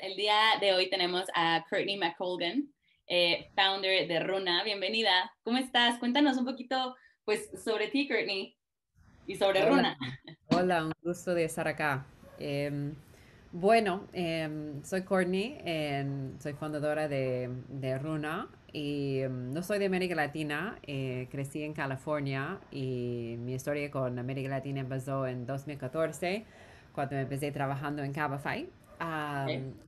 El 0.00 0.16
día 0.16 0.38
de 0.60 0.72
hoy 0.72 0.88
tenemos 0.88 1.24
a 1.34 1.64
Courtney 1.68 1.98
McColgan, 1.98 2.68
eh, 3.06 3.50
founder 3.54 4.06
de 4.06 4.20
Runa. 4.20 4.62
Bienvenida. 4.64 5.32
¿Cómo 5.42 5.58
estás? 5.58 5.98
Cuéntanos 5.98 6.36
un 6.36 6.44
poquito 6.44 6.94
pues, 7.24 7.50
sobre 7.62 7.88
ti, 7.88 8.08
Courtney, 8.08 8.56
y 9.26 9.34
sobre 9.34 9.68
Runa. 9.68 9.98
Hola, 10.46 10.86
un 10.86 10.92
gusto 11.02 11.34
de 11.34 11.44
estar 11.44 11.66
acá. 11.66 12.06
Em, 12.38 12.94
bueno, 13.50 14.06
em, 14.12 14.82
soy 14.84 15.02
Courtney, 15.02 15.58
em, 15.64 16.38
soy 16.38 16.52
fundadora 16.54 17.08
de, 17.08 17.50
de 17.68 17.98
Runa 17.98 18.48
y 18.72 19.22
no 19.28 19.62
soy 19.62 19.78
de 19.78 19.86
América 19.86 20.14
Latina, 20.14 20.78
eh, 20.86 21.28
crecí 21.30 21.64
en 21.64 21.74
California 21.74 22.60
y 22.70 23.36
mi 23.38 23.54
historia 23.54 23.90
con 23.90 24.18
América 24.18 24.48
Latina 24.48 24.80
empezó 24.80 25.26
en 25.26 25.44
2014 25.44 26.46
cuando 26.92 27.16
empecé 27.16 27.50
trabajando 27.52 28.02
en 28.02 28.12
Cabify 28.12 28.68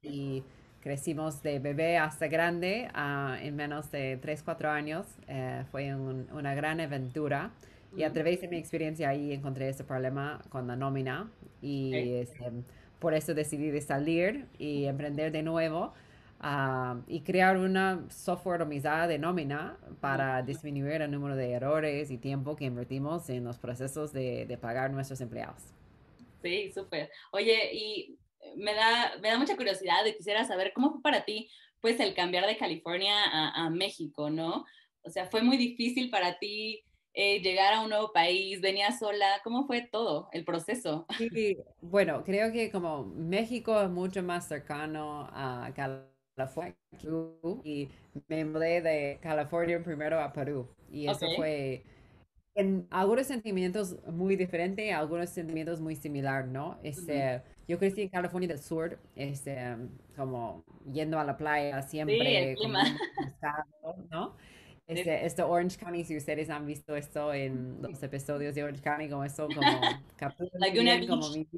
y 0.03 0.43
crecimos 0.85 1.43
de 1.43 1.59
bebé 1.61 1.97
hasta 1.97 2.29
grande 2.29 2.89
uh, 2.95 3.43
en 3.43 3.57
menos 3.57 3.91
de 3.91 4.19
3, 4.19 4.43
4 4.43 4.71
años. 4.71 5.07
Uh, 5.29 5.65
fue 5.71 5.95
un, 5.95 6.29
una 6.33 6.55
gran 6.55 6.81
aventura. 6.81 7.51
Y 7.97 8.03
a 8.03 8.13
través 8.13 8.41
de 8.41 8.49
mi 8.49 8.57
experiencia 8.57 9.09
ahí 9.09 9.33
encontré 9.33 9.69
ese 9.69 9.85
problema 9.85 10.43
con 10.49 10.67
la 10.67 10.75
nómina 10.75 11.31
y 11.63 11.95
este, 12.15 12.51
por 12.99 13.15
eso 13.15 13.35
decidí 13.35 13.71
de 13.71 13.81
salir 13.81 14.47
y 14.59 14.87
emprender 14.87 15.31
de 15.31 15.45
nuevo 15.45 15.95
uh, 16.43 17.01
y 17.07 17.21
crear 17.21 17.57
una 17.57 18.05
software 18.11 18.63
optimizada 18.63 19.07
de 19.07 19.19
nómina 19.19 19.77
para 20.01 20.43
disminuir 20.43 21.03
el 21.03 21.11
número 21.13 21.37
de 21.37 21.53
errores 21.53 22.11
y 22.11 22.19
tiempo 22.19 22.57
que 22.57 22.65
invertimos 22.65 23.31
en 23.31 23.45
los 23.45 23.59
procesos 23.59 24.13
de, 24.13 24.45
de 24.45 24.59
pagar 24.59 24.91
nuestros 24.91 25.21
empleados. 25.21 25.63
Sí, 26.43 26.73
súper. 26.73 27.11
Oye, 27.31 27.71
y 27.73 28.19
me 28.57 28.75
da, 28.75 29.17
me 29.21 29.29
da 29.29 29.39
mucha 29.39 29.57
curiosidad 29.57 30.05
y 30.07 30.15
quisiera 30.17 30.45
saber 30.45 30.73
cómo 30.75 30.93
fue 30.93 31.03
para 31.03 31.25
ti, 31.25 31.51
pues, 31.81 32.01
el 32.01 32.15
cambiar 32.15 32.47
de 32.47 32.57
California 32.57 33.15
a, 33.55 33.69
México, 33.71 34.31
¿no? 34.31 34.65
O 35.03 35.11
sea, 35.11 35.27
fue 35.27 35.43
muy 35.43 35.57
difícil 35.57 36.11
para 36.11 36.39
ti 36.39 36.83
eh, 37.13 37.41
llegar 37.41 37.75
a 37.75 37.83
un 37.83 37.91
nuevo 37.91 38.13
país, 38.13 38.61
venías 38.61 38.99
sola, 38.99 39.27
¿cómo 39.45 39.67
fue 39.67 39.83
todo 39.83 40.29
el 40.33 40.45
proceso? 40.45 41.07
Sí, 41.19 41.59
bueno, 41.81 42.25
creo 42.25 42.53
que 42.53 42.71
como 42.71 43.05
México 43.05 43.81
es 43.83 43.91
mucho 43.91 44.23
más 44.23 44.49
cercano 44.49 45.29
a 45.31 45.71
California 45.75 46.77
y 47.63 47.89
me 48.29 48.45
mudé 48.45 48.81
de 48.81 49.19
California 49.23 49.83
primero 49.83 50.21
a 50.21 50.33
Perú 50.33 50.75
y 50.91 51.07
eso 51.07 51.27
fue 51.37 51.85
en 52.55 52.87
algunos 52.91 53.27
sentimientos 53.27 53.97
muy 54.07 54.37
diferentes, 54.37 54.93
algunos 54.93 55.31
sentimientos 55.31 55.81
muy 55.81 55.97
similares, 55.97 56.51
¿no? 56.51 56.79
Este, 56.83 57.43
yo 57.67 57.79
crecí 57.79 58.03
en 58.03 58.09
California 58.09 58.49
del 58.49 58.61
Sur, 58.61 58.99
este, 59.17 59.77
como 60.17 60.65
yendo 60.93 61.19
a 61.19 61.25
la 61.25 61.37
playa 61.37 61.83
siempre, 61.83 62.57
sí, 62.61 62.67
¿no? 64.11 64.37
Este, 64.87 65.25
este, 65.25 65.43
Orange 65.43 65.79
County, 65.79 66.05
si 66.05 66.17
ustedes 66.17 66.51
han 66.51 66.67
visto 66.67 66.95
esto 66.95 67.33
en 67.33 67.81
los 67.81 68.03
episodios 68.03 68.55
de 68.55 68.65
Orange 68.65 68.83
County, 68.83 69.09
como 69.09 69.25
eso, 69.25 69.49
como 69.49 69.61
como 71.09 71.31
mi 71.31 71.49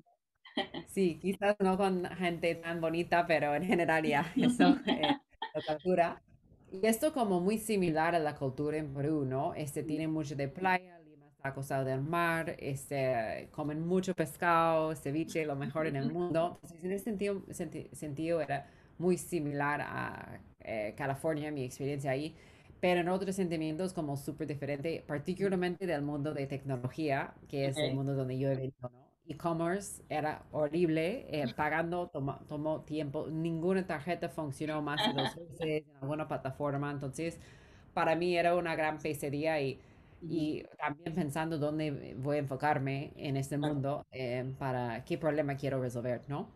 Sí, 0.88 1.18
quizás 1.20 1.56
no 1.60 1.76
con 1.76 2.04
gente 2.16 2.54
tan 2.54 2.80
bonita, 2.80 3.26
pero 3.26 3.54
en 3.54 3.64
general 3.64 4.04
ya, 4.04 4.32
eso, 4.36 4.76
eh, 4.86 5.16
la 5.54 5.62
cultura. 5.66 6.22
Y 6.70 6.86
esto 6.86 7.12
como 7.12 7.40
muy 7.40 7.58
similar 7.58 8.14
a 8.14 8.18
la 8.18 8.34
cultura 8.34 8.76
en 8.76 8.92
Perú, 8.94 9.24
¿no? 9.24 9.54
Este 9.54 9.82
tiene 9.82 10.08
mucho 10.08 10.34
de 10.34 10.48
playa, 10.48 10.95
acostado 11.46 11.84
del 11.84 12.00
mar, 12.00 12.56
este, 12.58 13.48
comen 13.52 13.86
mucho 13.86 14.14
pescado, 14.14 14.94
ceviche, 14.94 15.44
lo 15.44 15.56
mejor 15.56 15.86
en 15.86 15.96
el 15.96 16.12
mundo. 16.12 16.58
Entonces, 16.62 16.84
en 16.84 16.92
ese 16.92 17.04
sentido, 17.04 17.42
sentido 17.92 18.40
era 18.40 18.66
muy 18.98 19.18
similar 19.18 19.80
a 19.80 20.40
eh, 20.60 20.94
California, 20.96 21.50
mi 21.50 21.64
experiencia 21.64 22.10
ahí, 22.10 22.34
pero 22.80 23.00
en 23.00 23.08
otros 23.08 23.36
sentimientos 23.36 23.92
como 23.92 24.16
súper 24.16 24.46
diferente, 24.46 25.02
particularmente 25.06 25.86
del 25.86 26.02
mundo 26.02 26.34
de 26.34 26.46
tecnología, 26.46 27.34
que 27.48 27.66
es 27.66 27.76
el 27.76 27.94
mundo 27.94 28.14
donde 28.14 28.38
yo 28.38 28.50
he 28.50 28.56
venido, 28.56 28.90
¿no? 28.90 29.06
E-commerce 29.28 30.02
era 30.08 30.44
horrible, 30.52 31.26
eh, 31.28 31.52
pagando 31.56 32.08
tomó, 32.08 32.38
tomó 32.46 32.82
tiempo, 32.82 33.26
ninguna 33.28 33.84
tarjeta 33.84 34.28
funcionó 34.28 34.82
más 34.82 35.00
de 35.04 35.20
dos 35.20 35.34
veces 35.60 35.84
en 35.88 35.96
alguna 36.00 36.28
plataforma, 36.28 36.90
entonces 36.90 37.40
para 37.92 38.14
mí 38.14 38.36
era 38.36 38.54
una 38.54 38.76
gran 38.76 38.98
pesadilla 38.98 39.60
y 39.60 39.80
y 40.28 40.62
también 40.78 41.14
pensando 41.14 41.58
dónde 41.58 42.14
voy 42.18 42.36
a 42.36 42.38
enfocarme 42.40 43.12
en 43.16 43.36
este 43.36 43.58
mundo 43.58 44.06
eh, 44.12 44.44
para 44.58 45.04
qué 45.04 45.18
problema 45.18 45.56
quiero 45.56 45.80
resolver, 45.80 46.22
¿no? 46.28 46.48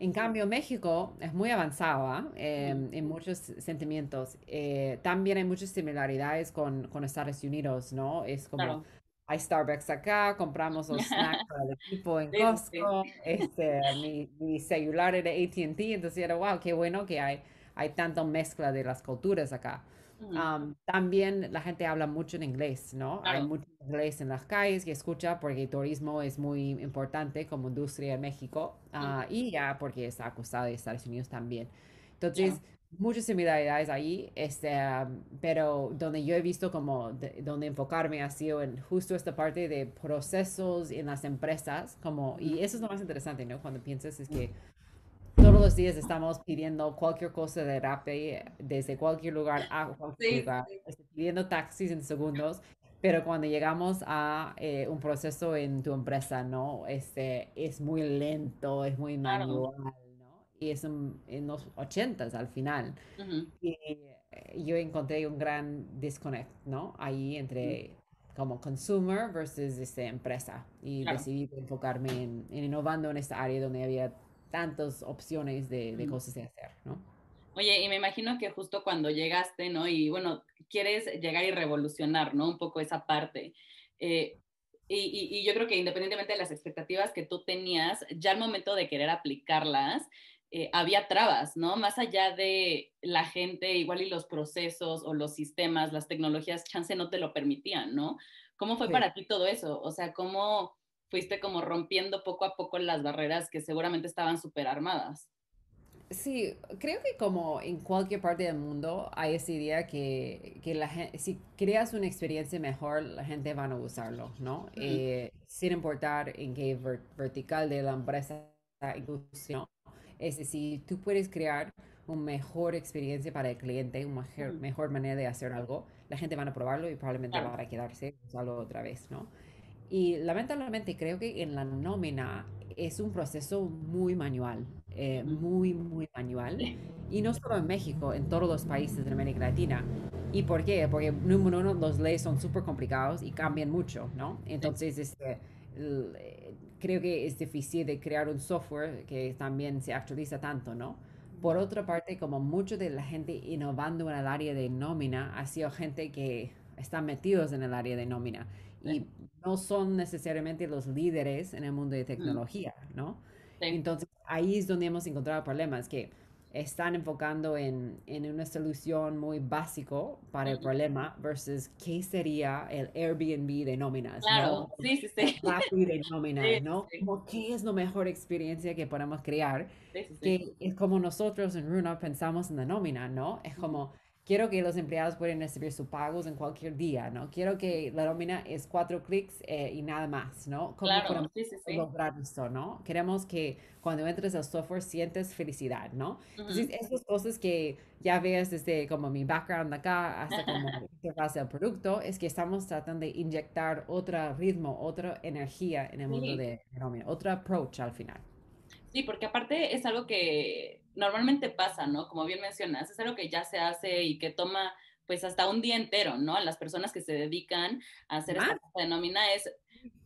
En 0.00 0.12
cambio, 0.12 0.46
México 0.46 1.16
es 1.20 1.34
muy 1.34 1.50
avanzado 1.50 2.06
¿ah? 2.06 2.28
em, 2.36 2.88
en 2.92 3.06
muchos 3.06 3.38
sentimientos. 3.38 4.38
Eh, 4.46 4.98
también 5.02 5.36
hay 5.38 5.44
muchas 5.44 5.70
similaridades 5.70 6.52
con, 6.52 6.88
con, 6.88 7.04
Estados 7.04 7.42
Unidos, 7.44 7.92
¿no? 7.92 8.24
Es 8.24 8.48
como... 8.48 8.84
Hay 9.30 9.38
Starbucks 9.38 9.90
acá, 9.90 10.34
compramos 10.38 10.88
los 10.88 11.02
snacks 11.02 11.44
para 11.48 11.64
el 11.64 11.72
equipo 11.72 12.18
en 12.18 12.30
Costco, 12.32 13.02
este, 13.26 13.82
mi, 14.00 14.30
mi, 14.38 14.58
celular 14.58 15.14
era 15.14 15.30
ATT, 15.30 15.80
entonces 15.80 16.24
era, 16.24 16.34
wow, 16.36 16.58
qué 16.58 16.72
bueno 16.72 17.04
que 17.04 17.20
hay, 17.20 17.42
hay 17.74 17.90
tanta 17.90 18.24
mezcla 18.24 18.72
de 18.72 18.84
las 18.84 19.02
culturas 19.02 19.52
acá 19.52 19.84
también 20.84 21.52
la 21.52 21.60
gente 21.60 21.86
habla 21.86 22.06
mucho 22.06 22.36
en 22.36 22.42
inglés, 22.42 22.94
¿no? 22.94 23.22
Hay 23.24 23.46
mucho 23.46 23.66
inglés 23.80 24.20
en 24.20 24.28
las 24.28 24.44
calles 24.44 24.84
que 24.84 24.92
escucha 24.92 25.40
porque 25.40 25.62
el 25.62 25.68
turismo 25.68 26.22
es 26.22 26.38
muy 26.38 26.70
importante 26.70 27.46
como 27.46 27.68
industria 27.68 28.14
en 28.14 28.20
México 28.20 28.76
ah, 28.92 29.26
y 29.28 29.50
ya 29.50 29.76
porque 29.78 30.06
está 30.06 30.26
acusado 30.26 30.64
de 30.66 30.74
Estados 30.74 31.06
Unidos 31.06 31.28
también. 31.28 31.68
Entonces, 32.14 32.60
muchas 32.96 33.24
similaridades 33.24 33.88
ahí, 33.88 34.32
este, 34.34 34.76
pero 35.40 35.92
donde 35.94 36.24
yo 36.24 36.34
he 36.34 36.42
visto 36.42 36.72
como 36.72 37.12
donde 37.42 37.66
enfocarme 37.66 38.22
ha 38.22 38.30
sido 38.30 38.62
en 38.62 38.80
justo 38.80 39.14
esta 39.14 39.36
parte 39.36 39.68
de 39.68 39.86
procesos 39.86 40.90
en 40.90 41.06
las 41.06 41.24
empresas, 41.24 41.96
como, 42.02 42.36
y 42.40 42.60
eso 42.60 42.76
es 42.76 42.82
lo 42.82 42.88
más 42.88 43.00
interesante, 43.00 43.44
¿no? 43.44 43.60
Cuando 43.60 43.80
piensas 43.80 44.18
es 44.20 44.28
que 44.28 44.52
todos 45.58 45.70
los 45.70 45.76
días 45.76 45.96
estamos 45.96 46.38
pidiendo 46.46 46.94
cualquier 46.94 47.32
cosa 47.32 47.64
de 47.64 47.80
Rappi 47.80 48.36
desde 48.60 48.96
cualquier 48.96 49.34
lugar 49.34 49.62
a 49.72 49.88
cualquier 49.88 50.44
lugar, 50.44 50.66
este, 50.86 51.02
pidiendo 51.12 51.48
taxis 51.48 51.90
en 51.90 52.04
segundos, 52.04 52.62
pero 53.00 53.24
cuando 53.24 53.48
llegamos 53.48 54.04
a 54.06 54.54
eh, 54.58 54.86
un 54.88 55.00
proceso 55.00 55.56
en 55.56 55.82
tu 55.82 55.92
empresa, 55.92 56.44
¿no? 56.44 56.86
Este, 56.86 57.50
es 57.56 57.80
muy 57.80 58.02
lento, 58.02 58.84
es 58.84 58.96
muy 58.98 59.18
manual, 59.18 59.74
¿no? 60.16 60.46
Y 60.60 60.70
es 60.70 60.84
en, 60.84 61.18
los 61.48 61.66
ochentas 61.74 62.36
al 62.36 62.46
final. 62.46 62.94
Y 63.60 63.76
eh, 63.82 64.62
yo 64.64 64.76
encontré 64.76 65.26
un 65.26 65.38
gran 65.38 65.98
disconnect, 65.98 66.50
¿no? 66.66 66.94
Ahí 67.00 67.36
entre 67.36 67.96
como 68.36 68.60
consumer 68.60 69.32
versus 69.32 69.76
este, 69.78 70.06
empresa 70.06 70.64
y 70.80 71.02
decidí 71.02 71.50
enfocarme 71.56 72.10
en, 72.22 72.46
en 72.52 72.62
innovando 72.62 73.10
en 73.10 73.16
esta 73.16 73.42
área 73.42 73.60
donde 73.60 73.82
había 73.82 74.14
tantas 74.50 75.02
opciones 75.02 75.68
de, 75.68 75.96
de 75.96 76.06
cosas 76.06 76.34
de 76.34 76.42
hacer, 76.42 76.70
¿no? 76.84 77.02
Oye, 77.54 77.82
y 77.82 77.88
me 77.88 77.96
imagino 77.96 78.38
que 78.38 78.50
justo 78.50 78.84
cuando 78.84 79.10
llegaste, 79.10 79.68
¿no? 79.68 79.88
Y 79.88 80.10
bueno, 80.10 80.44
quieres 80.70 81.06
llegar 81.20 81.44
y 81.44 81.50
revolucionar, 81.50 82.34
¿no? 82.34 82.48
Un 82.48 82.58
poco 82.58 82.80
esa 82.80 83.04
parte. 83.06 83.52
Eh, 83.98 84.38
y, 84.86 85.28
y, 85.38 85.44
yo 85.44 85.52
creo 85.52 85.66
que 85.66 85.76
independientemente 85.76 86.32
de 86.32 86.38
las 86.38 86.50
expectativas 86.50 87.12
que 87.12 87.24
tú 87.24 87.44
tenías, 87.44 88.06
ya 88.16 88.30
al 88.30 88.38
momento 88.38 88.74
de 88.74 88.88
querer 88.88 89.10
aplicarlas, 89.10 90.08
eh, 90.50 90.70
había 90.72 91.08
trabas, 91.08 91.58
¿no? 91.58 91.76
Más 91.76 91.98
allá 91.98 92.34
de 92.34 92.94
la 93.02 93.24
gente, 93.24 93.74
igual 93.74 94.00
y 94.00 94.08
los 94.08 94.24
procesos 94.24 95.02
o 95.04 95.12
los 95.12 95.34
sistemas, 95.34 95.92
las 95.92 96.08
tecnologías, 96.08 96.64
chance 96.64 96.94
no 96.94 97.10
te 97.10 97.18
lo 97.18 97.34
permitían, 97.34 97.94
¿no? 97.94 98.16
¿Cómo 98.56 98.78
fue 98.78 98.88
para 98.88 99.12
ti 99.12 99.26
todo 99.26 99.46
eso? 99.46 99.78
O 99.82 99.92
sea, 99.92 100.14
¿cómo, 100.14 100.77
fuiste 101.10 101.40
como 101.40 101.60
rompiendo 101.60 102.22
poco 102.22 102.44
a 102.44 102.56
poco 102.56 102.78
las 102.78 103.02
barreras 103.02 103.50
que 103.50 103.60
seguramente 103.60 104.06
estaban 104.06 104.38
súper 104.38 104.66
armadas. 104.66 105.28
Sí, 106.10 106.54
creo 106.78 107.02
que 107.02 107.18
como 107.18 107.60
en 107.60 107.80
cualquier 107.80 108.22
parte 108.22 108.44
del 108.44 108.56
mundo 108.56 109.10
hay 109.12 109.34
esa 109.34 109.52
idea 109.52 109.86
que, 109.86 110.58
que 110.64 110.74
la 110.74 110.88
gente, 110.88 111.18
si 111.18 111.38
creas 111.56 111.92
una 111.92 112.06
experiencia 112.06 112.58
mejor, 112.58 113.02
la 113.02 113.24
gente 113.24 113.52
va 113.52 113.66
a 113.66 113.74
usarlo, 113.74 114.32
¿no? 114.38 114.70
Eh, 114.74 115.30
sin 115.46 115.72
importar 115.72 116.32
en 116.40 116.54
qué 116.54 116.78
vertical 117.16 117.68
de 117.68 117.82
la 117.82 117.92
empresa 117.92 118.48
¿no? 119.50 119.68
Es 120.18 120.38
decir, 120.38 120.86
tú 120.86 120.98
puedes 120.98 121.28
crear 121.28 121.70
una 122.06 122.22
mejor 122.22 122.74
experiencia 122.74 123.30
para 123.32 123.50
el 123.50 123.58
cliente, 123.58 124.06
una 124.06 124.22
mejor, 124.22 124.52
mejor 124.54 124.90
manera 124.90 125.14
de 125.14 125.26
hacer 125.26 125.52
algo, 125.52 125.86
la 126.08 126.16
gente 126.16 126.36
va 126.36 126.44
a 126.44 126.54
probarlo 126.54 126.88
y 126.88 126.96
probablemente 126.96 127.38
va 127.38 127.60
a 127.60 127.68
quedarse 127.68 128.16
usarlo 128.24 128.56
otra 128.56 128.80
vez, 128.80 129.10
¿no? 129.10 129.28
Y 129.88 130.18
lamentablemente 130.18 130.96
creo 130.96 131.18
que 131.18 131.42
en 131.42 131.54
la 131.54 131.64
nómina 131.64 132.46
es 132.76 133.00
un 133.00 133.12
proceso 133.12 133.62
muy 133.64 134.14
manual, 134.14 134.66
eh, 134.90 135.24
muy, 135.24 135.74
muy 135.74 136.08
manual. 136.14 136.58
Y 137.10 137.22
no 137.22 137.32
solo 137.34 137.56
en 137.56 137.66
México, 137.66 138.12
en 138.12 138.28
todos 138.28 138.48
los 138.48 138.64
países 138.66 139.04
de 139.04 139.10
América 139.12 139.40
Latina. 139.40 139.90
¿Y 140.30 140.42
por 140.42 140.64
qué? 140.64 140.86
Porque, 140.88 141.10
número 141.10 141.60
uno, 141.60 141.72
los 141.74 141.98
leyes 141.98 142.22
son 142.22 142.38
súper 142.38 142.62
complicados 142.64 143.22
y 143.22 143.32
cambian 143.32 143.70
mucho, 143.70 144.10
¿no? 144.14 144.42
Entonces, 144.44 144.98
este, 144.98 145.40
creo 146.78 147.00
que 147.00 147.26
es 147.26 147.38
difícil 147.38 147.86
de 147.86 148.00
crear 148.00 148.28
un 148.28 148.38
software 148.38 149.04
que 149.06 149.34
también 149.38 149.80
se 149.82 149.92
actualiza 149.94 150.40
tanto, 150.40 150.74
¿no? 150.74 150.98
Por 151.40 151.56
otra 151.56 151.86
parte, 151.86 152.18
como 152.18 152.40
mucho 152.40 152.76
de 152.78 152.90
la 152.90 153.02
gente 153.02 153.32
innovando 153.32 154.10
en 154.10 154.18
el 154.18 154.26
área 154.26 154.54
de 154.54 154.68
nómina 154.68 155.38
ha 155.38 155.46
sido 155.46 155.70
gente 155.70 156.10
que 156.10 156.52
están 156.76 157.06
metidos 157.06 157.52
en 157.52 157.62
el 157.62 157.74
área 157.74 157.96
de 157.96 158.06
nómina 158.06 158.46
y 158.84 159.06
no 159.48 159.56
son 159.56 159.96
necesariamente 159.96 160.66
los 160.66 160.86
líderes 160.86 161.54
en 161.54 161.64
el 161.64 161.72
mundo 161.72 161.96
de 161.96 162.04
tecnología, 162.04 162.74
¿no? 162.94 163.16
Entonces, 163.60 164.06
ahí 164.26 164.58
es 164.58 164.66
donde 164.66 164.84
hemos 164.86 165.06
encontrado 165.06 165.42
problemas, 165.42 165.88
que 165.88 166.10
están 166.52 166.94
enfocando 166.94 167.56
en, 167.56 167.98
en 168.06 168.30
una 168.30 168.44
solución 168.44 169.16
muy 169.16 169.38
básico 169.38 170.20
para 170.30 170.50
el 170.50 170.60
problema 170.60 171.16
versus 171.18 171.70
qué 171.82 172.02
sería 172.02 172.66
el 172.70 172.90
Airbnb 172.94 173.64
de 173.64 173.76
nóminas. 173.78 174.22
Claro, 174.22 174.68
sí, 174.78 174.98
sí, 174.98 175.08
sí. 175.16 175.40
de 175.86 176.02
nóminas, 176.10 176.62
¿no? 176.62 176.86
Como 177.00 177.24
qué 177.24 177.54
es 177.54 177.64
la 177.64 177.72
mejor 177.72 178.06
experiencia 178.06 178.74
que 178.74 178.86
podemos 178.86 179.22
crear. 179.22 179.66
que 180.20 180.54
es 180.60 180.74
como 180.74 181.00
nosotros 181.00 181.54
en 181.54 181.70
Runa 181.70 181.98
pensamos 181.98 182.50
en 182.50 182.56
la 182.56 182.66
nómina, 182.66 183.08
¿no? 183.08 183.40
Es 183.44 183.56
como 183.56 183.94
quiero 184.28 184.50
que 184.50 184.60
los 184.60 184.76
empleados 184.76 185.16
puedan 185.16 185.40
recibir 185.40 185.72
sus 185.72 185.88
pagos 185.88 186.26
en 186.26 186.34
cualquier 186.34 186.76
día, 186.76 187.08
¿no? 187.08 187.30
Quiero 187.30 187.56
que 187.56 187.90
la 187.94 188.04
nómina 188.04 188.40
es 188.46 188.66
cuatro 188.66 189.02
clics 189.02 189.42
eh, 189.46 189.72
y 189.74 189.80
nada 189.80 190.06
más, 190.06 190.46
¿no? 190.46 190.76
¿Cómo 190.76 190.90
claro, 190.90 191.08
podemos 191.08 191.30
sí, 191.34 191.44
sí, 191.44 191.74
lograr 191.74 192.12
esto, 192.20 192.50
no? 192.50 192.82
Queremos 192.84 193.24
que 193.24 193.56
cuando 193.80 194.06
entres 194.06 194.34
al 194.34 194.44
software 194.44 194.82
sientes 194.82 195.34
felicidad, 195.34 195.92
¿no? 195.92 196.20
Entonces, 196.36 196.68
esas 196.78 197.02
cosas 197.04 197.38
que 197.38 197.78
ya 198.00 198.20
ves 198.20 198.50
desde 198.50 198.86
como 198.86 199.08
mi 199.08 199.24
background 199.24 199.72
acá 199.72 200.22
hasta 200.22 200.44
como 200.44 200.68
interfaz 200.92 201.32
del 201.32 201.48
producto, 201.48 202.02
es 202.02 202.18
que 202.18 202.26
estamos 202.26 202.66
tratando 202.66 203.06
de 203.06 203.08
inyectar 203.08 203.86
otro 203.88 204.34
ritmo, 204.34 204.78
otra 204.78 205.18
energía 205.22 205.88
en 205.90 206.02
el 206.02 206.08
mundo 206.08 206.36
de 206.36 206.60
nómina, 206.78 207.06
otro 207.08 207.32
approach 207.32 207.80
al 207.80 207.92
final. 207.92 208.20
Sí, 208.92 209.04
porque 209.04 209.24
aparte 209.24 209.74
es 209.74 209.86
algo 209.86 210.06
que 210.06 210.77
normalmente 210.94 211.50
pasa, 211.50 211.86
¿no? 211.86 212.08
Como 212.08 212.24
bien 212.24 212.40
mencionas, 212.40 212.90
es 212.90 212.98
algo 213.00 213.14
que 213.14 213.28
ya 213.28 213.44
se 213.44 213.58
hace 213.58 214.02
y 214.02 214.18
que 214.18 214.30
toma 214.30 214.72
pues 215.06 215.24
hasta 215.24 215.48
un 215.48 215.62
día 215.62 215.76
entero, 215.76 216.18
¿no? 216.18 216.36
A 216.36 216.40
las 216.40 216.58
personas 216.58 216.92
que 216.92 217.00
se 217.00 217.14
dedican 217.14 217.80
a 218.08 218.18
hacer 218.18 218.36
esta 218.36 218.58
cosa 218.58 218.82
de 218.82 218.88
nómina 218.88 219.32
es, 219.32 219.50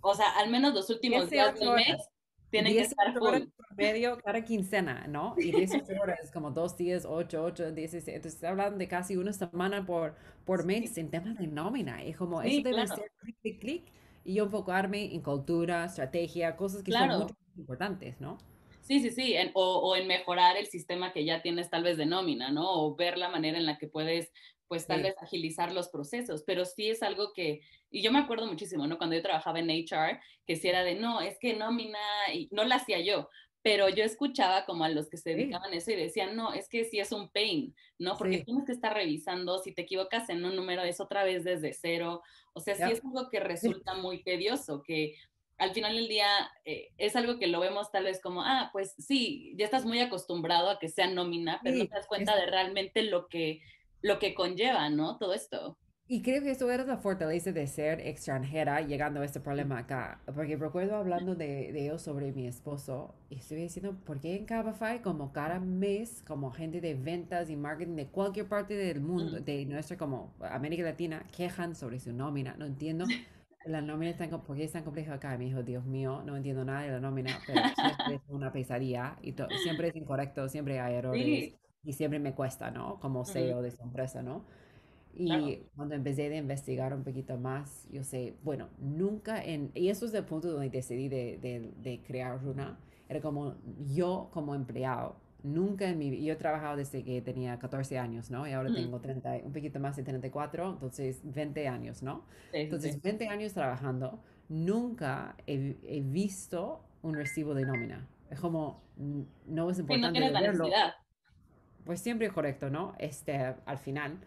o 0.00 0.14
sea, 0.14 0.38
al 0.38 0.49
menos 0.49 0.75
los 0.75 0.88
últimos 0.90 1.29
días 1.29 1.58
del 1.58 1.73
mes 1.73 2.08
tienen 2.52 2.75
que 2.75 2.82
estar 2.82 3.12
full. 3.19 3.49
medio 3.76 4.19
cada 4.19 4.44
quincena, 4.44 5.06
¿no? 5.08 5.34
Y 5.38 5.50
18 5.50 5.84
horas, 6.00 6.31
como 6.31 6.52
dos 6.52 6.76
días, 6.76 7.05
8, 7.05 7.43
8, 7.43 7.73
16. 7.73 8.17
Entonces, 8.17 8.44
hablando 8.44 8.78
de 8.78 8.87
casi 8.87 9.17
una 9.17 9.32
semana 9.32 9.85
por, 9.85 10.14
por 10.44 10.64
mes 10.64 10.96
en 10.99 11.11
temas 11.11 11.37
de 11.37 11.49
nómina. 11.49 12.05
Y 12.05 12.12
como 12.12 12.40
eso 12.43 12.62
debe 12.62 12.87
ser 12.87 13.11
clic, 13.19 13.37
clic, 13.40 13.61
clic. 13.61 13.85
Y 14.25 14.35
yo 14.35 14.44
enfocarme 14.44 15.12
en 15.14 15.20
cultura, 15.23 15.85
estrategia, 15.87 16.55
cosas 16.55 16.85
que 16.85 16.93
son 16.93 17.08
muy 17.08 17.32
importantes, 17.56 18.20
¿no? 18.20 18.38
Sí, 18.82 19.00
sí, 19.00 19.11
sí, 19.11 19.34
o, 19.55 19.96
en 19.96 20.06
mejorar 20.08 20.56
el 20.56 20.67
sistema 20.67 21.12
que 21.12 21.25
ya 21.25 21.40
tienes 21.40 21.70
tal 21.70 21.84
vez 21.84 21.96
de 21.96 22.06
nómina, 22.06 22.50
¿no? 22.50 22.69
O 22.69 22.96
ver 22.96 23.17
la 23.17 23.29
manera 23.29 23.56
en 23.56 23.67
la 23.67 23.79
que 23.79 23.87
puedes, 23.87 24.32
pues 24.67 24.87
tal 24.87 25.02
vez 25.02 25.14
agilizar 25.20 25.73
los 25.73 25.88
procesos, 25.88 26.43
pero 26.44 26.64
sí 26.64 26.88
es 26.88 27.02
algo 27.02 27.32
que, 27.32 27.61
y 27.90 28.02
yo 28.02 28.11
me 28.11 28.19
acuerdo 28.19 28.46
muchísimo, 28.46 28.87
¿no? 28.87 28.99
Cuando 28.99 29.14
yo 29.14 29.23
trabajaba 29.23 29.61
en 29.61 29.70
HR, 29.70 30.20
que 30.46 30.56
si 30.56 30.69
era 30.69 30.82
de, 30.82 30.96
no, 30.96 31.20
es 31.20 31.38
que 31.38 31.55
nómina, 31.55 31.99
y 32.32 32.49
no 32.50 32.64
la 32.64 32.76
hacía 32.76 33.00
yo, 33.00 33.29
pero 33.62 33.88
yo 33.88 34.02
escuchaba 34.02 34.64
como 34.64 34.85
a 34.85 34.88
los 34.88 35.08
que 35.08 35.17
se 35.17 35.31
dedicaban 35.31 35.73
a 35.73 35.76
eso 35.76 35.93
y 35.93 35.96
decían, 35.96 36.35
no, 36.35 36.52
es 36.52 36.69
que 36.69 36.85
sí 36.85 36.99
es 36.99 37.12
un 37.12 37.31
pain, 37.31 37.75
¿no? 37.99 38.17
Porque 38.17 38.43
tienes 38.43 38.64
que 38.64 38.73
estar 38.73 38.93
revisando, 38.93 39.61
si 39.61 39.73
te 39.73 39.82
equivocas 39.82 40.28
en 40.31 40.44
un 40.44 40.56
número 40.56 40.82
es 40.82 41.00
otra 41.00 41.23
vez 41.23 41.44
desde 41.44 41.73
cero, 41.73 42.23
o 42.52 42.61
sea, 42.61 42.75
sí 42.75 42.93
es 42.93 43.05
algo 43.05 43.31
que 43.31 43.38
resulta 43.38 43.94
muy 43.94 44.25
tedioso, 44.25 44.82
que 44.82 45.14
al 45.62 45.73
final 45.73 45.94
del 45.94 46.09
día 46.09 46.26
eh, 46.64 46.88
es 46.99 47.14
algo 47.14 47.38
que 47.38 47.47
lo 47.47 47.61
vemos 47.61 47.93
tal 47.93 48.05
vez 48.05 48.20
como, 48.20 48.43
ah, 48.43 48.70
pues 48.73 48.94
sí, 48.99 49.55
ya 49.56 49.64
estás 49.64 49.85
muy 49.85 50.00
acostumbrado 50.00 50.69
a 50.69 50.81
que 50.81 50.88
sea 50.88 51.06
nómina, 51.06 51.61
pero 51.62 51.76
no 51.76 51.87
te 51.87 51.94
das 51.94 52.09
cuenta 52.09 52.37
de 52.37 52.47
realmente 52.47 53.03
lo 53.03 53.29
que, 53.29 53.61
lo 54.00 54.19
que 54.19 54.35
conlleva, 54.35 54.88
¿no? 54.91 55.19
Todo 55.19 55.35
esto. 55.35 55.79
Y 56.09 56.20
creo 56.20 56.43
que 56.43 56.50
eso 56.50 56.69
era 56.69 56.85
la 56.85 56.97
fortaleza 56.97 57.53
de 57.53 57.64
ser 57.69 58.00
extranjera 58.00 58.81
llegando 58.81 59.20
a 59.20 59.25
este 59.25 59.38
problema 59.38 59.79
acá. 59.79 60.20
Porque 60.35 60.56
recuerdo 60.56 60.97
hablando 60.97 61.37
de, 61.37 61.73
de 61.73 61.85
ello 61.85 61.99
sobre 61.99 62.32
mi 62.32 62.49
esposo 62.49 63.14
y 63.31 63.37
estuve 63.37 63.61
diciendo, 63.61 63.97
¿por 64.05 64.20
qué 64.20 64.35
en 64.35 64.44
Cabify 64.44 65.00
como 65.00 65.32
cada 65.32 65.61
mes, 65.61 66.25
como 66.26 66.50
gente 66.50 66.81
de 66.81 66.94
ventas 66.94 67.50
y 67.50 67.56
marketing 67.56 67.94
de 67.94 68.09
cualquier 68.09 68.49
parte 68.49 68.75
del 68.75 69.00
mundo, 69.00 69.38
de 69.38 69.64
nuestra 69.64 69.97
como 69.97 70.35
América 70.41 70.82
Latina, 70.82 71.25
quejan 71.35 71.76
sobre 71.76 72.00
su 72.00 72.12
nómina? 72.12 72.56
No 72.59 72.67
entiendo. 72.67 73.06
La 73.64 73.81
nómina 73.81 74.11
está, 74.11 74.29
¿por 74.43 74.56
qué 74.56 74.64
es 74.64 74.73
tan 74.73 74.82
compleja 74.85 75.14
acá? 75.14 75.37
Me 75.38 75.44
dijo, 75.44 75.62
Dios 75.62 75.85
mío, 75.85 76.23
no 76.25 76.37
entiendo 76.37 76.64
nada 76.64 76.82
de 76.82 76.91
la 76.91 77.00
nómina, 77.00 77.43
pero 77.47 77.69
siempre 77.69 78.17
es 78.17 78.23
una 78.29 78.53
pesadilla 78.53 79.17
y 79.23 79.35
siempre 79.62 79.88
es 79.88 79.97
incorrecto, 79.97 80.49
siempre 80.49 80.81
hay 80.81 80.94
errores 80.97 81.55
y 81.85 81.93
siempre 81.93 82.19
me 82.19 82.35
cuesta, 82.35 82.70
¿no? 82.73 82.99
Como 83.00 83.25
CEO 83.25 83.62
de 83.62 83.69
esa 83.69 83.85
empresa, 83.85 84.23
¿no? 84.23 84.44
Y 85.14 85.59
cuando 85.76 85.94
empecé 85.97 86.26
a 86.32 86.37
investigar 86.37 86.94
un 86.94 87.05
poquito 87.05 87.38
más, 87.38 87.87
yo 87.91 88.05
sé, 88.05 88.37
bueno, 88.43 88.70
nunca 88.79 89.44
en, 89.44 89.70
y 89.75 89.88
eso 89.91 90.06
es 90.06 90.14
el 90.14 90.25
punto 90.25 90.50
donde 90.53 90.70
decidí 90.70 91.09
de, 91.09 91.38
de, 91.38 91.73
de 91.79 92.03
crear 92.05 92.43
Runa, 92.43 92.79
era 93.09 93.20
como 93.20 93.56
yo 93.94 94.31
como 94.32 94.55
empleado, 94.55 95.17
Nunca 95.43 95.89
en 95.89 95.99
mi 95.99 96.11
vida, 96.11 96.23
yo 96.23 96.33
he 96.35 96.37
trabajado 96.37 96.77
desde 96.77 97.03
que 97.03 97.21
tenía 97.21 97.59
14 97.59 97.99
años, 97.99 98.31
¿no? 98.31 98.47
Y 98.47 98.53
ahora 98.53 98.73
tengo 98.73 99.00
30, 99.00 99.41
un 99.44 99.53
poquito 99.53 99.81
más 99.81 99.97
de 99.97 100.05
34, 100.05 100.71
entonces 100.75 101.21
20 101.25 101.67
años, 101.67 102.03
¿no? 102.03 102.25
entonces 102.53 103.03
20 103.03 103.29
años 103.29 103.53
trabajando, 103.53 104.23
nunca 104.49 105.37
he, 105.47 106.00
visto 106.05 106.85
un 107.03 107.15
recibo 107.15 107.55
de 107.55 107.65
nómina. 107.65 108.06
Es 108.31 108.39
como, 108.39 108.83
no 109.47 109.71
es 109.71 109.79
importante 109.79 110.21
no 110.21 110.33
verlo. 110.33 110.69
Pues 111.85 112.00
siempre 112.00 112.29
es 112.29 112.33
correcto, 112.33 112.71
¿no? 112.71 112.95
Este, 112.99 113.55
al 113.67 113.79
final. 113.79 114.19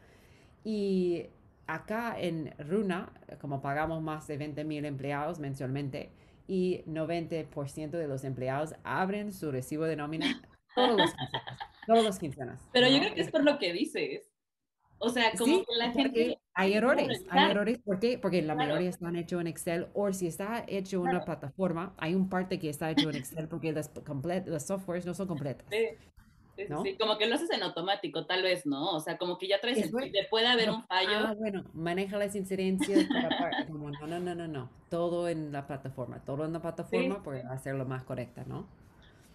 Y 0.65 1.27
acá 1.67 2.19
en 2.19 2.53
Runa, 2.59 3.13
como 3.39 3.61
pagamos 3.61 4.01
más 4.01 4.27
de 4.27 4.37
20 4.37 4.65
mil 4.65 4.83
empleados 4.83 5.39
mensualmente, 5.39 6.11
y 6.47 6.83
90% 6.85 7.91
de 7.91 8.07
los 8.07 8.23
empleados 8.23 8.75
abren 8.83 9.33
su 9.33 9.51
recibo 9.51 9.85
de 9.85 9.95
nómina 9.95 10.41
todos 10.75 10.97
los 10.97 11.13
quincenas. 11.13 11.59
Todos 11.87 12.03
los 12.03 12.19
quincenas. 12.19 12.69
Pero 12.73 12.87
yo 12.87 12.99
creo 12.99 13.13
que 13.13 13.21
es 13.21 13.31
por 13.31 13.43
lo 13.43 13.57
que 13.57 13.73
dices. 13.73 14.31
O 14.97 15.09
sea, 15.09 15.31
como 15.37 15.59
que 15.59 15.75
la 15.77 15.91
gente... 15.91 16.39
Hay 16.53 16.73
errores, 16.73 17.25
hay 17.29 17.51
errores. 17.51 17.79
¿Por 17.79 17.99
qué? 17.99 18.17
Porque 18.17 18.41
la 18.41 18.55
mayoría 18.55 18.89
están 18.89 19.15
hechos 19.17 19.41
en 19.41 19.47
Excel 19.47 19.87
o 19.93 20.11
si 20.13 20.27
está 20.27 20.63
hecho 20.67 20.97
en 20.97 21.09
una 21.09 21.25
plataforma, 21.25 21.93
hay 21.97 22.15
un 22.15 22.29
parte 22.29 22.59
que 22.59 22.69
está 22.69 22.89
hecho 22.91 23.09
en 23.09 23.17
Excel 23.17 23.49
porque 23.49 23.73
las, 23.73 23.91
las 24.45 24.65
softwares 24.65 25.05
no 25.05 25.13
son 25.13 25.27
completas. 25.27 25.67
Sí. 25.69 25.89
Sí, 26.55 26.97
como 26.97 27.17
que 27.17 27.27
lo 27.27 27.35
haces 27.35 27.49
en 27.51 27.63
automático, 27.63 28.25
tal 28.25 28.41
vez, 28.41 28.65
¿no? 28.65 28.91
O 28.91 28.99
sea, 29.01 29.17
como 29.17 29.37
que 29.37 29.47
ya 29.47 29.59
traes, 29.59 29.77
el, 29.77 29.91
puede 30.29 30.47
haber 30.47 30.69
un 30.69 30.83
fallo. 30.85 31.09
Ah, 31.11 31.35
bueno, 31.37 31.65
maneja 31.73 32.17
las 32.17 32.35
incidencias. 32.35 33.05
Para, 33.05 33.65
como, 33.67 33.91
no, 33.91 34.07
no, 34.07 34.19
no, 34.19 34.35
no, 34.35 34.47
no, 34.47 34.69
todo 34.89 35.27
en 35.27 35.51
la 35.51 35.67
plataforma, 35.67 36.23
todo 36.23 36.45
en 36.45 36.53
la 36.53 36.61
plataforma 36.61 37.21
para 37.23 37.51
hacerlo 37.51 37.85
más 37.85 38.03
correcta, 38.03 38.45
¿no? 38.47 38.67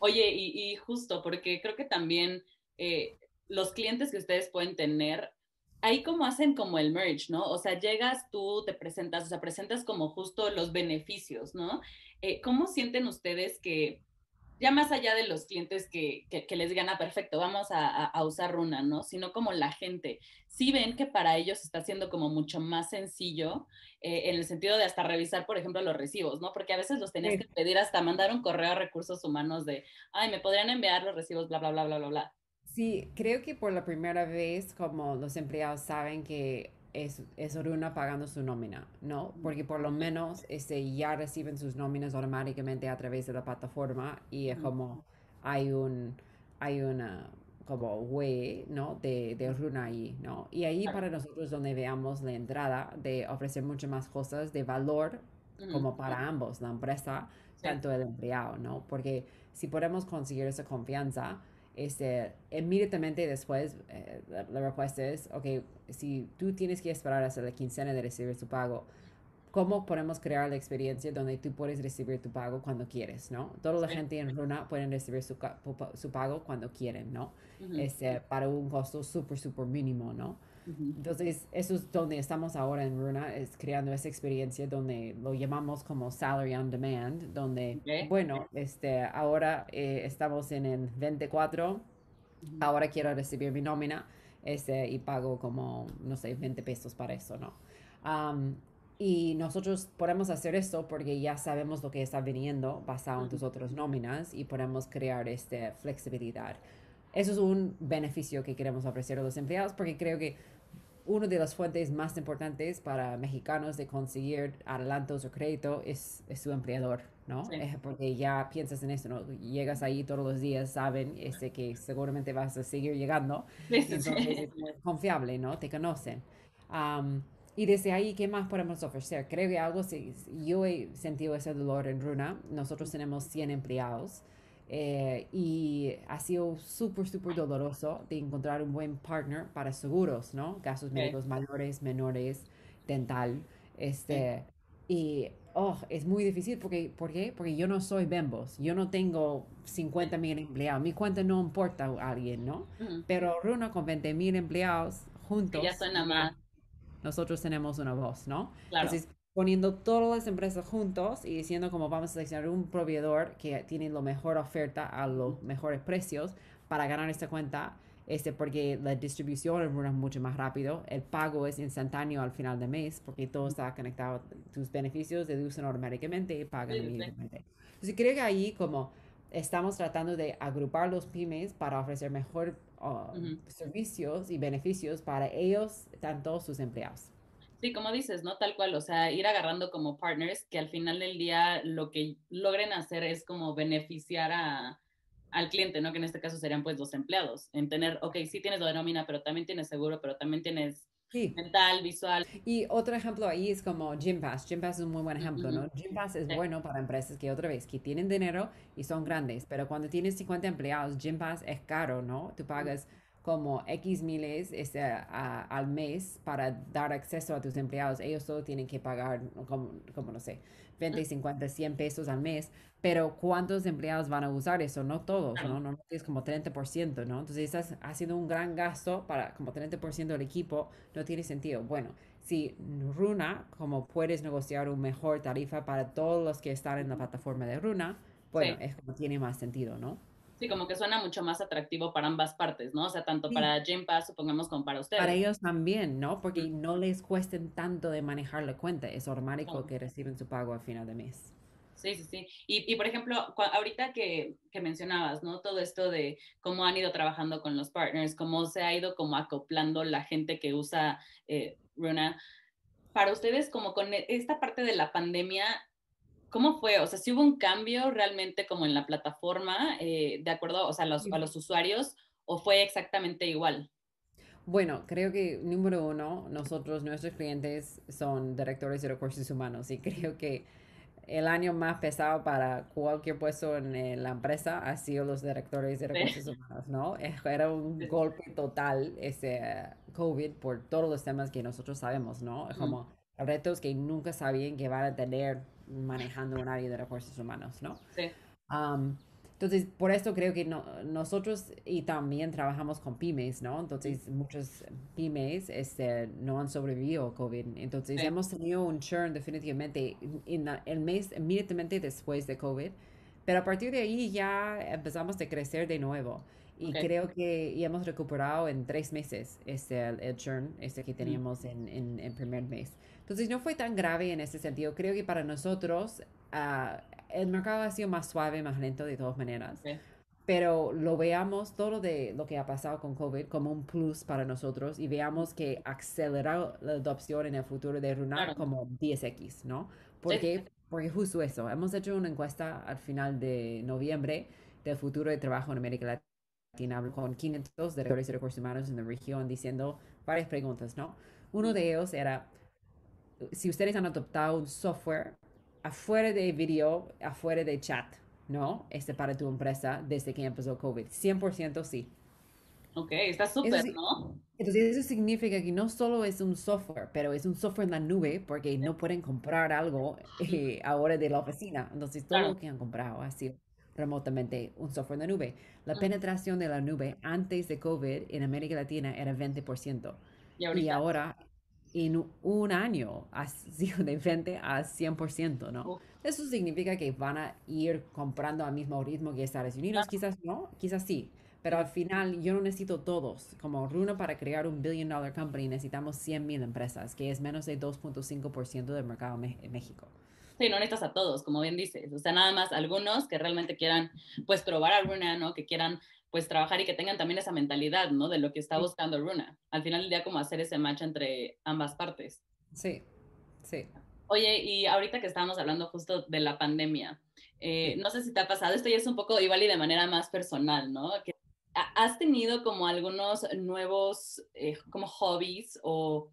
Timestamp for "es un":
107.33-107.77, 204.79-204.93, 366.05-366.37, 367.13-367.35, 418.77-418.97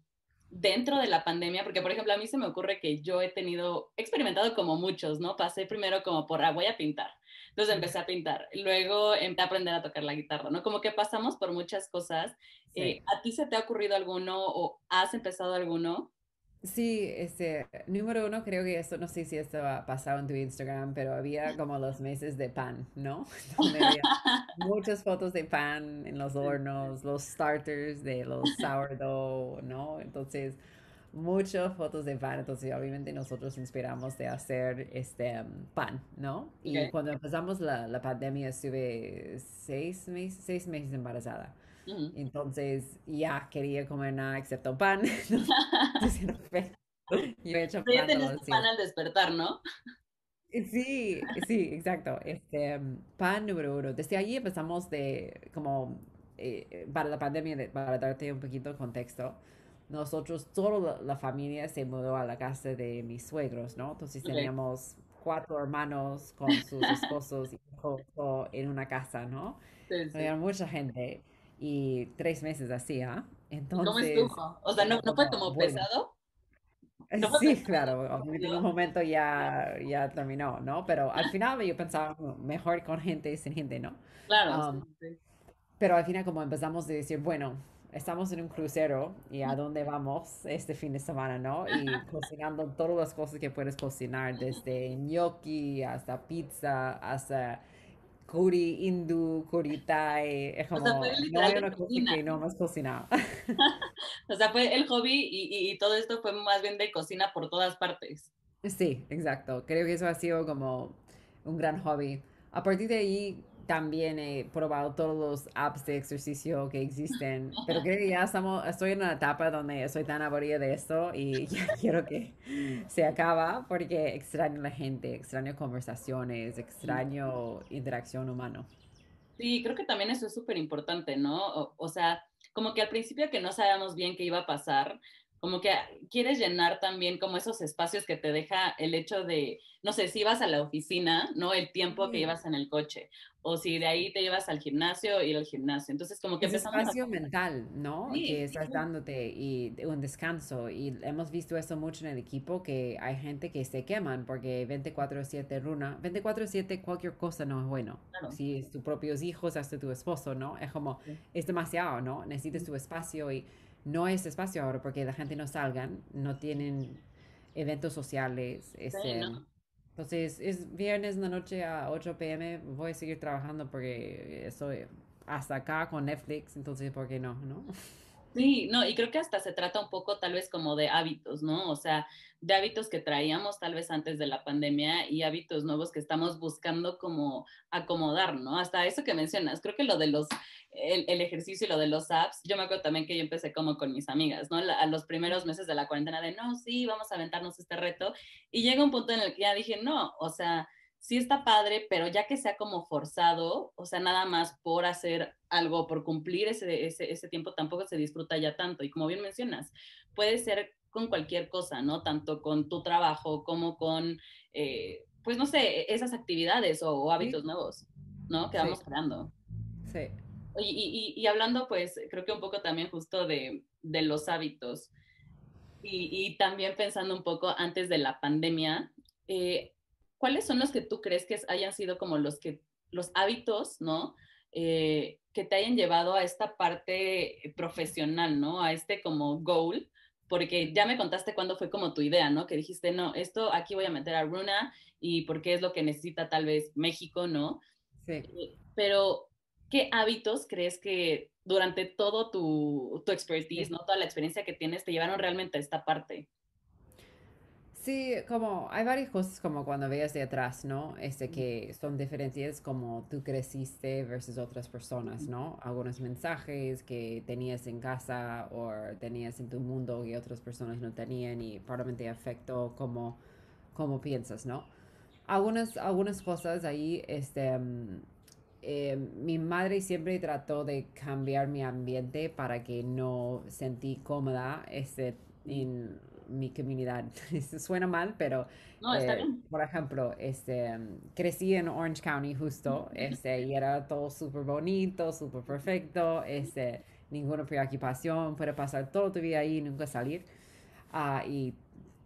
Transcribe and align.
dentro 0.50 0.98
de 0.98 1.06
la 1.06 1.24
pandemia? 1.24 1.62
Porque, 1.62 1.80
por 1.80 1.92
ejemplo, 1.92 2.12
a 2.12 2.16
mí 2.16 2.26
se 2.26 2.38
me 2.38 2.46
ocurre 2.46 2.80
que 2.80 3.02
yo 3.02 3.22
he 3.22 3.28
tenido, 3.28 3.92
experimentado 3.96 4.54
como 4.54 4.76
muchos, 4.76 5.20
¿no? 5.20 5.36
Pasé 5.36 5.66
primero 5.66 6.02
como 6.02 6.26
por, 6.26 6.44
ah, 6.44 6.50
voy 6.50 6.66
a 6.66 6.76
pintar. 6.76 7.10
Entonces 7.58 7.74
empecé 7.74 7.98
a 7.98 8.06
pintar. 8.06 8.48
Luego 8.54 9.16
empecé 9.16 9.42
a 9.42 9.46
aprender 9.46 9.74
a 9.74 9.82
tocar 9.82 10.04
la 10.04 10.14
guitarra, 10.14 10.48
¿no? 10.48 10.62
Como 10.62 10.80
que 10.80 10.92
pasamos 10.92 11.34
por 11.34 11.50
muchas 11.50 11.88
cosas. 11.88 12.36
Eh, 12.76 13.02
¿A 13.12 13.20
ti 13.20 13.32
se 13.32 13.46
te 13.46 13.56
ha 13.56 13.58
ocurrido 13.58 13.96
alguno 13.96 14.38
o 14.46 14.80
has 14.88 15.12
empezado 15.12 15.54
alguno? 15.54 16.12
Sí, 16.62 17.12
este, 17.16 17.66
número 17.88 18.26
uno, 18.26 18.44
creo 18.44 18.62
que 18.62 18.78
esto, 18.78 18.96
no 18.96 19.08
sé 19.08 19.24
si 19.24 19.36
esto 19.36 19.60
ha 19.60 19.84
pasado 19.86 20.20
en 20.20 20.28
tu 20.28 20.34
Instagram, 20.34 20.94
pero 20.94 21.14
había 21.14 21.56
como 21.56 21.80
los 21.80 21.98
meses 21.98 22.38
de 22.38 22.48
pan, 22.48 22.86
¿no? 22.94 23.26
muchas 24.58 25.02
fotos 25.02 25.32
de 25.32 25.42
pan 25.42 26.06
en 26.06 26.16
los 26.16 26.36
hornos, 26.36 27.02
los 27.02 27.24
starters 27.24 28.04
de 28.04 28.24
los 28.24 28.48
sourdough, 28.60 29.62
¿no? 29.64 30.00
Entonces, 30.00 30.54
muchas 31.12 31.74
fotos 31.74 32.04
de 32.04 32.16
pan. 32.16 32.40
Entonces, 32.40 32.74
obviamente 32.74 33.12
nosotros 33.12 33.56
inspiramos 33.58 34.16
de 34.18 34.28
hacer 34.28 34.88
este 34.92 35.44
pan, 35.74 36.02
¿no? 36.16 36.52
Y 36.62 36.90
cuando 36.90 37.12
empezamos 37.12 37.60
la, 37.60 37.86
la 37.88 38.00
pandemia 38.00 38.48
estuve 38.48 39.38
seis 39.38 40.08
meses, 40.08 40.44
seis 40.44 40.66
meses 40.66 40.92
embarazada. 40.92 41.54
Entonces 42.14 42.84
ya 43.06 43.48
quería 43.50 43.86
comer 43.86 44.12
nada 44.12 44.36
excepto 44.38 44.76
pan. 44.76 45.00
Yo 47.42 47.56
he 47.56 47.64
hecho 47.64 47.82
pan, 47.82 48.06
pan 48.46 48.64
al 48.66 48.76
despertar, 48.76 49.32
¿no? 49.32 49.62
Sí, 50.50 51.20
sí, 51.46 51.70
exacto. 51.72 52.18
Este, 52.24 52.80
pan 53.16 53.46
número 53.46 53.76
uno. 53.76 53.92
Desde 53.92 54.16
allí 54.16 54.36
empezamos 54.36 54.90
de, 54.90 55.50
como, 55.54 56.00
eh, 56.36 56.88
para 56.92 57.08
la 57.08 57.18
pandemia, 57.18 57.70
para 57.72 57.98
darte 57.98 58.32
un 58.32 58.40
poquito 58.40 58.72
de 58.72 58.78
contexto, 58.78 59.36
nosotros, 59.88 60.46
toda 60.52 61.00
la, 61.02 61.16
familia 61.16 61.68
se 61.68 61.84
mudó 61.84 62.16
a 62.16 62.24
la 62.24 62.36
casa 62.38 62.74
de 62.74 63.02
mis 63.02 63.26
suegros, 63.26 63.76
¿no? 63.76 63.92
Entonces 63.92 64.22
teníamos 64.22 64.96
cuatro 65.22 65.58
hermanos 65.58 66.34
con 66.36 66.50
sus 66.52 66.82
esposos 67.02 67.52
y 67.52 67.58
en 68.52 68.68
una 68.68 68.88
casa, 68.88 69.24
¿no? 69.24 69.58
Sí, 69.88 69.94
Había 70.14 70.36
mucha 70.36 70.68
gente 70.68 71.22
y 71.58 72.06
tres 72.16 72.42
meses 72.42 72.70
así, 72.70 73.02
¿ah? 73.02 73.24
Entonces, 73.50 73.86
¿Cómo 73.86 73.98
estuvo? 73.98 74.58
O 74.62 74.72
sea, 74.72 74.84
¿no, 74.84 75.00
no 75.02 75.14
fue 75.14 75.28
como 75.30 75.56
pesado? 75.56 76.14
sí, 77.40 77.62
claro, 77.62 78.22
en 78.26 78.54
un 78.54 78.62
momento 78.62 79.00
ya, 79.00 79.76
ya 79.86 80.10
terminó, 80.10 80.60
¿no? 80.60 80.84
Pero 80.84 81.10
al 81.12 81.30
final 81.30 81.60
yo 81.62 81.76
pensaba 81.76 82.16
mejor 82.38 82.84
con 82.84 83.00
gente 83.00 83.34
sin 83.38 83.54
gente, 83.54 83.78
¿no? 83.78 83.96
Claro. 84.26 84.70
Um, 84.70 84.84
pero 85.78 85.96
al 85.96 86.04
final 86.04 86.24
como 86.24 86.42
empezamos 86.42 86.84
a 86.86 86.92
decir, 86.92 87.18
bueno, 87.18 87.56
estamos 87.92 88.30
en 88.32 88.42
un 88.42 88.48
crucero 88.48 89.14
y 89.30 89.42
a 89.42 89.54
dónde 89.54 89.84
vamos 89.84 90.44
este 90.44 90.74
fin 90.74 90.92
de 90.92 90.98
semana, 90.98 91.38
¿no? 91.38 91.66
Y 91.68 91.86
cocinando 92.10 92.66
todas 92.76 92.96
las 92.96 93.14
cosas 93.14 93.40
que 93.40 93.50
puedes 93.50 93.76
cocinar, 93.76 94.38
desde 94.38 94.94
gnocchi 94.96 95.82
hasta 95.82 96.20
pizza, 96.26 96.92
hasta 96.98 97.62
curry 98.26 98.86
hindú, 98.86 99.46
curry 99.50 99.78
thai, 99.78 100.54
es 100.56 100.68
como, 100.68 100.86
no 100.86 101.40
hay 101.40 101.56
una 101.56 101.70
cosa 101.70 101.88
que 102.14 102.22
no 102.22 102.36
hemos 102.36 102.54
cocinado. 102.54 103.08
o 104.28 104.34
sea, 104.34 104.50
fue 104.50 104.74
el 104.74 104.86
hobby 104.86 105.28
y, 105.30 105.70
y, 105.70 105.78
todo 105.78 105.94
esto 105.94 106.20
fue 106.20 106.32
más 106.32 106.60
bien 106.60 106.76
de 106.76 106.92
cocina 106.92 107.30
por 107.32 107.48
todas 107.48 107.76
partes. 107.76 108.30
Sí, 108.64 109.06
exacto. 109.08 109.64
Creo 109.66 109.86
que 109.86 109.94
eso 109.94 110.06
ha 110.06 110.14
sido 110.14 110.44
como 110.44 110.94
un 111.44 111.56
gran 111.56 111.80
hobby. 111.82 112.22
A 112.52 112.62
partir 112.62 112.88
de 112.88 112.98
ahí, 112.98 113.44
también 113.68 114.18
he 114.18 114.46
probado 114.46 114.94
todos 114.94 115.14
los 115.14 115.50
apps 115.54 115.84
de 115.84 115.98
ejercicio 115.98 116.70
que 116.70 116.80
existen, 116.80 117.52
pero 117.66 117.80
creo 117.82 117.98
que 117.98 118.08
ya 118.08 118.24
estamos, 118.24 118.66
estoy 118.66 118.92
en 118.92 119.02
una 119.02 119.12
etapa 119.12 119.50
donde 119.50 119.84
estoy 119.84 120.04
tan 120.04 120.22
aburrida 120.22 120.58
de 120.58 120.72
esto 120.72 121.12
y 121.14 121.46
ya 121.46 121.66
quiero 121.80 122.06
que 122.06 122.32
se 122.88 123.04
acaba 123.04 123.66
porque 123.68 124.16
extraño 124.16 124.62
la 124.62 124.70
gente, 124.70 125.14
extraño 125.14 125.54
conversaciones, 125.54 126.56
extraño 126.58 127.60
interacción 127.68 128.30
humana. 128.30 128.64
Sí, 129.36 129.62
creo 129.62 129.76
que 129.76 129.84
también 129.84 130.10
eso 130.10 130.26
es 130.26 130.34
súper 130.34 130.56
importante, 130.56 131.16
¿no? 131.18 131.46
O, 131.46 131.74
o, 131.76 131.88
sea, 131.88 132.24
como 132.54 132.72
que 132.72 132.80
al 132.80 132.88
principio 132.88 133.30
que 133.30 133.40
no 133.40 133.52
sabíamos 133.52 133.94
bien 133.94 134.16
qué 134.16 134.24
iba 134.24 134.38
a 134.38 134.46
pasar, 134.46 134.98
como 135.40 135.60
que 135.60 135.70
quieres 136.10 136.38
llenar 136.38 136.80
también 136.80 137.18
como 137.18 137.36
esos 137.36 137.60
espacios 137.60 138.06
que 138.06 138.16
te 138.16 138.32
deja 138.32 138.70
el 138.78 138.94
hecho 138.94 139.24
de, 139.24 139.60
no 139.82 139.92
sé, 139.92 140.08
si 140.08 140.24
vas 140.24 140.42
a 140.42 140.46
la 140.46 140.62
oficina, 140.62 141.30
¿no? 141.36 141.54
El 141.54 141.70
tiempo 141.72 142.10
que 142.10 142.18
llevas 142.18 142.44
en 142.44 142.54
el 142.54 142.68
coche, 142.68 143.10
o 143.42 143.56
si 143.56 143.78
de 143.78 143.86
ahí 143.86 144.12
te 144.12 144.20
llevas 144.20 144.48
al 144.48 144.60
gimnasio, 144.60 145.22
ir 145.22 145.36
al 145.36 145.44
gimnasio. 145.44 145.92
Entonces, 145.92 146.20
como 146.20 146.38
que 146.38 146.46
es 146.46 146.54
espacio 146.54 147.06
mental, 147.06 147.68
¿no? 147.74 148.10
que 148.12 148.44
estás 148.44 148.68
dándote 148.70 149.28
y 149.28 149.74
un 149.84 150.00
descanso. 150.00 150.68
Y 150.68 150.98
hemos 151.02 151.30
visto 151.30 151.56
eso 151.56 151.76
mucho 151.76 152.04
en 152.04 152.12
el 152.12 152.18
equipo, 152.18 152.62
que 152.62 152.98
hay 153.00 153.16
gente 153.16 153.50
que 153.50 153.64
se 153.64 153.84
queman 153.84 154.26
porque 154.26 154.66
24/7 154.66 155.60
runa, 155.60 155.98
24/7 156.02 156.82
cualquier 156.82 157.16
cosa 157.16 157.44
no 157.44 157.60
es 157.60 157.66
bueno. 157.66 158.00
Si 158.30 158.56
es 158.56 158.70
tus 158.70 158.82
propios 158.82 159.22
hijos, 159.22 159.56
hasta 159.56 159.78
tu 159.78 159.90
esposo, 159.90 160.34
¿no? 160.34 160.58
Es 160.58 160.72
como, 160.72 161.00
es 161.32 161.46
demasiado, 161.46 162.00
¿no? 162.00 162.26
Necesitas 162.26 162.64
tu 162.64 162.74
espacio 162.74 163.30
y 163.32 163.46
no 163.88 164.08
es 164.08 164.26
espacio 164.26 164.62
ahora 164.62 164.82
porque 164.82 165.04
la 165.04 165.12
gente 165.12 165.36
no 165.36 165.46
salgan, 165.46 166.02
no 166.12 166.38
tienen 166.38 167.00
eventos 167.54 167.92
sociales. 167.92 168.74
Este, 168.78 169.22
entonces, 169.90 170.38
es 170.40 170.76
viernes 170.76 171.16
en 171.16 171.22
la 171.22 171.28
noche 171.28 171.64
a 171.64 171.90
8 171.90 172.18
pm, 172.18 172.58
voy 172.58 172.92
a 172.92 172.94
seguir 172.94 173.18
trabajando 173.18 173.70
porque 173.70 174.46
estoy 174.46 174.86
hasta 175.26 175.56
acá 175.56 175.88
con 175.90 176.04
Netflix, 176.06 176.56
entonces, 176.56 176.92
¿por 176.92 177.08
qué 177.08 177.18
no? 177.18 177.34
¿no? 177.34 177.64
Sí, 178.34 178.68
no, 178.70 178.86
y 178.86 178.94
creo 178.94 179.10
que 179.10 179.18
hasta 179.18 179.40
se 179.40 179.52
trata 179.52 179.80
un 179.80 179.90
poco 179.90 180.18
tal 180.18 180.34
vez 180.34 180.48
como 180.48 180.76
de 180.76 180.88
hábitos, 180.88 181.42
¿no? 181.42 181.68
O 181.70 181.76
sea, 181.76 182.06
de 182.40 182.54
hábitos 182.54 182.88
que 182.88 183.00
traíamos 183.00 183.58
tal 183.58 183.74
vez 183.74 183.90
antes 183.90 184.18
de 184.18 184.26
la 184.26 184.44
pandemia 184.44 185.10
y 185.10 185.22
hábitos 185.22 185.64
nuevos 185.64 185.90
que 185.90 185.98
estamos 185.98 186.38
buscando 186.38 186.98
como 186.98 187.46
acomodar, 187.70 188.36
¿no? 188.36 188.58
Hasta 188.58 188.86
eso 188.86 189.02
que 189.02 189.14
mencionas, 189.14 189.60
creo 189.60 189.74
que 189.74 189.84
lo 189.84 189.98
de 189.98 190.08
los, 190.08 190.28
el, 190.72 191.20
ejercicio 191.20 191.66
y 191.66 191.70
lo 191.70 191.78
de 191.78 191.88
los 191.88 192.10
apps, 192.10 192.40
yo 192.44 192.56
me 192.56 192.62
acuerdo 192.62 192.82
también 192.82 193.06
que 193.06 193.16
yo 193.16 193.22
empecé 193.22 193.52
como 193.52 193.76
con 193.76 193.92
mis 193.92 194.08
amigas, 194.08 194.48
¿no? 194.50 194.58
a 194.58 194.86
los 194.86 195.04
primeros 195.06 195.46
meses 195.46 195.66
de 195.66 195.74
la 195.74 195.88
cuarentena 195.88 196.20
de, 196.20 196.32
no, 196.32 196.54
sí, 196.56 196.86
vamos 196.86 197.10
a 197.10 197.16
aventarnos 197.16 197.58
este 197.58 197.76
reto. 197.76 198.14
Y 198.50 198.62
llega 198.62 198.84
un 198.84 198.90
punto 198.90 199.12
en 199.12 199.20
el 199.20 199.34
que 199.34 199.42
ya 199.42 199.54
dije, 199.54 199.80
no, 199.82 200.12
o 200.18 200.28
sea, 200.30 200.68
sí 200.98 201.16
está 201.16 201.44
padre, 201.44 201.86
pero 201.88 202.08
ya 202.08 202.26
que 202.26 202.36
sea 202.36 202.56
como 202.56 202.84
forzado, 202.84 203.72
o 203.76 203.86
sea, 203.86 204.00
nada 204.00 204.24
más 204.24 204.58
por 204.62 204.84
hacer 204.84 205.34
algo, 205.48 205.86
por 205.86 206.04
cumplir 206.04 206.48
ese, 206.48 206.86
ese, 206.86 207.28
tiempo, 207.28 207.54
tampoco 207.54 207.86
se 207.86 207.96
disfruta 207.96 208.36
ya 208.36 208.56
tanto. 208.56 208.84
Y 208.84 208.90
como 208.90 209.06
bien 209.06 209.22
mencionas, 209.22 209.72
puede 210.14 210.38
ser 210.38 210.74
con 210.90 211.08
cualquier 211.08 211.48
cosa, 211.48 211.82
¿no? 211.82 212.02
Tanto 212.02 212.42
con 212.42 212.68
tu 212.68 212.82
trabajo 212.82 213.44
como 213.44 213.76
con, 213.76 214.18
eh, 214.52 215.04
pues 215.22 215.36
no 215.36 215.46
sé, 215.46 215.92
esas 215.92 216.12
actividades 216.12 216.82
o, 216.82 217.10
hábitos 217.12 217.44
nuevos, 217.44 217.86
¿no? 218.28 218.50
Que 218.50 218.58
vamos 218.58 218.80
creando. 218.80 219.32
Sí. 219.92 220.08
Y, 220.58 221.14
y, 221.16 221.20
y, 221.20 221.26
hablando, 221.26 221.68
pues, 221.68 222.00
creo 222.10 222.24
que 222.24 222.32
un 222.32 222.40
poco 222.40 222.60
también 222.60 222.90
justo 222.90 223.26
de, 223.26 223.64
de 223.82 224.02
los 224.02 224.28
hábitos. 224.28 224.90
Y, 225.82 226.08
y, 226.10 226.36
también 226.36 226.74
pensando 226.76 227.14
un 227.14 227.22
poco 227.22 227.54
antes 227.56 227.88
de 227.88 227.98
la 227.98 228.20
pandemia, 228.20 228.92
eh, 229.28 229.72
¿cuáles 230.16 230.46
son 230.46 230.58
los 230.58 230.70
que 230.70 230.80
tú 230.80 231.00
crees 231.00 231.24
que 231.26 231.40
hayan 231.48 231.72
sido 231.72 231.98
como 231.98 232.18
los 232.18 232.40
que 232.40 232.60
los 232.90 233.10
hábitos, 233.14 233.80
¿no? 233.80 234.16
eh, 234.52 235.20
que 235.32 235.44
te 235.44 235.56
hayan 235.56 235.76
llevado 235.76 236.14
a 236.14 236.22
esta 236.22 236.56
parte 236.56 237.52
profesional, 237.56 238.40
¿no? 238.40 238.62
A 238.62 238.72
este 238.72 239.02
como 239.02 239.38
goal, 239.40 239.88
porque 240.28 240.72
ya 240.72 240.86
me 240.86 240.96
contaste 240.96 241.34
cuándo 241.34 241.56
fue 241.56 241.70
como 241.70 241.94
tu 241.94 242.02
idea, 242.02 242.30
¿no? 242.30 242.46
Que 242.46 242.56
dijiste, 242.56 242.92
no, 242.92 243.14
esto 243.14 243.52
aquí 243.52 243.74
voy 243.74 243.84
a 243.84 243.90
meter 243.90 244.14
a 244.14 244.24
Runa 244.24 244.72
y 245.00 245.22
porque 245.22 245.54
es 245.54 245.60
lo 245.60 245.72
que 245.72 245.82
necesita 245.82 246.28
tal 246.28 246.44
vez 246.44 246.72
México, 246.74 247.26
¿no? 247.26 247.60
Sí. 248.06 248.12
Eh, 248.14 248.56
pero, 248.74 249.28
¿qué 249.70 249.88
hábitos 249.92 250.46
crees 250.48 250.78
que 250.78 251.30
durante 251.44 251.84
todo 251.84 252.30
tu, 252.30 253.02
tu 253.04 253.12
expertise, 253.12 253.70
¿no? 253.70 253.78
Toda 253.78 253.96
la 253.96 254.04
experiencia 254.04 254.44
que 254.44 254.52
tienes 254.52 254.84
te 254.84 254.92
llevaron 254.92 255.18
realmente 255.18 255.58
a 255.58 255.60
esta 255.60 255.84
parte? 255.84 256.28
Sí, 257.88 258.12
como 258.26 258.68
hay 258.70 258.84
varias 258.84 259.08
cosas 259.08 259.40
como 259.40 259.64
cuando 259.64 259.88
veas 259.88 260.12
de 260.12 260.20
atrás, 260.20 260.64
¿no? 260.64 260.94
Este 261.00 261.30
que 261.30 261.72
son 261.72 261.96
diferencias 261.96 262.60
como 262.60 263.06
tú 263.08 263.22
creciste 263.22 264.04
versus 264.04 264.36
otras 264.36 264.68
personas, 264.68 265.22
¿no? 265.22 265.58
Algunos 265.62 265.98
mensajes 266.00 266.82
que 266.82 267.22
tenías 267.24 267.66
en 267.66 267.80
casa 267.80 268.48
o 268.50 268.72
tenías 269.00 269.40
en 269.40 269.48
tu 269.48 269.60
mundo 269.60 270.02
que 270.04 270.18
otras 270.18 270.40
personas 270.40 270.78
no 270.82 270.92
tenían 270.92 271.40
y 271.40 271.60
probablemente 271.60 272.10
afectó 272.10 272.74
cómo, 272.76 273.16
cómo 273.72 274.02
piensas, 274.02 274.44
¿no? 274.44 274.66
Algunas, 275.26 275.76
algunas 275.78 276.20
cosas 276.20 276.64
ahí, 276.64 277.02
este, 277.06 277.58
mm, 277.58 278.02
eh, 278.62 278.96
mi 278.96 279.38
madre 279.38 279.80
siempre 279.80 280.18
trató 280.18 280.64
de 280.64 280.88
cambiar 280.92 281.48
mi 281.48 281.62
ambiente 281.62 282.28
para 282.28 282.64
que 282.64 282.82
no 282.82 283.44
sentí 283.48 284.00
cómoda, 284.02 284.64
este, 284.70 285.16
en 285.46 285.98
mi 286.28 286.50
comunidad. 286.50 287.04
Suena 287.58 287.86
mal, 287.86 288.14
pero 288.18 288.46
no, 288.80 288.94
eh, 288.94 289.26
por 289.50 289.62
ejemplo, 289.62 290.14
este, 290.18 290.78
crecí 291.14 291.54
en 291.54 291.68
Orange 291.68 292.02
County 292.02 292.34
justo, 292.34 292.90
este, 292.94 293.42
y 293.42 293.54
era 293.54 293.86
todo 293.86 294.10
súper 294.10 294.42
bonito, 294.42 295.12
súper 295.12 295.42
perfecto, 295.42 296.22
este, 296.24 296.84
ninguna 297.10 297.44
preocupación, 297.44 298.36
puede 298.36 298.52
pasar 298.52 298.90
todo 298.90 299.12
tu 299.12 299.20
vida 299.20 299.40
ahí 299.40 299.58
y 299.58 299.60
nunca 299.62 299.86
salir. 299.86 300.24
Uh, 300.92 301.28
y 301.28 301.54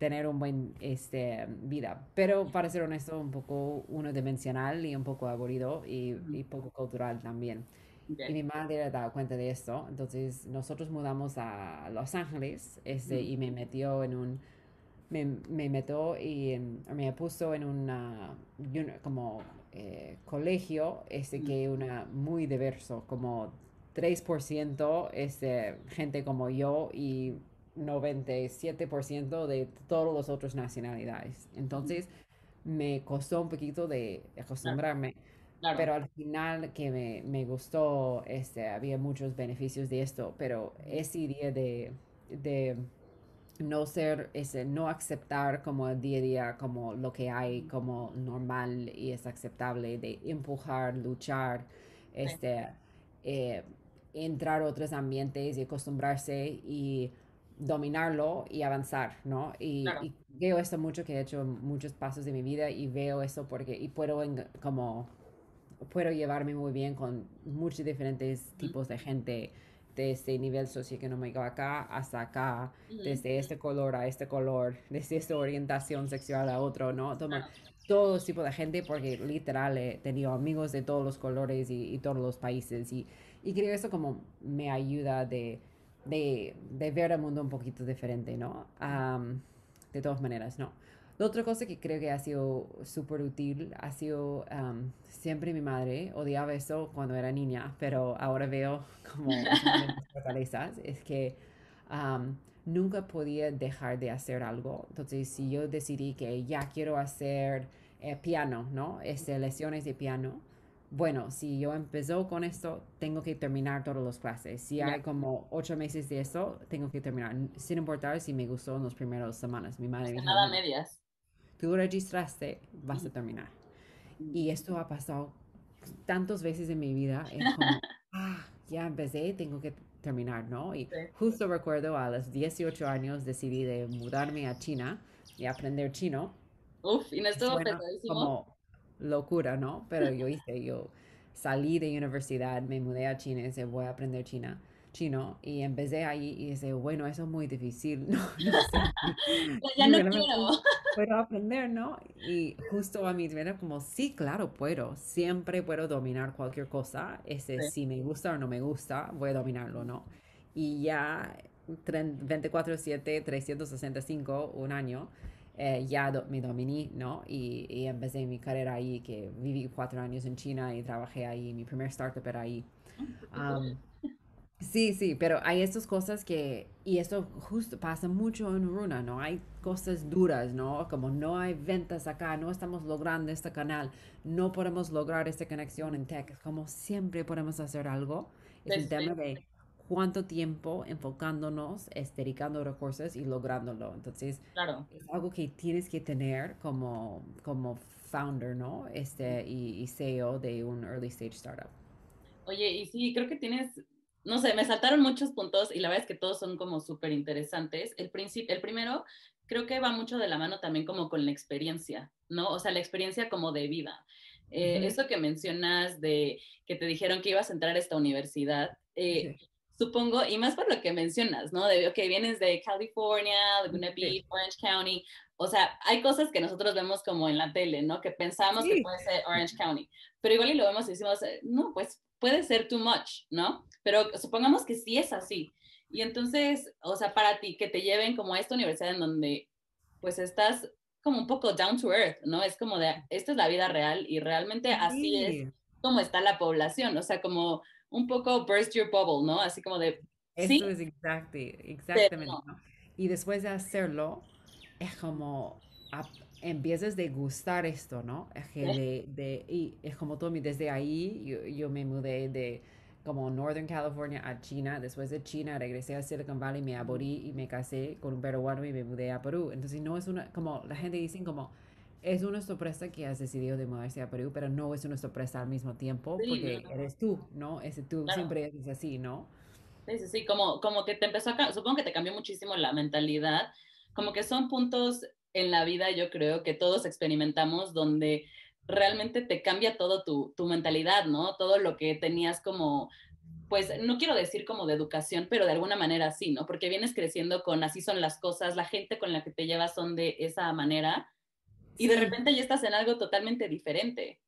tener 0.03 0.27
un 0.27 0.41
buen 0.41 0.75
este, 0.81 1.47
vida. 1.63 2.09
Pero 2.17 2.47
para 2.49 2.69
ser 2.69 2.83
honesto, 2.83 3.21
un 3.21 3.31
poco 3.31 3.85
unidimensional 3.87 4.85
y 4.85 4.97
un 4.97 5.05
poco 5.05 5.29
aburrido 5.29 5.85
y, 5.87 6.17
y 6.33 6.43
poco 6.43 6.71
cultural 6.71 7.23
también. 7.23 7.65
Y 8.09 8.33
mi 8.33 8.43
madre 8.43 8.83
ha 8.83 8.91
dado 8.91 9.13
cuenta 9.13 9.37
de 9.37 9.51
esto. 9.51 9.87
Entonces 9.89 10.45
nosotros 10.49 10.91
mudamos 10.91 11.35
a 11.39 11.89
Los 11.93 12.17
Ángeles 12.17 12.81
este, 12.85 13.21
y 13.21 13.37
me 13.37 13.53
metió 13.53 14.03
en 14.03 14.17
un... 14.17 14.41
Me, 15.09 15.25
me 15.49 15.69
metió 15.69 16.19
y 16.19 16.59
me 16.93 17.13
puso 17.13 17.55
en 17.55 17.63
una 17.63 18.35
como 19.05 19.45
eh, 19.71 20.19
colegio 20.25 21.05
este 21.11 21.45
que 21.45 21.69
una 21.69 22.07
muy 22.07 22.47
diverso, 22.47 23.05
como 23.07 23.53
3% 23.95 25.11
este, 25.13 25.77
gente 25.91 26.25
como 26.25 26.51
yo 26.51 26.91
y 26.93 27.35
97% 27.77 29.47
de 29.47 29.69
todas 29.89 30.15
las 30.15 30.29
otras 30.29 30.55
nacionalidades. 30.55 31.49
Entonces 31.57 32.09
me 32.65 33.03
costó 33.05 33.43
un 33.43 33.49
poquito 33.49 33.87
de 33.89 34.23
acostumbrarme. 34.39 35.15
Pero 35.77 35.95
al 35.95 36.09
final 36.09 36.73
que 36.73 36.91
me, 36.91 37.23
me, 37.23 37.45
gustó, 37.45 38.25
este, 38.27 38.69
había 38.69 38.99
muchos 38.99 39.37
beneficios 39.37 39.89
de 39.89 40.03
esto, 40.03 40.35
pero 40.37 40.75
esa 40.85 41.19
idea 41.19 41.53
de, 41.53 41.93
de 42.29 42.77
no 43.61 43.87
ser, 43.87 44.31
ese, 44.35 44.65
no 44.65 44.89
aceptar 44.89 45.63
como 45.63 45.89
el 45.89 46.01
día 46.01 46.19
a 46.19 46.21
día, 46.21 46.57
como 46.57 46.95
lo 46.95 47.13
que 47.13 47.31
hay, 47.31 47.63
como 47.63 48.13
normal 48.17 48.91
y 48.93 49.13
es 49.13 49.25
aceptable, 49.25 49.99
de 49.99 50.19
empujar, 50.25 50.97
luchar, 50.97 51.65
este, 52.13 52.69
eh, 53.23 53.63
entrar 54.15 54.63
a 54.63 54.67
otros 54.67 54.93
ambientes 54.93 55.57
y 55.59 55.63
acostumbrarse 55.63 56.61
y 56.65 57.13
dominarlo 57.67 58.45
y 58.51 58.63
avanzar, 58.63 59.19
¿no? 59.25 59.53
Y, 59.59 59.85
y, 60.03 60.15
veo 60.35 60.59
esto 60.59 60.79
mucho 60.79 61.05
que 61.05 61.15
he 61.15 61.21
hecho 61.21 61.45
muchos 61.45 61.93
pasos 61.93 62.25
de 62.25 62.33
mi 62.33 62.43
vida 62.43 62.71
y 62.71 62.89
veo 62.89 63.23
eso 63.23 63.47
porque, 63.49 63.77
y 63.77 63.89
puedo 63.89 64.23
como 64.61 65.09
puedo 65.91 66.11
llevarme 66.11 66.55
muy 66.55 66.73
bien 66.73 66.95
con 66.95 67.29
muchos 67.45 67.85
diferentes 67.85 68.53
tipos 68.57 68.89
de 68.89 68.99
gente, 68.99 69.53
desde 69.95 70.11
este 70.11 70.39
nivel 70.39 70.67
socioeconómico 70.69 71.41
acá 71.41 71.83
hasta 71.83 72.21
acá, 72.21 72.73
desde 72.89 73.39
este 73.39 73.59
color 73.59 73.95
a 73.95 74.07
este 74.07 74.27
color, 74.27 74.77
desde 74.89 75.17
esta 75.17 75.37
orientación 75.37 76.09
sexual 76.09 76.49
a 76.49 76.61
otro, 76.61 76.93
¿no? 76.93 77.19
Toma, 77.19 77.51
todo 77.87 78.19
tipo 78.19 78.43
de 78.43 78.53
gente, 78.53 78.83
porque 78.83 79.19
literal 79.19 79.77
he 79.77 79.99
tenido 79.99 80.33
amigos 80.33 80.73
de 80.73 80.83
todos 80.83 81.05
los 81.05 81.19
colores 81.19 81.69
y, 81.71 81.99
todos 81.99 82.17
los 82.17 82.39
países, 82.39 82.93
y, 82.93 83.07
y 83.43 83.53
creo 83.53 83.75
eso 83.75 83.91
como 83.91 84.25
me 84.41 84.71
ayuda 84.71 85.27
de, 85.27 85.61
de, 86.05 86.55
de, 86.71 86.91
ver 86.91 87.13
el 87.13 87.19
mundo 87.19 87.43
un 87.43 87.49
poquito 87.49 87.85
diferente, 87.85 88.37
¿no? 88.37 88.67
de 89.93 90.01
todas 90.01 90.23
maneras, 90.23 90.59
¿no? 90.59 90.73
La 91.19 91.27
otra 91.27 91.45
cosa 91.45 91.67
que 91.67 91.79
creo 91.79 92.01
que 92.01 92.11
ha 92.11 92.19
sido 92.19 92.67
súper 92.85 93.21
útil 93.21 93.75
ha 93.79 93.93
sido 93.93 94.47
siempre 95.09 95.53
mi 95.53 95.61
madre, 95.61 96.11
odiaba 96.15 96.55
eso 96.55 96.91
cuando 96.95 97.15
era 97.15 97.31
niña, 97.31 97.77
pero 97.79 98.17
ahora 98.19 98.47
veo 98.47 98.85
como 99.13 99.31
fortalezas, 100.13 100.79
es 100.83 101.01
que 101.01 101.37
nunca 102.65 103.07
podía 103.07 103.51
dejar 103.51 103.99
de 103.99 104.11
hacer 104.11 104.43
algo. 104.43 104.87
Entonces, 104.91 105.29
si 105.29 105.51
yo 105.51 105.69
decidí 105.69 106.15
que 106.15 106.45
ya 106.45 106.71
quiero 106.73 106.97
hacer 106.97 107.69
eh, 108.01 108.17
piano, 108.17 108.69
¿no? 108.73 109.01
Este, 109.03 109.39
lecciones 109.39 109.85
de 109.85 109.95
piano, 109.95 110.41
bueno, 110.93 111.31
si 111.31 111.59
yo 111.59 111.75
empezó 111.75 112.29
con 112.29 112.45
esto, 112.45 112.85
tengo 112.99 113.23
que 113.23 113.35
terminar 113.35 113.83
todas 113.83 114.05
las 114.05 114.19
clases. 114.19 114.63
Si 114.63 114.81
hay 114.81 115.01
como 115.01 115.49
ocho 115.51 115.77
meses 115.77 116.09
de 116.09 116.21
esto, 116.21 116.61
tengo 116.69 116.91
que 116.91 117.01
terminar, 117.01 117.35
sin 117.57 117.79
importar 117.79 118.21
si 118.21 118.33
me 118.33 118.47
gustó 118.47 118.77
en 118.77 118.85
las 118.85 118.95
primeras 118.95 119.37
semanas. 119.37 119.81
Mi 119.81 119.89
madre 119.89 120.13
dijo, 120.13 120.25
nada 120.25 120.49
medias 120.49 121.03
tú 121.63 121.77
registraste, 121.77 122.61
vas 122.83 123.07
a 123.07 123.11
terminar. 123.11 123.49
Y 124.35 124.51
esto 124.51 124.77
ha 124.79 124.89
pasado 124.89 125.33
tantas 126.07 126.43
veces 126.43 126.69
en 126.69 126.81
mi 126.81 126.93
vida. 126.93 127.25
Es 127.33 127.55
como, 127.55 127.71
ah, 128.13 128.45
ya 128.69 128.85
empecé, 128.85 129.33
tengo 129.33 129.61
que 129.61 129.73
terminar, 130.01 130.51
¿no? 130.51 130.75
Y 130.75 130.89
justo 131.15 131.47
recuerdo 131.47 131.97
a 131.97 132.11
los 132.11 132.33
18 132.33 132.89
años 132.89 133.25
decidí 133.25 133.63
de 133.63 133.87
mudarme 133.87 134.49
a 134.49 134.59
China 134.59 135.01
y 135.37 135.47
aprender 135.47 135.93
chino. 135.93 136.35
Uf, 136.83 137.13
y 137.13 137.21
no 137.21 137.29
estuvo 137.29 137.57
Como 138.09 138.57
locura, 139.03 139.57
¿no? 139.57 139.87
Pero 139.89 140.13
yo 140.13 140.29
hice, 140.29 140.63
yo 140.63 140.91
salí 141.33 141.79
de 141.79 141.97
universidad, 141.97 142.63
me 142.63 142.81
mudé 142.81 143.07
a 143.07 143.17
China 143.17 143.41
y 143.41 143.45
dije, 143.45 143.65
voy 143.65 143.85
a 143.87 143.91
aprender 143.91 144.25
china 144.25 144.61
chino 144.93 145.39
y 145.43 145.63
empecé 145.63 146.05
ahí 146.05 146.37
y 146.39 146.51
dije, 146.51 146.73
bueno, 146.75 147.07
eso 147.07 147.23
es 147.23 147.29
muy 147.29 147.47
difícil, 147.47 148.07
¿no? 148.09 148.21
ya 149.77 149.89
no 149.89 150.11
quiero. 150.11 150.51
Puedo 150.95 151.17
aprender, 151.17 151.71
¿no? 151.71 151.99
Y 152.29 152.57
justo 152.71 153.07
a 153.07 153.15
mí 153.15 153.25
era 153.25 153.57
como, 153.57 153.81
sí, 153.81 154.15
claro, 154.15 154.53
puedo, 154.53 154.95
siempre 154.97 155.63
puedo 155.63 155.89
dominar 155.89 156.35
cualquier 156.35 156.69
cosa, 156.69 157.21
ese, 157.25 157.71
si 157.71 157.87
me 157.87 158.03
gusta 158.03 158.33
o 158.33 158.39
no 158.39 158.47
me 158.47 158.61
gusta, 158.61 159.11
voy 159.15 159.31
a 159.31 159.33
dominarlo, 159.33 159.85
¿no? 159.85 160.05
Y 160.55 160.83
ya 160.83 161.35
24/7, 161.67 163.25
365, 163.25 164.53
un 164.55 164.73
año, 164.73 165.09
eh, 165.57 165.87
ya 165.87 166.11
me 166.29 166.41
dominé, 166.41 166.91
¿no? 166.95 167.23
Y, 167.27 167.67
y, 167.69 167.87
empecé 167.87 168.27
mi 168.27 168.39
carrera 168.39 168.75
ahí, 168.75 169.01
que 169.01 169.33
viví 169.37 169.69
cuatro 169.75 170.01
años 170.01 170.25
en 170.25 170.37
China 170.37 170.75
y 170.75 170.83
trabajé 170.83 171.27
ahí, 171.27 171.53
mi 171.53 171.65
primer 171.65 171.89
startup 171.89 172.27
era 172.27 172.41
ahí. 172.43 172.65
Um, 173.33 173.77
Sí, 174.63 174.95
sí, 174.95 175.17
pero 175.17 175.41
hay 175.43 175.61
estas 175.61 175.87
cosas 175.87 176.25
que, 176.25 176.69
y 176.85 176.99
esto 176.99 177.25
justo 177.41 177.81
pasa 177.81 178.07
mucho 178.07 178.55
en 178.57 178.69
Runa, 178.69 179.03
¿no? 179.03 179.21
Hay 179.21 179.41
cosas 179.61 180.09
duras, 180.09 180.55
¿no? 180.55 180.87
Como 180.89 181.11
no 181.11 181.37
hay 181.39 181.55
ventas 181.55 182.07
acá, 182.07 182.37
no 182.37 182.51
estamos 182.51 182.85
logrando 182.85 183.33
este 183.33 183.51
canal, 183.51 183.91
no 184.23 184.53
podemos 184.53 184.91
lograr 184.91 185.27
esta 185.27 185.49
conexión 185.49 185.95
en 185.97 186.07
tech, 186.07 186.41
como 186.43 186.69
siempre 186.69 187.25
podemos 187.25 187.59
hacer 187.59 187.89
algo. 187.89 188.31
Es 188.65 188.77
el 188.77 188.89
tema 188.89 189.15
de 189.15 189.45
cuánto 189.89 190.25
tiempo 190.25 190.85
enfocándonos, 190.87 191.89
dedicando 192.17 192.65
recursos 192.65 193.17
y 193.17 193.25
lográndolo. 193.25 193.95
Entonces, 193.95 194.41
claro. 194.55 194.87
es 194.95 195.09
algo 195.11 195.31
que 195.31 195.49
tienes 195.49 195.89
que 195.89 196.01
tener 196.01 196.57
como, 196.59 197.25
como 197.43 197.77
founder, 198.11 198.57
¿no? 198.57 198.87
Este, 198.93 199.45
y, 199.47 199.83
y 199.83 199.87
CEO 199.87 200.39
de 200.39 200.65
un 200.65 200.85
early 200.85 201.09
stage 201.09 201.33
startup. 201.33 201.71
Oye, 202.47 202.71
y 202.71 202.87
sí, 202.87 203.15
creo 203.15 203.29
que 203.29 203.37
tienes 203.37 203.81
no 204.25 204.39
sé, 204.39 204.55
me 204.55 204.65
saltaron 204.65 205.01
muchos 205.01 205.33
puntos 205.33 205.75
y 205.75 205.81
la 205.81 205.89
verdad 205.89 206.05
es 206.05 206.09
que 206.09 206.15
todos 206.15 206.39
son 206.39 206.57
como 206.57 206.81
súper 206.81 207.13
interesantes. 207.13 207.93
El, 207.97 208.11
el 208.49 208.61
primero 208.61 209.05
creo 209.47 209.67
que 209.67 209.81
va 209.81 209.91
mucho 209.91 210.19
de 210.19 210.29
la 210.29 210.39
mano 210.39 210.61
también 210.61 210.85
como 210.85 211.09
con 211.09 211.25
la 211.25 211.33
experiencia, 211.33 212.13
¿no? 212.29 212.49
O 212.51 212.59
sea, 212.59 212.71
la 212.71 212.79
experiencia 212.79 213.29
como 213.29 213.53
de 213.53 213.67
vida. 213.67 214.05
Eh, 214.51 214.87
eso 214.87 215.07
que 215.07 215.17
mencionas 215.17 216.01
de 216.01 216.41
que 216.67 216.77
te 216.77 216.85
dijeron 216.87 217.23
que 217.23 217.31
ibas 217.31 217.51
a 217.51 217.55
entrar 217.55 217.75
a 217.75 217.79
esta 217.79 217.97
universidad, 217.97 218.71
eh, 218.95 219.39
supongo, 219.79 220.25
y 220.25 220.39
más 220.39 220.55
por 220.55 220.73
lo 220.73 220.81
que 220.81 220.93
mencionas, 220.93 221.53
¿no? 221.53 221.67
De, 221.67 221.93
que 221.93 222.09
vienes 222.09 222.39
de 222.39 222.63
California, 222.63 223.63
Laguna 223.65 223.93
Beach, 223.97 224.25
Orange 224.29 224.59
County, 224.61 225.05
o 225.37 225.47
sea, 225.47 225.79
hay 225.85 226.03
cosas 226.03 226.31
que 226.31 226.41
nosotros 226.41 226.75
vemos 226.75 227.03
como 227.03 227.29
en 227.29 227.39
la 227.39 227.53
tele, 227.53 227.83
¿no? 227.83 228.01
Que 228.01 228.11
pensamos 228.11 228.65
que 228.65 228.81
puede 228.83 228.99
ser 229.01 229.25
Orange 229.27 229.57
County, 229.57 229.89
pero 230.21 230.35
igual 230.35 230.51
y 230.51 230.55
lo 230.55 230.67
vemos 230.67 230.87
y 230.87 230.93
decimos, 230.93 231.23
eh, 231.23 231.41
no, 231.43 231.73
pues 231.75 232.01
puede 232.19 232.43
ser 232.45 232.69
too 232.69 232.79
much, 232.79 233.25
¿no? 233.31 233.67
Pero 233.83 234.17
supongamos 234.19 234.65
que 234.65 234.77
sí 234.77 234.99
es 234.99 235.13
así. 235.13 235.55
Y 235.91 236.03
entonces, 236.03 236.73
o 236.81 236.97
sea, 236.97 237.13
para 237.13 237.41
ti, 237.41 237.57
que 237.57 237.69
te 237.69 237.83
lleven 237.83 238.17
como 238.17 238.35
a 238.35 238.39
esta 238.39 238.55
universidad 238.55 238.95
en 238.95 239.01
donde 239.01 239.49
pues 240.01 240.19
estás 240.19 240.71
como 241.03 241.19
un 241.19 241.27
poco 241.27 241.53
down 241.53 241.81
to 241.81 241.93
earth, 241.93 242.19
¿no? 242.25 242.43
Es 242.43 242.57
como 242.57 242.79
de, 242.79 243.03
esta 243.11 243.33
es 243.33 243.37
la 243.37 243.49
vida 243.49 243.69
real 243.69 244.07
y 244.09 244.21
realmente 244.21 244.73
así 244.73 245.25
es 245.25 245.53
como 245.81 245.99
está 245.99 246.21
la 246.21 246.39
población, 246.39 246.97
o 246.97 247.03
sea, 247.03 247.21
como 247.21 247.63
un 247.93 248.07
poco 248.07 248.45
burst 248.45 248.75
your 248.75 248.91
bubble, 248.91 249.25
¿no? 249.27 249.41
Así 249.41 249.63
como 249.63 249.79
de... 249.79 250.01
Eso 250.35 250.69
es 250.69 250.81
exactamente. 250.81 252.27
Y 252.97 253.09
después 253.09 253.43
de 253.43 253.51
hacerlo, 253.51 254.23
es 254.79 254.97
como 254.97 255.61
empiezas 256.41 256.97
de 256.97 257.09
gustar 257.09 257.67
esto, 257.67 258.03
¿no? 258.03 258.29
Es 258.35 258.49
que 258.49 258.65
de, 258.67 259.05
de, 259.09 259.45
y 259.49 259.77
es 259.83 259.95
como 259.97 260.19
todo, 260.19 260.31
desde 260.31 260.71
ahí 260.71 261.23
yo, 261.25 261.47
yo 261.47 261.71
me 261.71 261.85
mudé 261.85 262.29
de 262.29 262.63
como 263.05 263.31
Northern 263.31 263.67
California 263.67 264.23
a 264.25 264.41
China. 264.41 264.81
Después 264.81 265.11
de 265.11 265.23
China 265.23 265.59
regresé 265.59 265.95
a 265.95 266.03
Silicon 266.03 266.39
Valley, 266.39 266.63
me 266.63 266.77
aborí 266.77 267.27
y 267.27 267.33
me 267.33 267.49
casé 267.49 267.99
con 268.01 268.15
un 268.15 268.21
peruano 268.21 268.65
y 268.65 268.73
me 268.73 268.85
mudé 268.85 269.11
a 269.13 269.23
Perú. 269.23 269.51
Entonces 269.53 269.81
no 269.81 269.97
es 269.97 270.09
una, 270.09 270.33
como 270.33 270.63
la 270.67 270.77
gente 270.77 270.97
dice 270.97 271.23
como, 271.23 271.51
es 272.03 272.25
una 272.25 272.43
sorpresa 272.43 272.91
que 272.91 273.07
has 273.07 273.21
decidido 273.21 273.57
de 273.57 273.67
mudarse 273.67 274.03
a 274.03 274.11
Perú, 274.11 274.33
pero 274.35 274.49
no 274.49 274.75
es 274.75 274.85
una 274.85 274.97
sorpresa 274.97 275.41
al 275.41 275.49
mismo 275.49 275.75
tiempo 275.75 276.19
porque 276.19 276.65
eres 276.71 276.99
tú, 276.99 277.19
¿no? 277.33 277.61
Ese 277.61 277.83
tú 277.83 278.07
siempre 278.13 278.53
es 278.59 278.69
así, 278.69 278.99
¿no? 278.99 279.29
Sí, 279.87 279.99
sí, 279.99 280.09
sí, 280.09 280.25
como, 280.25 280.61
como 280.61 280.85
que 280.85 280.95
te 280.95 281.07
empezó 281.07 281.31
a, 281.31 281.53
supongo 281.53 281.77
que 281.77 281.83
te 281.85 281.93
cambió 281.93 282.13
muchísimo 282.13 282.57
la 282.57 282.73
mentalidad, 282.73 283.53
como 283.95 284.13
que 284.13 284.25
son 284.25 284.49
puntos 284.49 285.07
en 285.33 285.51
la 285.51 285.65
vida, 285.65 285.91
yo 285.91 286.11
creo, 286.11 286.43
que 286.43 286.55
todos 286.55 286.87
experimentamos 286.87 287.73
donde 287.73 288.27
realmente 288.67 289.23
te 289.23 289.43
cambia 289.43 289.77
todo 289.77 290.03
tu, 290.03 290.35
tu 290.37 290.47
mentalidad, 290.47 291.07
¿no? 291.07 291.37
Todo 291.37 291.59
lo 291.59 291.77
que 291.77 291.95
tenías 291.95 292.41
como, 292.41 292.91
pues 293.49 293.71
no 293.81 293.99
quiero 293.99 294.15
decir 294.15 294.45
como 294.45 294.67
de 294.67 294.75
educación, 294.75 295.29
pero 295.31 295.47
de 295.47 295.53
alguna 295.53 295.77
manera 295.77 296.11
sí, 296.11 296.33
¿no? 296.33 296.47
Porque 296.47 296.69
vienes 296.69 296.95
creciendo 296.95 297.45
con 297.45 297.63
así 297.63 297.81
son 297.81 298.01
las 298.01 298.19
cosas, 298.19 298.57
la 298.57 298.65
gente 298.65 298.99
con 298.99 299.13
la 299.13 299.23
que 299.23 299.31
te 299.31 299.47
llevas 299.47 299.75
son 299.75 299.95
de 299.95 300.17
esa 300.19 300.53
manera 300.53 301.12
y 301.83 301.89
de 301.89 301.97
repente 301.97 302.35
ya 302.35 302.43
estás 302.43 302.63
en 302.65 302.75
algo 302.75 302.99
totalmente 302.99 303.49
diferente. 303.49 304.21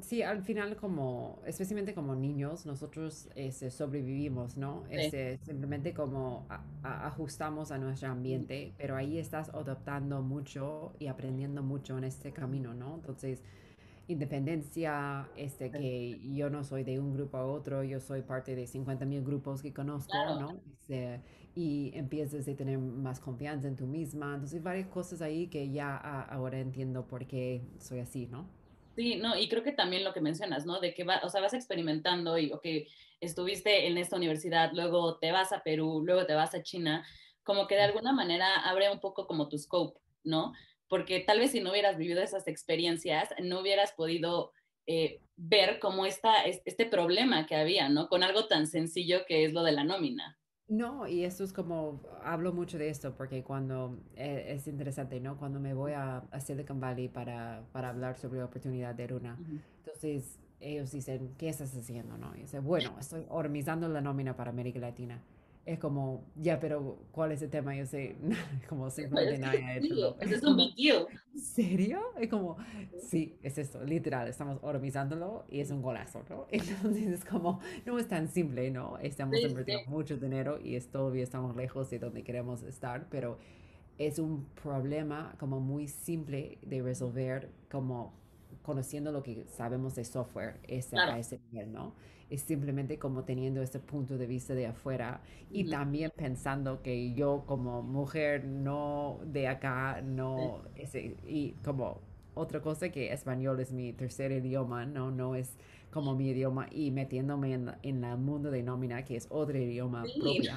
Sí, 0.00 0.22
al 0.22 0.42
final 0.42 0.76
como, 0.76 1.40
especialmente 1.46 1.94
como 1.94 2.14
niños, 2.14 2.66
nosotros 2.66 3.30
este, 3.34 3.70
sobrevivimos, 3.70 4.58
¿no? 4.58 4.84
Este, 4.90 5.38
simplemente 5.38 5.94
como 5.94 6.46
ajustamos 6.82 7.70
a 7.70 7.78
nuestro 7.78 8.10
ambiente, 8.10 8.74
pero 8.76 8.96
ahí 8.96 9.18
estás 9.18 9.48
adoptando 9.48 10.20
mucho 10.20 10.94
y 10.98 11.06
aprendiendo 11.06 11.62
mucho 11.62 11.96
en 11.96 12.04
este 12.04 12.32
camino, 12.32 12.74
¿no? 12.74 12.96
Entonces, 12.96 13.42
independencia, 14.06 15.28
este, 15.34 15.70
que 15.70 16.20
yo 16.34 16.50
no 16.50 16.62
soy 16.62 16.84
de 16.84 17.00
un 17.00 17.14
grupo 17.14 17.38
a 17.38 17.46
otro, 17.46 17.82
yo 17.82 17.98
soy 17.98 18.20
parte 18.20 18.54
de 18.54 18.66
50 18.66 19.06
mil 19.06 19.24
grupos 19.24 19.62
que 19.62 19.72
conozco, 19.72 20.14
¿no? 20.38 20.60
Este, 20.72 21.22
y 21.56 21.90
empiezas 21.94 22.46
a 22.46 22.54
tener 22.54 22.78
más 22.78 23.18
confianza 23.18 23.66
en 23.66 23.74
tú 23.74 23.86
misma. 23.86 24.34
Entonces, 24.34 24.62
varias 24.62 24.86
cosas 24.86 25.20
ahí 25.22 25.48
que 25.48 25.72
ya 25.72 25.96
ahora 25.96 26.60
entiendo 26.60 27.08
por 27.08 27.26
qué 27.26 27.62
soy 27.80 27.98
así, 27.98 28.26
¿no? 28.26 28.48
Sí, 28.94 29.16
no, 29.16 29.36
y 29.36 29.48
creo 29.48 29.64
que 29.64 29.72
también 29.72 30.04
lo 30.04 30.12
que 30.12 30.20
mencionas, 30.20 30.64
¿no? 30.64 30.78
De 30.78 30.94
que 30.94 31.02
va, 31.02 31.20
o 31.24 31.28
sea, 31.28 31.40
vas 31.40 31.54
experimentando 31.54 32.38
y, 32.38 32.52
que 32.62 32.86
estuviste 33.20 33.88
en 33.88 33.98
esta 33.98 34.16
universidad, 34.16 34.70
luego 34.72 35.18
te 35.18 35.32
vas 35.32 35.52
a 35.52 35.64
Perú, 35.64 36.02
luego 36.04 36.26
te 36.26 36.34
vas 36.34 36.54
a 36.54 36.62
China, 36.62 37.04
como 37.42 37.66
que 37.66 37.74
de 37.74 37.82
alguna 37.82 38.12
manera 38.12 38.56
abre 38.68 38.90
un 38.92 39.00
poco 39.00 39.26
como 39.26 39.48
tu 39.48 39.58
scope, 39.58 39.98
¿no? 40.22 40.52
porque 40.88 41.20
tal 41.20 41.40
vez 41.40 41.52
si 41.52 41.60
no 41.60 41.70
hubieras 41.70 41.96
vivido 41.96 42.22
esas 42.22 42.46
experiencias, 42.46 43.28
no 43.42 43.60
hubieras 43.60 43.92
podido 43.92 44.52
eh, 44.86 45.20
ver 45.36 45.78
cómo 45.80 46.06
está 46.06 46.44
este 46.44 46.86
problema 46.86 47.46
que 47.46 47.56
había, 47.56 47.88
¿no? 47.88 48.08
Con 48.08 48.22
algo 48.22 48.46
tan 48.46 48.66
sencillo 48.66 49.24
que 49.26 49.44
es 49.44 49.52
lo 49.52 49.62
de 49.62 49.72
la 49.72 49.84
nómina. 49.84 50.38
No, 50.68 51.06
y 51.06 51.24
esto 51.24 51.44
es 51.44 51.52
como, 51.52 52.00
hablo 52.24 52.52
mucho 52.52 52.76
de 52.76 52.88
esto 52.88 53.14
porque 53.14 53.44
cuando, 53.44 54.00
eh, 54.16 54.46
es 54.48 54.66
interesante, 54.66 55.20
¿no? 55.20 55.36
Cuando 55.36 55.60
me 55.60 55.74
voy 55.74 55.92
a, 55.92 56.24
Silicon 56.40 56.80
Valley 56.80 57.08
para, 57.08 57.62
para, 57.72 57.90
hablar 57.90 58.16
sobre 58.16 58.40
la 58.40 58.46
oportunidad 58.46 58.94
de 58.94 59.06
Runa, 59.06 59.38
entonces 59.78 60.40
ellos 60.58 60.90
dicen, 60.90 61.34
¿qué 61.38 61.50
estás 61.50 61.76
haciendo, 61.76 62.18
no? 62.18 62.34
Y 62.34 62.40
dice, 62.40 62.58
bueno, 62.58 62.96
estoy 62.98 63.24
organizando 63.28 63.88
la 63.88 64.00
nómina 64.00 64.34
para 64.34 64.50
América 64.50 64.80
Latina 64.80 65.22
es 65.66 65.80
como, 65.80 66.24
ya, 66.36 66.60
pero 66.60 66.96
¿cuál 67.10 67.32
es 67.32 67.42
el 67.42 67.50
tema? 67.50 67.74
Yo 67.74 67.84
sé, 67.86 68.16
como 68.68 68.88
simplemente 68.88 69.38
nada 69.38 69.76
hecho. 69.76 70.16
Es 70.20 70.42
un 70.44 70.56
big 70.56 70.76
deal. 70.76 71.06
¿Serio? 71.34 72.00
Es 72.20 72.30
como, 72.30 72.56
sí, 73.02 73.36
es 73.42 73.58
esto, 73.58 73.84
literal, 73.84 74.28
estamos 74.28 74.58
organizándolo 74.62 75.44
y 75.50 75.58
es 75.58 75.72
un 75.72 75.82
golazo, 75.82 76.24
¿no? 76.30 76.46
Entonces 76.52 77.08
es 77.08 77.24
como, 77.24 77.60
no 77.84 77.98
es 77.98 78.06
tan 78.06 78.28
simple, 78.28 78.70
¿no? 78.70 78.96
Estamos 78.98 79.40
invirtiendo 79.40 79.90
mucho 79.90 80.16
dinero 80.16 80.60
y 80.62 80.76
es, 80.76 80.88
todavía 80.88 81.24
estamos 81.24 81.56
lejos 81.56 81.90
de 81.90 81.98
donde 81.98 82.22
queremos 82.22 82.62
estar, 82.62 83.08
pero 83.10 83.38
es 83.98 84.20
un 84.20 84.46
problema 84.62 85.34
como 85.38 85.58
muy 85.58 85.88
simple 85.88 86.58
de 86.62 86.80
resolver, 86.80 87.50
como 87.68 88.14
conociendo 88.66 89.12
lo 89.12 89.22
que 89.22 89.46
sabemos 89.48 89.94
de 89.94 90.04
software 90.04 90.58
ese, 90.66 90.98
a 90.98 91.18
ese 91.18 91.40
nivel, 91.50 91.72
¿no? 91.72 91.94
es 92.30 92.42
simplemente 92.42 92.98
como 92.98 93.24
teniendo 93.24 93.62
ese 93.62 93.78
punto 93.78 94.18
de 94.18 94.26
vista 94.26 94.54
de 94.54 94.66
afuera 94.66 95.20
y 95.50 95.68
también 95.70 96.10
pensando 96.14 96.82
que 96.82 97.12
yo 97.14 97.44
como 97.46 97.82
mujer 97.82 98.44
no 98.44 99.20
de 99.24 99.46
acá, 99.48 100.02
no, 100.02 100.62
ese, 100.74 101.16
y 101.26 101.52
como 101.64 102.00
otra 102.34 102.60
cosa 102.60 102.88
que 102.90 103.12
español 103.12 103.60
es 103.60 103.72
mi 103.72 103.92
tercer 103.92 104.32
idioma, 104.32 104.84
no, 104.86 105.10
no 105.10 105.36
es 105.36 105.52
como 105.90 106.16
mi 106.16 106.30
idioma 106.30 106.66
y 106.70 106.90
metiéndome 106.90 107.54
en, 107.54 107.72
en 107.82 108.04
el 108.04 108.18
mundo 108.18 108.50
de 108.50 108.62
nómina, 108.62 109.04
que 109.04 109.16
es 109.16 109.26
otro 109.30 109.56
idioma 109.56 110.02
propio. 110.02 110.52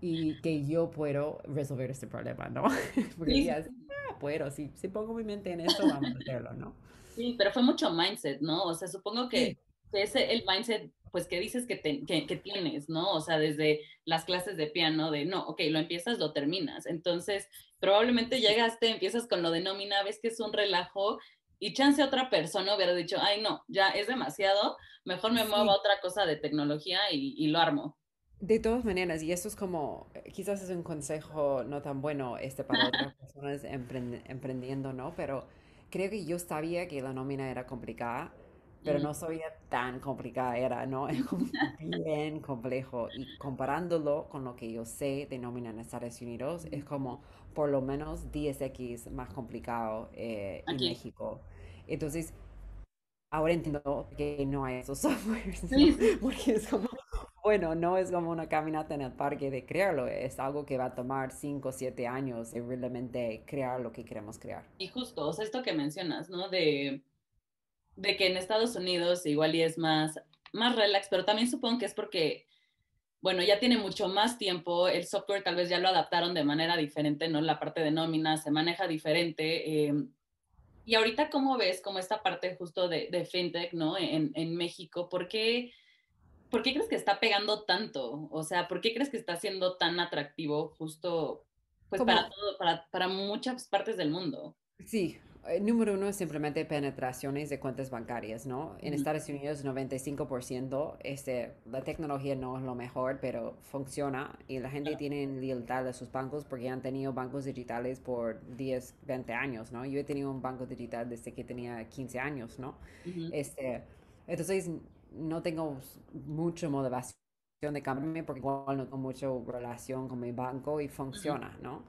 Y 0.00 0.40
que 0.40 0.64
yo 0.64 0.90
puedo 0.90 1.40
resolver 1.48 1.90
este 1.90 2.06
problema, 2.06 2.48
¿no? 2.48 2.62
Porque 3.18 3.42
ya, 3.42 3.64
ah, 4.08 4.18
puedo, 4.20 4.48
si, 4.52 4.70
si 4.76 4.86
pongo 4.86 5.14
mi 5.14 5.24
mente 5.24 5.50
en 5.50 5.60
esto, 5.60 5.82
vamos 5.88 6.14
a 6.14 6.18
hacerlo, 6.18 6.52
¿no? 6.52 6.74
Sí, 7.14 7.34
pero 7.38 7.52
fue 7.52 7.62
mucho 7.62 7.90
mindset, 7.90 8.40
¿no? 8.40 8.62
O 8.64 8.74
sea, 8.74 8.88
supongo 8.88 9.28
que 9.28 9.58
es 9.92 10.14
el 10.16 10.44
mindset, 10.46 10.90
pues, 11.12 11.28
que 11.28 11.38
dices 11.38 11.66
que, 11.66 11.80
que, 11.80 12.36
tienes, 12.36 12.88
¿no? 12.88 13.12
O 13.12 13.20
sea, 13.20 13.38
desde 13.38 13.80
las 14.04 14.24
clases 14.24 14.56
de 14.56 14.66
piano, 14.66 15.10
de 15.12 15.24
no, 15.24 15.46
ok, 15.46 15.60
lo 15.68 15.78
empiezas, 15.78 16.18
lo 16.18 16.32
terminas. 16.32 16.86
Entonces, 16.86 17.48
probablemente 17.78 18.40
llegaste, 18.40 18.88
empiezas 18.88 19.28
con 19.28 19.42
lo 19.42 19.52
de 19.52 19.60
nómina, 19.60 20.02
ves 20.02 20.18
que 20.20 20.28
es 20.28 20.40
un 20.40 20.52
relajo 20.52 21.18
y 21.60 21.72
chance 21.72 22.02
otra 22.02 22.30
persona 22.30 22.74
hubiera 22.74 22.94
dicho, 22.94 23.16
ay, 23.20 23.40
no, 23.40 23.62
ya 23.68 23.90
es 23.90 24.08
demasiado, 24.08 24.76
mejor 25.04 25.32
me 25.32 25.44
muevo 25.44 25.70
a 25.70 25.76
otra 25.76 26.00
cosa 26.02 26.26
de 26.26 26.36
tecnología 26.36 26.98
y, 27.12 27.46
lo 27.46 27.60
armo. 27.60 27.96
De 28.40 28.58
todas 28.58 28.84
maneras, 28.84 29.22
y 29.22 29.32
esto 29.32 29.48
es 29.48 29.56
como, 29.56 30.08
quizás 30.32 30.62
es 30.62 30.70
un 30.70 30.82
consejo 30.82 31.62
no 31.64 31.80
tan 31.80 32.02
bueno 32.02 32.36
este 32.38 32.64
para 32.64 32.88
otras 32.88 33.14
personas 33.20 33.62
emprendiendo, 33.64 34.92
¿no? 34.92 35.14
Pero 35.16 35.46
creo 35.94 36.10
que 36.10 36.24
yo 36.24 36.40
sabía 36.40 36.88
que 36.88 37.00
la 37.00 37.12
nómina 37.12 37.48
era 37.48 37.66
complicada 37.66 38.34
pero 38.82 38.98
no 38.98 39.14
sabía 39.14 39.46
tan 39.70 39.98
complicada 39.98 40.58
era, 40.58 40.86
¿no? 40.86 41.08
Es 41.80 42.04
bien 42.04 42.40
complejo. 42.40 43.08
Y 43.16 43.38
comparándolo 43.38 44.28
con 44.28 44.44
lo 44.44 44.56
que 44.56 44.70
yo 44.70 44.84
sé 44.84 45.26
de 45.30 45.38
nómina 45.38 45.70
en 45.70 45.78
Estados 45.78 46.20
Unidos, 46.20 46.66
es 46.70 46.84
como 46.84 47.22
por 47.54 47.70
lo 47.70 47.80
menos 47.80 48.30
10x 48.30 49.10
más 49.10 49.32
complicado 49.32 50.10
eh, 50.12 50.64
en 50.66 50.76
México. 50.76 51.40
Entonces, 51.86 52.34
ahora 53.30 53.54
entiendo 53.54 54.08
que 54.18 54.44
no 54.44 54.64
hay 54.64 54.80
esos 54.80 54.98
softwares, 55.06 55.62
porque 56.20 56.52
es 56.52 56.68
como, 56.68 56.90
bueno, 57.44 57.74
no 57.74 57.98
es 57.98 58.10
como 58.10 58.30
una 58.30 58.48
caminata 58.48 58.94
en 58.94 59.02
el 59.02 59.12
parque 59.12 59.50
de 59.50 59.64
crearlo, 59.64 60.08
es 60.08 60.40
algo 60.40 60.66
que 60.66 60.78
va 60.78 60.86
a 60.86 60.94
tomar 60.94 61.30
5 61.30 61.68
o 61.68 61.72
7 61.72 62.06
años 62.08 62.52
de 62.52 62.62
realmente 62.62 63.44
crear 63.46 63.80
lo 63.80 63.92
que 63.92 64.04
queremos 64.04 64.38
crear. 64.38 64.64
Y 64.78 64.88
justo, 64.88 65.28
o 65.28 65.32
sea, 65.32 65.44
esto 65.44 65.62
que 65.62 65.72
mencionas, 65.72 66.30
¿no? 66.30 66.48
De 66.48 67.02
de 67.96 68.16
que 68.16 68.26
en 68.26 68.36
Estados 68.36 68.76
Unidos 68.76 69.24
igual 69.26 69.54
es 69.54 69.78
más, 69.78 70.20
más 70.52 70.76
relax, 70.76 71.08
pero 71.08 71.24
también 71.24 71.50
supongo 71.50 71.78
que 71.78 71.86
es 71.86 71.94
porque, 71.94 72.46
bueno, 73.20 73.42
ya 73.42 73.58
tiene 73.58 73.78
mucho 73.78 74.08
más 74.08 74.38
tiempo, 74.38 74.88
el 74.88 75.06
software 75.06 75.42
tal 75.42 75.56
vez 75.56 75.68
ya 75.68 75.78
lo 75.78 75.88
adaptaron 75.88 76.34
de 76.34 76.44
manera 76.44 76.76
diferente, 76.76 77.28
¿no? 77.28 77.40
La 77.40 77.58
parte 77.58 77.80
de 77.80 77.90
nómina 77.90 78.36
se 78.36 78.50
maneja 78.50 78.88
diferente. 78.88 79.86
Eh, 79.86 79.94
y 80.84 80.94
ahorita, 80.96 81.30
¿cómo 81.30 81.56
ves 81.56 81.80
como 81.80 81.98
esta 81.98 82.22
parte 82.22 82.56
justo 82.56 82.88
de, 82.88 83.08
de 83.10 83.24
fintech, 83.24 83.72
¿no? 83.72 83.96
En, 83.96 84.32
en 84.34 84.56
México, 84.56 85.08
¿por 85.08 85.28
qué, 85.28 85.72
¿por 86.50 86.62
qué 86.62 86.72
crees 86.72 86.88
que 86.88 86.96
está 86.96 87.20
pegando 87.20 87.62
tanto? 87.62 88.28
O 88.30 88.42
sea, 88.42 88.68
¿por 88.68 88.80
qué 88.80 88.94
crees 88.94 89.10
que 89.10 89.16
está 89.16 89.36
siendo 89.36 89.76
tan 89.76 90.00
atractivo 90.00 90.74
justo, 90.78 91.44
pues 91.88 92.02
para 92.02 92.28
todo, 92.30 92.58
para, 92.58 92.86
para 92.90 93.08
muchas 93.08 93.66
partes 93.66 93.96
del 93.96 94.10
mundo? 94.10 94.54
Sí, 94.84 95.18
eh, 95.48 95.60
número 95.60 95.94
uno 95.94 96.08
es 96.08 96.16
simplemente 96.16 96.64
penetraciones 96.64 97.50
de 97.50 97.60
cuentas 97.60 97.90
bancarias, 97.90 98.46
¿no? 98.46 98.76
En 98.80 98.94
Estados 98.94 99.28
Unidos 99.28 99.64
95%, 99.64 100.96
este, 101.00 101.52
la 101.70 101.82
tecnología 101.82 102.34
no 102.34 102.56
es 102.56 102.64
lo 102.64 102.74
mejor, 102.74 103.18
pero 103.20 103.56
funciona 103.70 104.38
y 104.48 104.58
la 104.58 104.70
gente 104.70 104.96
tiene 104.96 105.26
lealtad 105.26 105.86
a 105.86 105.92
sus 105.92 106.10
bancos 106.10 106.44
porque 106.44 106.68
han 106.70 106.80
tenido 106.80 107.12
bancos 107.12 107.44
digitales 107.44 108.00
por 108.00 108.40
10, 108.56 108.94
20 109.06 109.32
años, 109.34 109.70
¿no? 109.70 109.84
Yo 109.84 110.00
he 110.00 110.04
tenido 110.04 110.30
un 110.30 110.40
banco 110.40 110.66
digital 110.66 111.10
desde 111.10 111.32
que 111.32 111.44
tenía 111.44 111.88
15 111.88 112.18
años, 112.18 112.58
¿no? 112.58 112.76
este, 113.32 113.82
entonces, 114.26 114.70
no 115.14 115.42
tengo 115.42 115.78
mucha 116.26 116.68
motivación 116.68 117.14
de 117.72 117.82
cambiarme 117.82 118.22
porque 118.24 118.40
igual 118.40 118.76
no 118.76 118.84
tengo 118.84 118.98
mucha 118.98 119.28
relación 119.46 120.08
con 120.08 120.20
mi 120.20 120.32
banco 120.32 120.80
y 120.80 120.88
funciona, 120.88 121.56
¿no? 121.62 121.82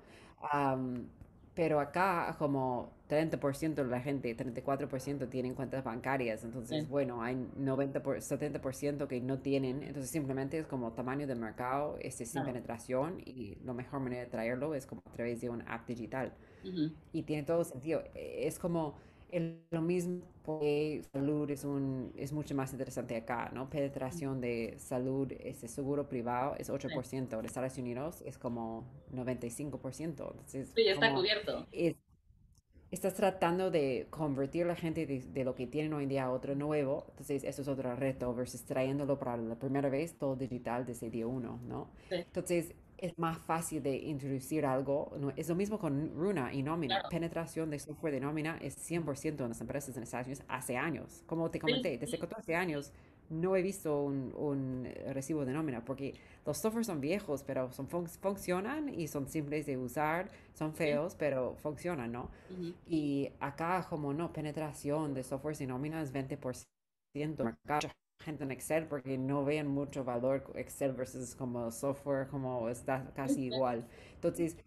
pero 1.56 1.80
acá 1.80 2.36
como 2.38 2.92
30% 3.10 3.76
de 3.76 3.86
la 3.86 4.02
gente, 4.02 4.36
34% 4.36 5.30
tienen 5.30 5.56
cuentas 5.56 5.84
bancarias, 5.84 6.44
entonces 6.44 6.88
bueno, 6.90 7.24
hay 7.24 7.36
90 7.56 8.04
por, 8.04 8.18
70% 8.18 9.08
que 9.08 9.22
no 9.22 9.40
tienen, 9.40 9.82
entonces 9.84 10.12
simplemente 10.12 10.60
es 10.60 10.68
como 10.68 10.92
tamaño 10.92 11.26
de 11.26 11.36
mercado, 11.36 11.98
este 12.02 12.26
sin 12.26 12.44
penetración 12.44 13.22
y 13.26 13.58
la 13.64 13.74
mejor 13.74 14.02
manera 14.02 14.24
de 14.24 14.30
traerlo 14.30 14.76
es 14.76 14.86
como 14.86 15.02
a 15.06 15.12
través 15.14 15.40
de 15.42 15.50
un 15.50 15.62
app 15.68 15.88
digital. 15.88 16.34
Y 17.14 17.24
tiene 17.24 17.44
todo 17.44 17.64
sentido, 17.64 18.04
e, 18.16 18.48
es 18.48 18.58
como 18.58 18.96
lo 19.72 19.82
mismo 19.82 20.22
porque 20.46 21.02
salud 21.12 21.50
es, 21.50 21.64
un, 21.64 22.14
es 22.16 22.32
mucho 22.32 22.54
más 22.54 22.72
interesante 22.72 23.16
acá, 23.16 23.50
¿no? 23.54 23.70
Penetración 23.70 24.40
de 24.40 24.76
salud, 24.78 25.32
ese 25.40 25.68
seguro 25.68 26.08
privado 26.08 26.56
es 26.58 26.70
8%, 26.70 27.40
en 27.40 27.46
Estados 27.46 27.78
Unidos 27.78 28.22
es 28.26 28.38
como 28.38 28.88
95%. 29.12 30.04
Entonces, 30.04 30.72
sí, 30.76 30.86
ya 30.86 30.94
está 30.94 31.14
cubierto. 31.14 31.68
estás 32.92 33.16
tratando 33.16 33.72
de 33.72 34.06
convertir 34.12 34.66
a 34.66 34.68
la 34.68 34.76
gente 34.76 35.08
de, 35.08 35.44
lo 35.44 35.56
que 35.56 35.66
tienen 35.66 35.94
hoy 35.94 36.04
en 36.04 36.10
día 36.10 36.26
a 36.26 36.32
otro 36.32 36.54
nuevo, 36.54 37.08
entonces 37.10 37.44
eso 37.44 37.64
es 37.64 37.68
otro 37.68 37.96
reto 37.96 38.34
versus 38.36 38.64
trayéndolo 38.66 39.18
para 39.18 39.38
la 39.38 39.56
primera 39.56 39.90
vez 39.90 40.18
todo 40.18 40.36
digital 40.36 40.86
desde 40.86 41.10
día 41.10 41.26
uno, 41.26 41.60
¿no? 41.68 41.90
Entonces, 42.12 42.76
es 42.98 43.18
más 43.18 43.38
fácil 43.38 43.82
de 43.84 43.96
introducir 43.96 44.66
algo. 44.66 45.12
es 45.36 45.50
lo 45.50 45.56
mismo 45.56 45.80
con 45.80 46.12
Runa 46.16 46.54
y 46.54 46.64
nómina. 46.64 47.04
Penetración 47.10 47.70
de 47.70 47.80
software 47.80 48.14
de 48.14 48.20
nómina 48.20 48.58
es 48.62 48.78
100% 48.90 49.42
en 49.42 49.50
las 49.50 49.62
empresas 49.62 49.96
en 49.98 50.04
Estados 50.04 50.28
Unidos 50.28 50.46
hace 50.48 50.78
años. 50.78 51.24
Como 51.26 51.50
te 51.52 51.60
comenté, 51.60 51.98
desde 51.98 52.18
14 52.18 52.56
años 52.56 52.92
no 53.30 53.56
he 53.56 53.62
visto 53.62 54.04
un, 54.04 54.88
recibo 55.08 55.46
de 55.46 55.54
nómina 55.54 55.84
porque 55.84 56.14
los 56.46 56.58
softwares 56.58 56.88
son 56.88 57.02
viejos, 57.02 57.44
pero 57.44 57.72
son 57.72 57.88
funcionan 57.88 58.90
y 58.90 59.08
son 59.08 59.28
simples 59.28 59.66
de 59.66 59.78
usar, 59.78 60.30
son 60.54 60.74
feos, 60.74 61.16
pero 61.16 61.56
funcionan, 61.56 62.12
¿no? 62.12 62.30
Y 62.88 63.32
acá 63.40 63.86
como 63.90 64.14
no, 64.14 64.32
penetración 64.32 65.14
de 65.14 65.24
software 65.24 65.58
de 65.58 65.68
nómina 65.68 66.02
es 66.02 66.14
20% 66.14 67.58
gente 68.20 68.44
en 68.44 68.52
Excel 68.52 68.88
porque 68.88 69.18
no 69.18 69.46
ven 69.46 69.68
mucho 69.68 70.04
valor 70.04 70.52
Excel 70.56 70.94
versus 70.94 71.36
como 71.36 71.72
software, 71.72 72.28
como 72.28 72.70
está 72.70 73.12
casi 73.16 73.46
igual. 73.46 73.88
Entonces, 74.16 74.58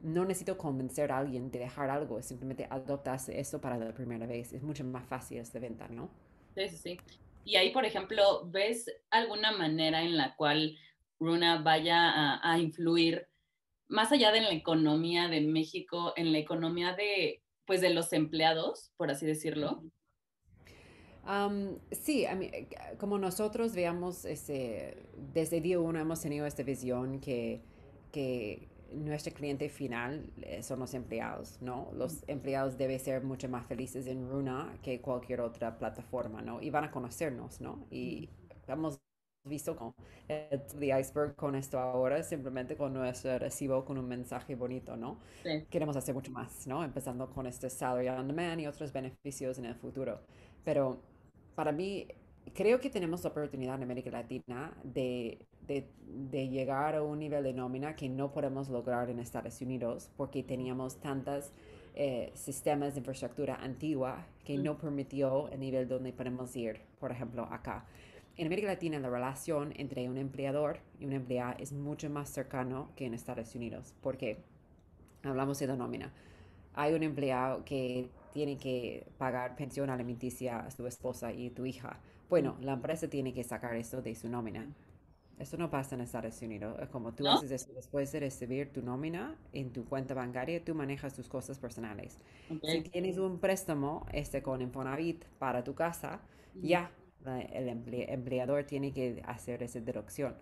no 0.00 0.24
necesito 0.24 0.58
convencer 0.58 1.12
a 1.12 1.18
alguien 1.18 1.50
de 1.50 1.60
dejar 1.60 1.90
algo, 1.90 2.20
simplemente 2.22 2.66
adoptas 2.70 3.28
eso 3.28 3.60
para 3.60 3.78
la 3.78 3.94
primera 3.94 4.26
vez. 4.26 4.52
Es 4.52 4.62
mucho 4.62 4.84
más 4.84 5.06
fácil 5.06 5.38
esta 5.38 5.58
venta, 5.58 5.88
¿no? 5.88 6.10
Sí, 6.54 6.68
sí, 6.68 6.76
sí. 6.76 7.00
Y 7.44 7.56
ahí, 7.56 7.72
por 7.72 7.84
ejemplo, 7.84 8.48
¿ves 8.50 8.86
alguna 9.10 9.52
manera 9.52 10.02
en 10.02 10.16
la 10.16 10.34
cual 10.36 10.76
Runa 11.18 11.62
vaya 11.62 12.10
a, 12.10 12.52
a 12.52 12.58
influir 12.58 13.26
más 13.88 14.12
allá 14.12 14.32
de 14.32 14.40
la 14.40 14.52
economía 14.52 15.28
de 15.28 15.40
México, 15.42 16.12
en 16.16 16.32
la 16.32 16.38
economía 16.38 16.94
de, 16.94 17.42
pues, 17.66 17.80
de 17.80 17.90
los 17.90 18.12
empleados, 18.12 18.92
por 18.96 19.10
así 19.10 19.26
decirlo? 19.26 19.84
Sí, 21.90 22.24
eh, 22.24 22.68
como 22.98 23.18
nosotros 23.18 23.74
veamos, 23.74 24.24
este, 24.24 24.96
desde 25.32 25.60
día 25.60 25.80
uno 25.80 25.98
hemos 25.98 26.20
tenido 26.20 26.46
esta 26.46 26.62
visión 26.62 27.20
que, 27.20 27.62
que 28.12 28.68
nuestro 28.92 29.32
cliente 29.32 29.68
final 29.68 30.30
eh, 30.42 30.62
son 30.62 30.80
los 30.80 30.94
empleados, 30.94 31.58
¿no? 31.60 31.90
Los 31.94 32.24
empleados 32.28 32.78
deben 32.78 33.00
ser 33.00 33.22
mucho 33.24 33.48
más 33.48 33.66
felices 33.66 34.06
en 34.06 34.28
Runa 34.28 34.78
que 34.82 35.00
cualquier 35.00 35.40
otra 35.40 35.78
plataforma, 35.78 36.42
¿no? 36.42 36.60
Y 36.60 36.70
van 36.70 36.84
a 36.84 36.90
conocernos, 36.90 37.60
¿no? 37.60 37.86
Y 37.90 38.28
hemos 38.68 39.00
visto 39.44 39.76
con 39.76 39.94
el 40.28 40.62
iceberg 41.00 41.36
con 41.36 41.54
esto 41.54 41.78
ahora, 41.78 42.22
simplemente 42.22 42.76
con 42.76 42.94
nuestro 42.94 43.38
recibo 43.38 43.84
con 43.84 43.98
un 43.98 44.08
mensaje 44.08 44.54
bonito, 44.54 44.96
¿no? 44.96 45.18
Queremos 45.70 45.96
hacer 45.96 46.14
mucho 46.14 46.30
más, 46.30 46.66
¿no? 46.66 46.82
Empezando 46.84 47.28
con 47.30 47.46
este 47.46 47.68
salary 47.68 48.08
on 48.08 48.28
demand 48.28 48.60
y 48.60 48.66
otros 48.66 48.92
beneficios 48.92 49.58
en 49.58 49.66
el 49.66 49.74
futuro. 49.74 50.20
Pero 50.64 51.00
para 51.54 51.72
mí, 51.72 52.06
creo 52.52 52.80
que 52.80 52.90
tenemos 52.90 53.24
la 53.24 53.30
oportunidad 53.30 53.76
en 53.76 53.82
América 53.84 54.10
Latina 54.10 54.72
de, 54.82 55.38
llegar 56.30 56.94
a 56.94 57.02
un 57.02 57.18
nivel 57.18 57.42
de 57.42 57.52
nómina 57.52 57.96
que 57.96 58.08
no 58.08 58.32
podemos 58.32 58.68
lograr 58.68 59.08
en 59.10 59.18
Estados 59.18 59.60
Unidos 59.60 60.10
porque 60.16 60.42
teníamos 60.42 61.00
tantos 61.00 61.52
eh, 61.94 62.32
sistemas 62.34 62.94
de 62.94 63.00
infraestructura 63.00 63.56
antigua 63.56 64.26
que 64.44 64.58
no 64.58 64.76
permitió 64.76 65.48
el 65.48 65.60
nivel 65.60 65.88
donde 65.88 66.12
podemos 66.12 66.54
ir, 66.56 66.80
por 66.98 67.10
ejemplo, 67.12 67.44
acá. 67.50 67.86
En 68.36 68.46
América 68.46 68.68
Latina 68.68 68.98
la 68.98 69.08
relación 69.08 69.72
entre 69.76 70.08
un 70.08 70.18
empleador 70.18 70.80
y 70.98 71.06
un 71.06 71.12
empleado 71.12 71.54
es 71.58 71.72
mucho 71.72 72.10
más 72.10 72.28
cercano 72.28 72.90
que 72.96 73.06
en 73.06 73.14
Estados 73.14 73.54
Unidos 73.54 73.94
porque 74.02 74.38
hablamos 75.22 75.58
de 75.60 75.68
la 75.68 75.76
nómina. 75.76 76.12
Hay 76.74 76.94
un 76.94 77.04
empleado 77.04 77.64
que 77.64 78.10
tiene 78.34 78.58
que 78.58 79.06
pagar 79.16 79.56
pensión 79.56 79.88
alimenticia 79.88 80.58
a 80.58 80.70
su 80.70 80.86
esposa 80.86 81.32
y 81.32 81.50
tu 81.50 81.64
hija. 81.64 82.00
Bueno, 82.28 82.56
la 82.60 82.72
empresa 82.72 83.08
tiene 83.08 83.32
que 83.32 83.44
sacar 83.44 83.76
eso 83.76 84.02
de 84.02 84.14
su 84.14 84.28
nómina. 84.28 84.66
Eso 85.38 85.56
no 85.56 85.70
pasa 85.70 85.94
en 85.94 86.00
Estados 86.00 86.42
Unidos. 86.42 86.76
Es 86.80 86.88
como 86.88 87.12
tú 87.12 87.26
haces 87.28 87.50
eso 87.50 87.72
después 87.72 88.10
de 88.12 88.20
recibir 88.20 88.72
tu 88.72 88.82
nómina 88.82 89.36
en 89.52 89.72
tu 89.72 89.84
cuenta 89.84 90.14
bancaria, 90.14 90.64
tú 90.64 90.74
manejas 90.74 91.14
tus 91.14 91.28
cosas 91.28 91.58
personales. 91.58 92.18
Si 92.62 92.82
tienes 92.82 93.18
un 93.18 93.38
préstamo 93.38 94.04
este, 94.12 94.42
con 94.42 94.60
Infonavit 94.60 95.24
para 95.38 95.62
tu 95.62 95.74
casa, 95.74 96.20
ya 96.60 96.90
el 97.52 97.68
empleador 97.68 98.64
tiene 98.64 98.92
que 98.92 99.22
hacer 99.26 99.62
esa 99.62 99.80
deducción. 99.80 100.34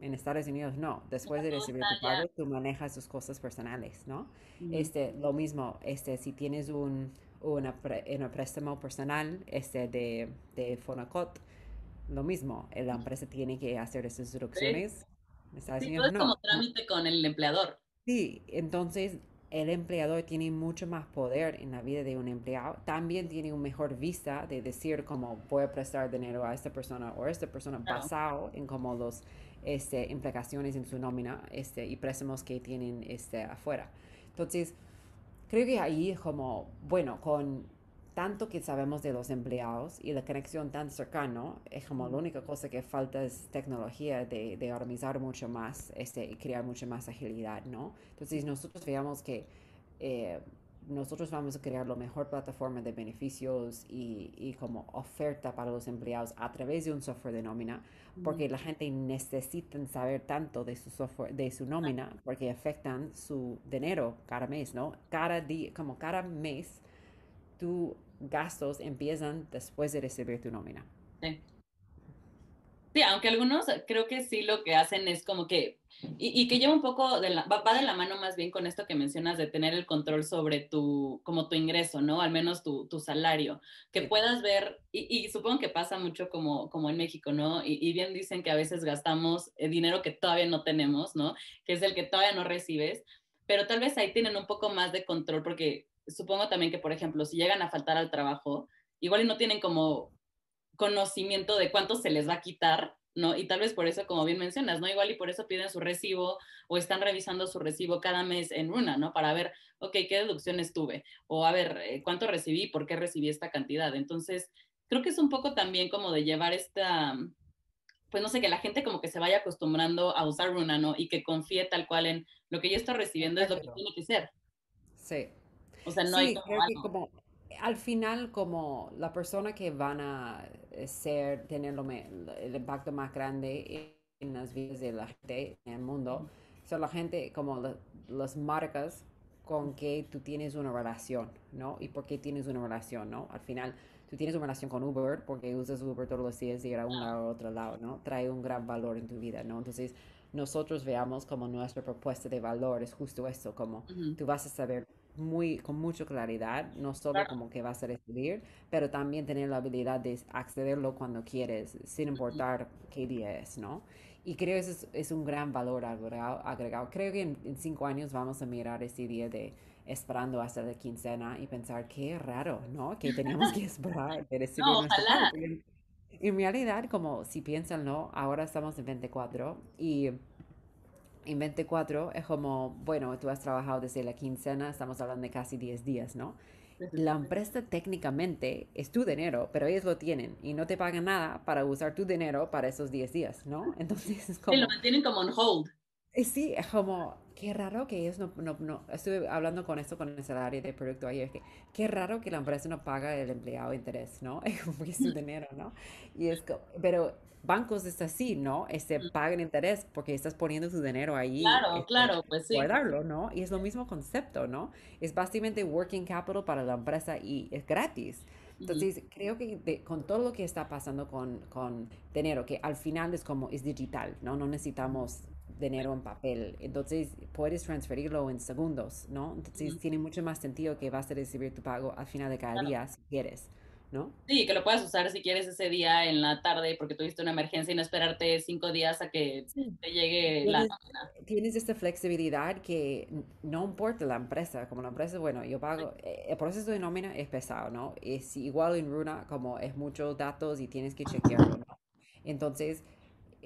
En 0.00 0.14
Estados 0.14 0.46
Unidos 0.46 0.76
no. 0.76 1.02
Después 1.10 1.42
de 1.42 1.50
recibir 1.50 1.82
tu 1.82 2.00
pago, 2.02 2.28
tú 2.28 2.46
manejas 2.46 2.94
tus 2.94 3.06
cosas 3.06 3.40
personales, 3.40 4.06
¿no? 4.06 4.28
Este, 4.70 5.14
lo 5.18 5.32
mismo, 5.32 5.78
este, 5.82 6.16
si 6.18 6.32
tienes 6.32 6.68
un, 6.68 7.12
una, 7.40 7.74
préstamo 8.32 8.78
personal 8.78 9.42
este, 9.46 9.88
de, 9.88 10.28
de 10.54 10.76
Fonacot, 10.76 11.40
lo 12.08 12.22
mismo, 12.22 12.68
la 12.74 12.94
empresa 12.94 13.26
tiene 13.26 13.58
que 13.58 13.78
hacer 13.78 14.06
esas 14.06 14.32
deducciones. 14.32 15.06
Sí, 15.80 15.96
es 15.96 16.12
como 16.12 16.36
trámite 16.36 16.86
con 16.86 17.06
el 17.06 17.24
empleador. 17.24 17.78
Sí, 18.04 18.42
entonces 18.48 19.18
el 19.50 19.70
empleador 19.70 20.22
tiene 20.22 20.50
mucho 20.50 20.86
más 20.86 21.06
poder 21.06 21.60
en 21.60 21.70
la 21.70 21.82
vida 21.82 22.02
de 22.02 22.16
un 22.16 22.28
empleado. 22.28 22.76
También 22.84 23.28
tiene 23.28 23.52
un 23.52 23.62
mejor 23.62 23.96
vista 23.96 24.46
de 24.46 24.60
decir 24.60 25.04
cómo 25.04 25.42
voy 25.48 25.64
a 25.64 25.72
prestar 25.72 26.10
dinero 26.10 26.44
a 26.44 26.52
esta 26.52 26.72
persona 26.72 27.12
o 27.16 27.24
a 27.24 27.30
esta 27.30 27.46
persona 27.46 27.78
basado 27.78 28.50
en 28.54 28.66
cómo 28.66 28.94
los 28.94 29.22
este, 29.66 30.10
implicaciones 30.10 30.76
en 30.76 30.86
su 30.86 30.98
nómina 30.98 31.42
este, 31.50 31.84
y 31.84 31.96
préstamos 31.96 32.42
que 32.42 32.60
tienen 32.60 33.04
este, 33.06 33.42
afuera. 33.42 33.90
Entonces, 34.30 34.74
creo 35.48 35.66
que 35.66 35.78
ahí 35.78 36.14
como, 36.14 36.70
bueno, 36.88 37.20
con 37.20 37.66
tanto 38.14 38.48
que 38.48 38.62
sabemos 38.62 39.02
de 39.02 39.12
los 39.12 39.28
empleados 39.28 39.98
y 40.02 40.14
la 40.14 40.24
conexión 40.24 40.70
tan 40.70 40.90
cercana, 40.90 41.54
es 41.70 41.84
como 41.84 42.08
la 42.08 42.16
única 42.16 42.40
cosa 42.42 42.70
que 42.70 42.80
falta 42.80 43.22
es 43.22 43.48
tecnología 43.50 44.24
de, 44.24 44.56
de 44.56 44.72
organizar 44.72 45.18
mucho 45.18 45.50
más 45.50 45.92
este, 45.96 46.24
y 46.24 46.36
crear 46.36 46.64
mucha 46.64 46.86
más 46.86 47.08
agilidad, 47.08 47.66
¿no? 47.66 47.92
Entonces 48.12 48.46
nosotros 48.46 48.86
veamos 48.86 49.22
que 49.22 49.44
eh, 50.00 50.40
nosotros 50.86 51.30
vamos 51.30 51.56
a 51.56 51.60
crear 51.60 51.86
la 51.86 51.96
mejor 51.96 52.28
plataforma 52.28 52.80
de 52.80 52.92
beneficios 52.92 53.84
y, 53.88 54.32
y, 54.36 54.54
como 54.54 54.86
oferta 54.92 55.54
para 55.54 55.70
los 55.70 55.88
empleados 55.88 56.32
a 56.36 56.52
través 56.52 56.84
de 56.84 56.92
un 56.92 57.02
software 57.02 57.34
de 57.34 57.42
nómina, 57.42 57.82
porque 58.22 58.48
la 58.48 58.58
gente 58.58 58.90
necesita 58.90 59.84
saber 59.86 60.22
tanto 60.22 60.64
de 60.64 60.76
su 60.76 60.90
software, 60.90 61.34
de 61.34 61.50
su 61.50 61.66
nómina, 61.66 62.16
porque 62.24 62.50
afectan 62.50 63.14
su 63.14 63.58
dinero 63.68 64.16
cada 64.26 64.46
mes, 64.46 64.74
¿no? 64.74 64.94
Cada 65.10 65.40
día, 65.40 65.72
como 65.74 65.98
cada 65.98 66.22
mes, 66.22 66.80
tus 67.58 67.92
gastos 68.20 68.80
empiezan 68.80 69.46
después 69.50 69.92
de 69.92 70.00
recibir 70.00 70.40
tu 70.40 70.50
nómina. 70.50 70.84
Sí. 71.20 71.40
Sí, 72.96 73.02
aunque 73.02 73.28
algunos 73.28 73.66
creo 73.86 74.06
que 74.06 74.22
sí 74.22 74.40
lo 74.40 74.64
que 74.64 74.74
hacen 74.74 75.06
es 75.06 75.22
como 75.22 75.46
que, 75.46 75.78
y, 76.16 76.48
que 76.48 76.58
lleva 76.58 76.72
un 76.72 76.80
poco, 76.80 77.20
de 77.20 77.28
la, 77.28 77.44
va, 77.44 77.74
de 77.74 77.82
la 77.82 77.92
mano 77.92 78.16
más 78.16 78.36
bien 78.36 78.50
con 78.50 78.66
esto 78.66 78.86
que 78.86 78.94
mencionas 78.94 79.36
de 79.36 79.46
tener 79.46 79.74
el 79.74 79.84
control 79.84 80.24
sobre 80.24 80.60
tu, 80.60 81.20
como 81.22 81.50
tu 81.50 81.56
ingreso, 81.56 82.00
¿no? 82.00 82.22
Al 82.22 82.30
menos 82.30 82.62
tu, 82.62 82.88
tu 82.88 82.98
salario, 82.98 83.60
que 83.92 84.00
puedas 84.00 84.40
ver, 84.40 84.80
y, 84.92 85.28
supongo 85.28 85.58
que 85.58 85.68
pasa 85.68 85.98
mucho 85.98 86.30
como, 86.30 86.70
como 86.70 86.88
en 86.88 86.96
México, 86.96 87.32
¿no? 87.32 87.62
Y, 87.62 87.92
bien 87.92 88.14
dicen 88.14 88.42
que 88.42 88.50
a 88.50 88.56
veces 88.56 88.82
gastamos 88.82 89.52
el 89.56 89.72
dinero 89.72 90.00
que 90.00 90.12
todavía 90.12 90.46
no 90.46 90.62
tenemos, 90.62 91.14
¿no? 91.14 91.34
Que 91.66 91.74
es 91.74 91.82
el 91.82 91.94
que 91.94 92.04
todavía 92.04 92.32
no 92.32 92.44
recibes, 92.44 93.04
pero 93.44 93.66
tal 93.66 93.80
vez 93.80 93.98
ahí 93.98 94.14
tienen 94.14 94.38
un 94.38 94.46
poco 94.46 94.70
más 94.70 94.90
de 94.92 95.04
control 95.04 95.42
porque 95.42 95.86
supongo 96.08 96.48
también 96.48 96.72
que, 96.72 96.78
por 96.78 96.92
ejemplo, 96.92 97.26
si 97.26 97.36
llegan 97.36 97.60
a 97.60 97.68
faltar 97.68 97.98
al 97.98 98.10
trabajo, 98.10 98.70
igual 99.00 99.20
y 99.20 99.26
no 99.26 99.36
tienen 99.36 99.60
como 99.60 100.15
conocimiento 100.76 101.56
de 101.58 101.70
cuánto 101.70 101.96
se 101.96 102.10
les 102.10 102.28
va 102.28 102.34
a 102.34 102.40
quitar, 102.40 102.96
¿no? 103.14 103.36
Y 103.36 103.46
tal 103.46 103.60
vez 103.60 103.72
por 103.72 103.86
eso, 103.86 104.06
como 104.06 104.24
bien 104.24 104.38
mencionas, 104.38 104.80
¿no? 104.80 104.88
Igual 104.88 105.10
y 105.10 105.14
por 105.14 105.30
eso 105.30 105.46
piden 105.46 105.70
su 105.70 105.80
recibo 105.80 106.38
o 106.68 106.76
están 106.76 107.00
revisando 107.00 107.46
su 107.46 107.58
recibo 107.58 108.00
cada 108.00 108.22
mes 108.22 108.52
en 108.52 108.68
Runa, 108.68 108.96
¿no? 108.96 109.12
Para 109.12 109.32
ver, 109.32 109.52
ok, 109.78 109.92
¿qué 110.08 110.18
deducciones 110.18 110.72
tuve? 110.72 111.04
O 111.26 111.44
a 111.44 111.52
ver, 111.52 111.78
eh, 111.78 112.02
¿cuánto 112.02 112.26
recibí? 112.26 112.68
¿Por 112.68 112.86
qué 112.86 112.96
recibí 112.96 113.28
esta 113.28 113.50
cantidad? 113.50 113.94
Entonces, 113.94 114.50
creo 114.88 115.02
que 115.02 115.08
es 115.08 115.18
un 115.18 115.28
poco 115.28 115.54
también 115.54 115.88
como 115.88 116.12
de 116.12 116.24
llevar 116.24 116.52
esta, 116.52 117.16
pues 118.10 118.22
no 118.22 118.28
sé, 118.28 118.40
que 118.40 118.48
la 118.48 118.58
gente 118.58 118.82
como 118.82 119.00
que 119.00 119.08
se 119.08 119.18
vaya 119.18 119.38
acostumbrando 119.38 120.16
a 120.16 120.26
usar 120.26 120.52
Runa, 120.52 120.78
¿no? 120.78 120.94
Y 120.96 121.08
que 121.08 121.22
confíe 121.22 121.64
tal 121.64 121.86
cual 121.86 122.06
en 122.06 122.26
lo 122.50 122.60
que 122.60 122.70
yo 122.70 122.76
estoy 122.76 122.94
recibiendo 122.94 123.40
es 123.40 123.50
lo 123.50 123.60
que 123.60 123.68
tiene 123.74 123.90
que 123.94 124.04
ser. 124.04 124.30
Sí. 124.94 125.28
O 125.84 125.90
sea, 125.90 126.04
no 126.04 126.16
hay 126.16 126.34
como, 126.34 126.66
que 126.66 126.74
como 126.74 127.10
al 127.60 127.76
final 127.76 128.30
como 128.30 128.90
la 128.98 129.12
persona 129.12 129.54
que 129.54 129.70
van 129.70 130.00
a 130.00 130.48
eh, 130.70 130.86
ser, 130.86 131.46
tener 131.46 131.74
el 132.40 132.54
impacto 132.54 132.92
más 132.92 133.12
grande 133.12 133.96
en 134.20 134.34
las 134.34 134.54
vidas 134.54 134.80
de 134.80 134.92
la 134.92 135.06
gente 135.06 135.58
en 135.64 135.74
el 135.74 135.82
mundo, 135.82 136.28
son 136.64 136.80
la 136.80 136.88
gente 136.88 137.32
como 137.32 137.62
las 138.08 138.36
marcas 138.36 139.04
con 139.44 139.74
que 139.74 140.06
tú 140.10 140.20
tienes 140.20 140.56
una 140.56 140.72
relación, 140.72 141.30
¿no? 141.52 141.76
Y 141.78 141.88
por 141.88 142.04
qué 142.04 142.18
tienes 142.18 142.48
una 142.48 142.60
relación, 142.60 143.10
¿no? 143.10 143.28
Al 143.30 143.40
final, 143.40 143.74
tú 144.10 144.16
tienes 144.16 144.34
una 144.34 144.46
relación 144.46 144.68
con 144.68 144.82
Uber 144.82 145.24
porque 145.24 145.54
usas 145.54 145.80
Uber 145.82 146.08
todos 146.08 146.20
los 146.20 146.38
días 146.40 146.64
y 146.64 146.68
ir 146.68 146.78
a 146.78 146.86
un 146.86 146.98
lado 146.98 147.28
a 147.28 147.30
otro 147.30 147.50
lado, 147.50 147.78
¿no? 147.78 148.00
Trae 148.02 148.28
un 148.28 148.42
gran 148.42 148.66
valor 148.66 148.96
en 148.96 149.06
tu 149.06 149.20
vida, 149.20 149.44
¿no? 149.44 149.58
Entonces, 149.58 149.94
nosotros 150.32 150.84
veamos 150.84 151.26
como 151.26 151.46
nuestra 151.46 151.82
propuesta 151.84 152.28
de 152.28 152.40
valor 152.40 152.82
es 152.82 152.92
justo 152.92 153.26
eso, 153.28 153.54
como 153.54 153.84
tú 154.18 154.26
vas 154.26 154.44
a 154.46 154.48
saber 154.48 154.86
muy, 155.18 155.58
con 155.58 155.76
mucha 155.76 156.04
claridad, 156.04 156.72
no 156.74 156.94
solo 156.94 157.20
como 157.28 157.50
que 157.50 157.62
vas 157.62 157.82
a 157.82 157.86
recibir, 157.86 158.42
pero 158.70 158.90
también 158.90 159.26
tener 159.26 159.48
la 159.48 159.56
habilidad 159.56 160.00
de 160.00 160.18
accederlo 160.32 160.94
cuando 160.94 161.24
quieres, 161.24 161.78
sin 161.84 162.08
importar 162.08 162.68
qué 162.90 163.06
día 163.06 163.38
es, 163.38 163.58
¿no? 163.58 163.82
Y 164.24 164.34
creo 164.34 164.54
que 164.54 164.58
eso 164.58 164.70
es, 164.72 164.88
es 164.92 165.12
un 165.12 165.24
gran 165.24 165.52
valor 165.52 165.84
agregado. 165.84 166.90
Creo 166.90 167.12
que 167.12 167.22
en, 167.22 167.56
cinco 167.56 167.86
años 167.86 168.12
vamos 168.12 168.42
a 168.42 168.46
mirar 168.46 168.82
ese 168.82 169.06
día 169.06 169.28
de 169.28 169.54
esperando 169.86 170.40
hasta 170.40 170.62
la 170.62 170.74
quincena 170.74 171.38
y 171.38 171.46
pensar 171.46 171.86
qué 171.86 172.18
raro, 172.18 172.60
¿no? 172.72 172.98
Que 172.98 173.12
teníamos 173.12 173.52
que 173.52 173.64
esperar 173.66 174.26
de 174.28 174.38
recibir 174.38 174.66
no, 174.66 174.80
ojalá. 174.80 175.30
En, 175.34 175.62
en 176.10 176.36
realidad, 176.36 176.86
como 176.90 177.24
si 177.24 177.40
piensan, 177.40 177.84
¿no? 177.84 178.10
Ahora 178.14 178.42
estamos 178.42 178.76
en 178.78 178.86
24 178.86 179.62
y 179.78 180.10
en 181.26 181.38
24 181.38 182.12
es 182.12 182.24
como, 182.24 182.70
bueno, 182.84 183.18
tú 183.18 183.28
has 183.28 183.40
trabajado 183.40 183.80
desde 183.80 184.02
la 184.04 184.14
quincena, 184.14 184.70
estamos 184.70 185.00
hablando 185.00 185.22
de 185.22 185.30
casi 185.30 185.56
10 185.56 185.84
días, 185.84 186.16
¿no? 186.16 186.36
La 186.92 187.12
empresa 187.12 187.62
técnicamente 187.62 188.68
es 188.74 188.92
tu 188.92 189.04
dinero, 189.04 189.48
pero 189.52 189.66
ellos 189.66 189.84
lo 189.84 189.96
tienen 189.96 190.36
y 190.42 190.52
no 190.52 190.66
te 190.66 190.76
pagan 190.76 191.04
nada 191.04 191.42
para 191.44 191.64
usar 191.64 191.94
tu 191.94 192.04
dinero 192.04 192.50
para 192.50 192.68
esos 192.68 192.90
10 192.90 193.12
días, 193.12 193.46
¿no? 193.46 193.74
Entonces 193.78 194.28
es 194.28 194.38
como... 194.38 194.54
Sí, 194.54 194.60
lo 194.60 194.68
mantienen 194.68 195.02
como 195.02 195.20
on 195.20 195.32
hold. 195.34 195.70
Eh, 196.12 196.24
sí, 196.24 196.54
es 196.56 196.66
como, 196.66 197.16
qué 197.34 197.52
raro 197.52 197.86
que 197.86 198.00
ellos 198.00 198.18
no, 198.18 198.32
no, 198.36 198.56
no, 198.58 198.82
estuve 198.90 199.28
hablando 199.28 199.64
con 199.64 199.78
esto 199.78 199.98
con 199.98 200.08
el 200.08 200.24
salario 200.24 200.62
de 200.62 200.72
producto 200.72 201.06
ayer, 201.06 201.30
que 201.30 201.42
qué 201.72 201.88
raro 201.88 202.20
que 202.20 202.30
la 202.30 202.38
empresa 202.38 202.68
no 202.68 202.84
paga 202.84 203.14
el 203.16 203.30
empleado 203.30 203.74
interés, 203.74 204.22
¿no? 204.22 204.40
Es 204.44 204.62
como 204.62 204.84
que 204.84 204.90
es 204.90 204.96
su 204.96 205.12
dinero, 205.12 205.48
¿no? 205.56 205.72
Y 206.14 206.28
es 206.28 206.42
como, 206.42 206.60
pero 206.80 207.14
bancos 207.46 207.86
es 207.86 208.00
así, 208.02 208.36
¿no? 208.36 208.66
Este, 208.68 208.98
pagan 209.10 209.40
interés 209.40 209.86
porque 209.92 210.14
estás 210.14 210.34
poniendo 210.34 210.68
tu 210.68 210.82
dinero 210.82 211.16
ahí. 211.16 211.42
Claro, 211.42 211.76
este, 211.76 211.86
claro, 211.86 212.24
pues 212.28 212.46
sí. 212.46 212.54
Guardarlo, 212.54 213.04
¿no? 213.04 213.30
Y 213.34 213.42
es 213.42 213.50
lo 213.50 213.58
mismo 213.58 213.86
concepto, 213.86 214.46
¿no? 214.46 214.70
Es 215.00 215.14
básicamente 215.14 215.64
working 215.64 216.04
capital 216.04 216.44
para 216.44 216.62
la 216.62 216.74
empresa 216.74 217.18
y 217.18 217.48
es 217.50 217.66
gratis. 217.66 218.24
Entonces, 218.58 219.02
creo 219.14 219.36
que 219.36 219.82
con 219.84 220.04
todo 220.04 220.18
lo 220.18 220.32
que 220.32 220.42
está 220.42 220.68
pasando 220.68 221.08
con, 221.08 221.40
con 221.50 221.90
dinero, 222.14 222.46
que 222.46 222.58
al 222.62 222.74
final 222.74 223.12
es 223.12 223.22
como, 223.22 223.50
es 223.50 223.62
digital, 223.62 224.16
¿no? 224.22 224.34
No 224.36 224.46
necesitamos 224.46 225.20
dinero 225.58 225.92
en 225.92 226.00
papel. 226.00 226.56
Entonces, 226.60 227.16
puedes 227.32 227.64
transferirlo 227.64 228.30
en 228.30 228.40
segundos, 228.40 229.06
¿no? 229.08 229.34
Entonces, 229.34 229.78
tiene 229.78 229.98
mucho 229.98 230.22
más 230.22 230.38
sentido 230.38 230.78
que 230.78 230.90
vas 230.90 231.10
a 231.10 231.14
recibir 231.14 231.54
tu 231.54 231.62
pago 231.62 231.94
al 231.96 232.06
final 232.06 232.30
de 232.30 232.38
cada 232.38 232.62
día 232.62 232.86
si 232.88 232.98
quieres. 233.08 233.48
¿No? 233.92 234.12
Sí, 234.26 234.46
que 234.46 234.54
lo 234.54 234.64
puedas 234.64 234.84
usar 234.84 235.10
si 235.10 235.22
quieres 235.22 235.46
ese 235.46 235.68
día 235.68 236.06
en 236.06 236.20
la 236.20 236.42
tarde 236.42 236.76
porque 236.78 236.94
tuviste 236.94 237.22
una 237.22 237.30
emergencia 237.30 237.72
y 237.72 237.74
no 237.74 237.82
esperarte 237.82 238.40
cinco 238.40 238.72
días 238.72 239.00
a 239.00 239.10
que 239.10 239.46
te 239.80 239.90
llegue 239.90 240.44
la 240.46 240.60
nómina. 240.60 241.10
Tienes 241.24 241.56
esta 241.56 241.74
flexibilidad 241.74 242.60
que 242.60 243.08
no 243.42 243.64
importa 243.64 244.04
la 244.04 244.16
empresa, 244.16 244.68
como 244.68 244.82
la 244.82 244.88
empresa, 244.88 245.18
bueno, 245.18 245.44
yo 245.44 245.60
pago, 245.60 245.94
eh, 246.02 246.26
el 246.28 246.36
proceso 246.36 246.70
de 246.70 246.78
nómina 246.78 247.16
es 247.16 247.28
pesado, 247.28 247.70
¿no? 247.70 247.94
Es 248.02 248.36
igual 248.36 248.76
en 248.76 248.90
Runa, 248.90 249.26
como 249.28 249.58
es 249.58 249.76
muchos 249.76 250.16
datos 250.16 250.60
y 250.60 250.68
tienes 250.68 250.94
que 250.94 251.04
chequearlo, 251.04 251.58
¿no? 251.58 251.78
Entonces, 252.24 252.82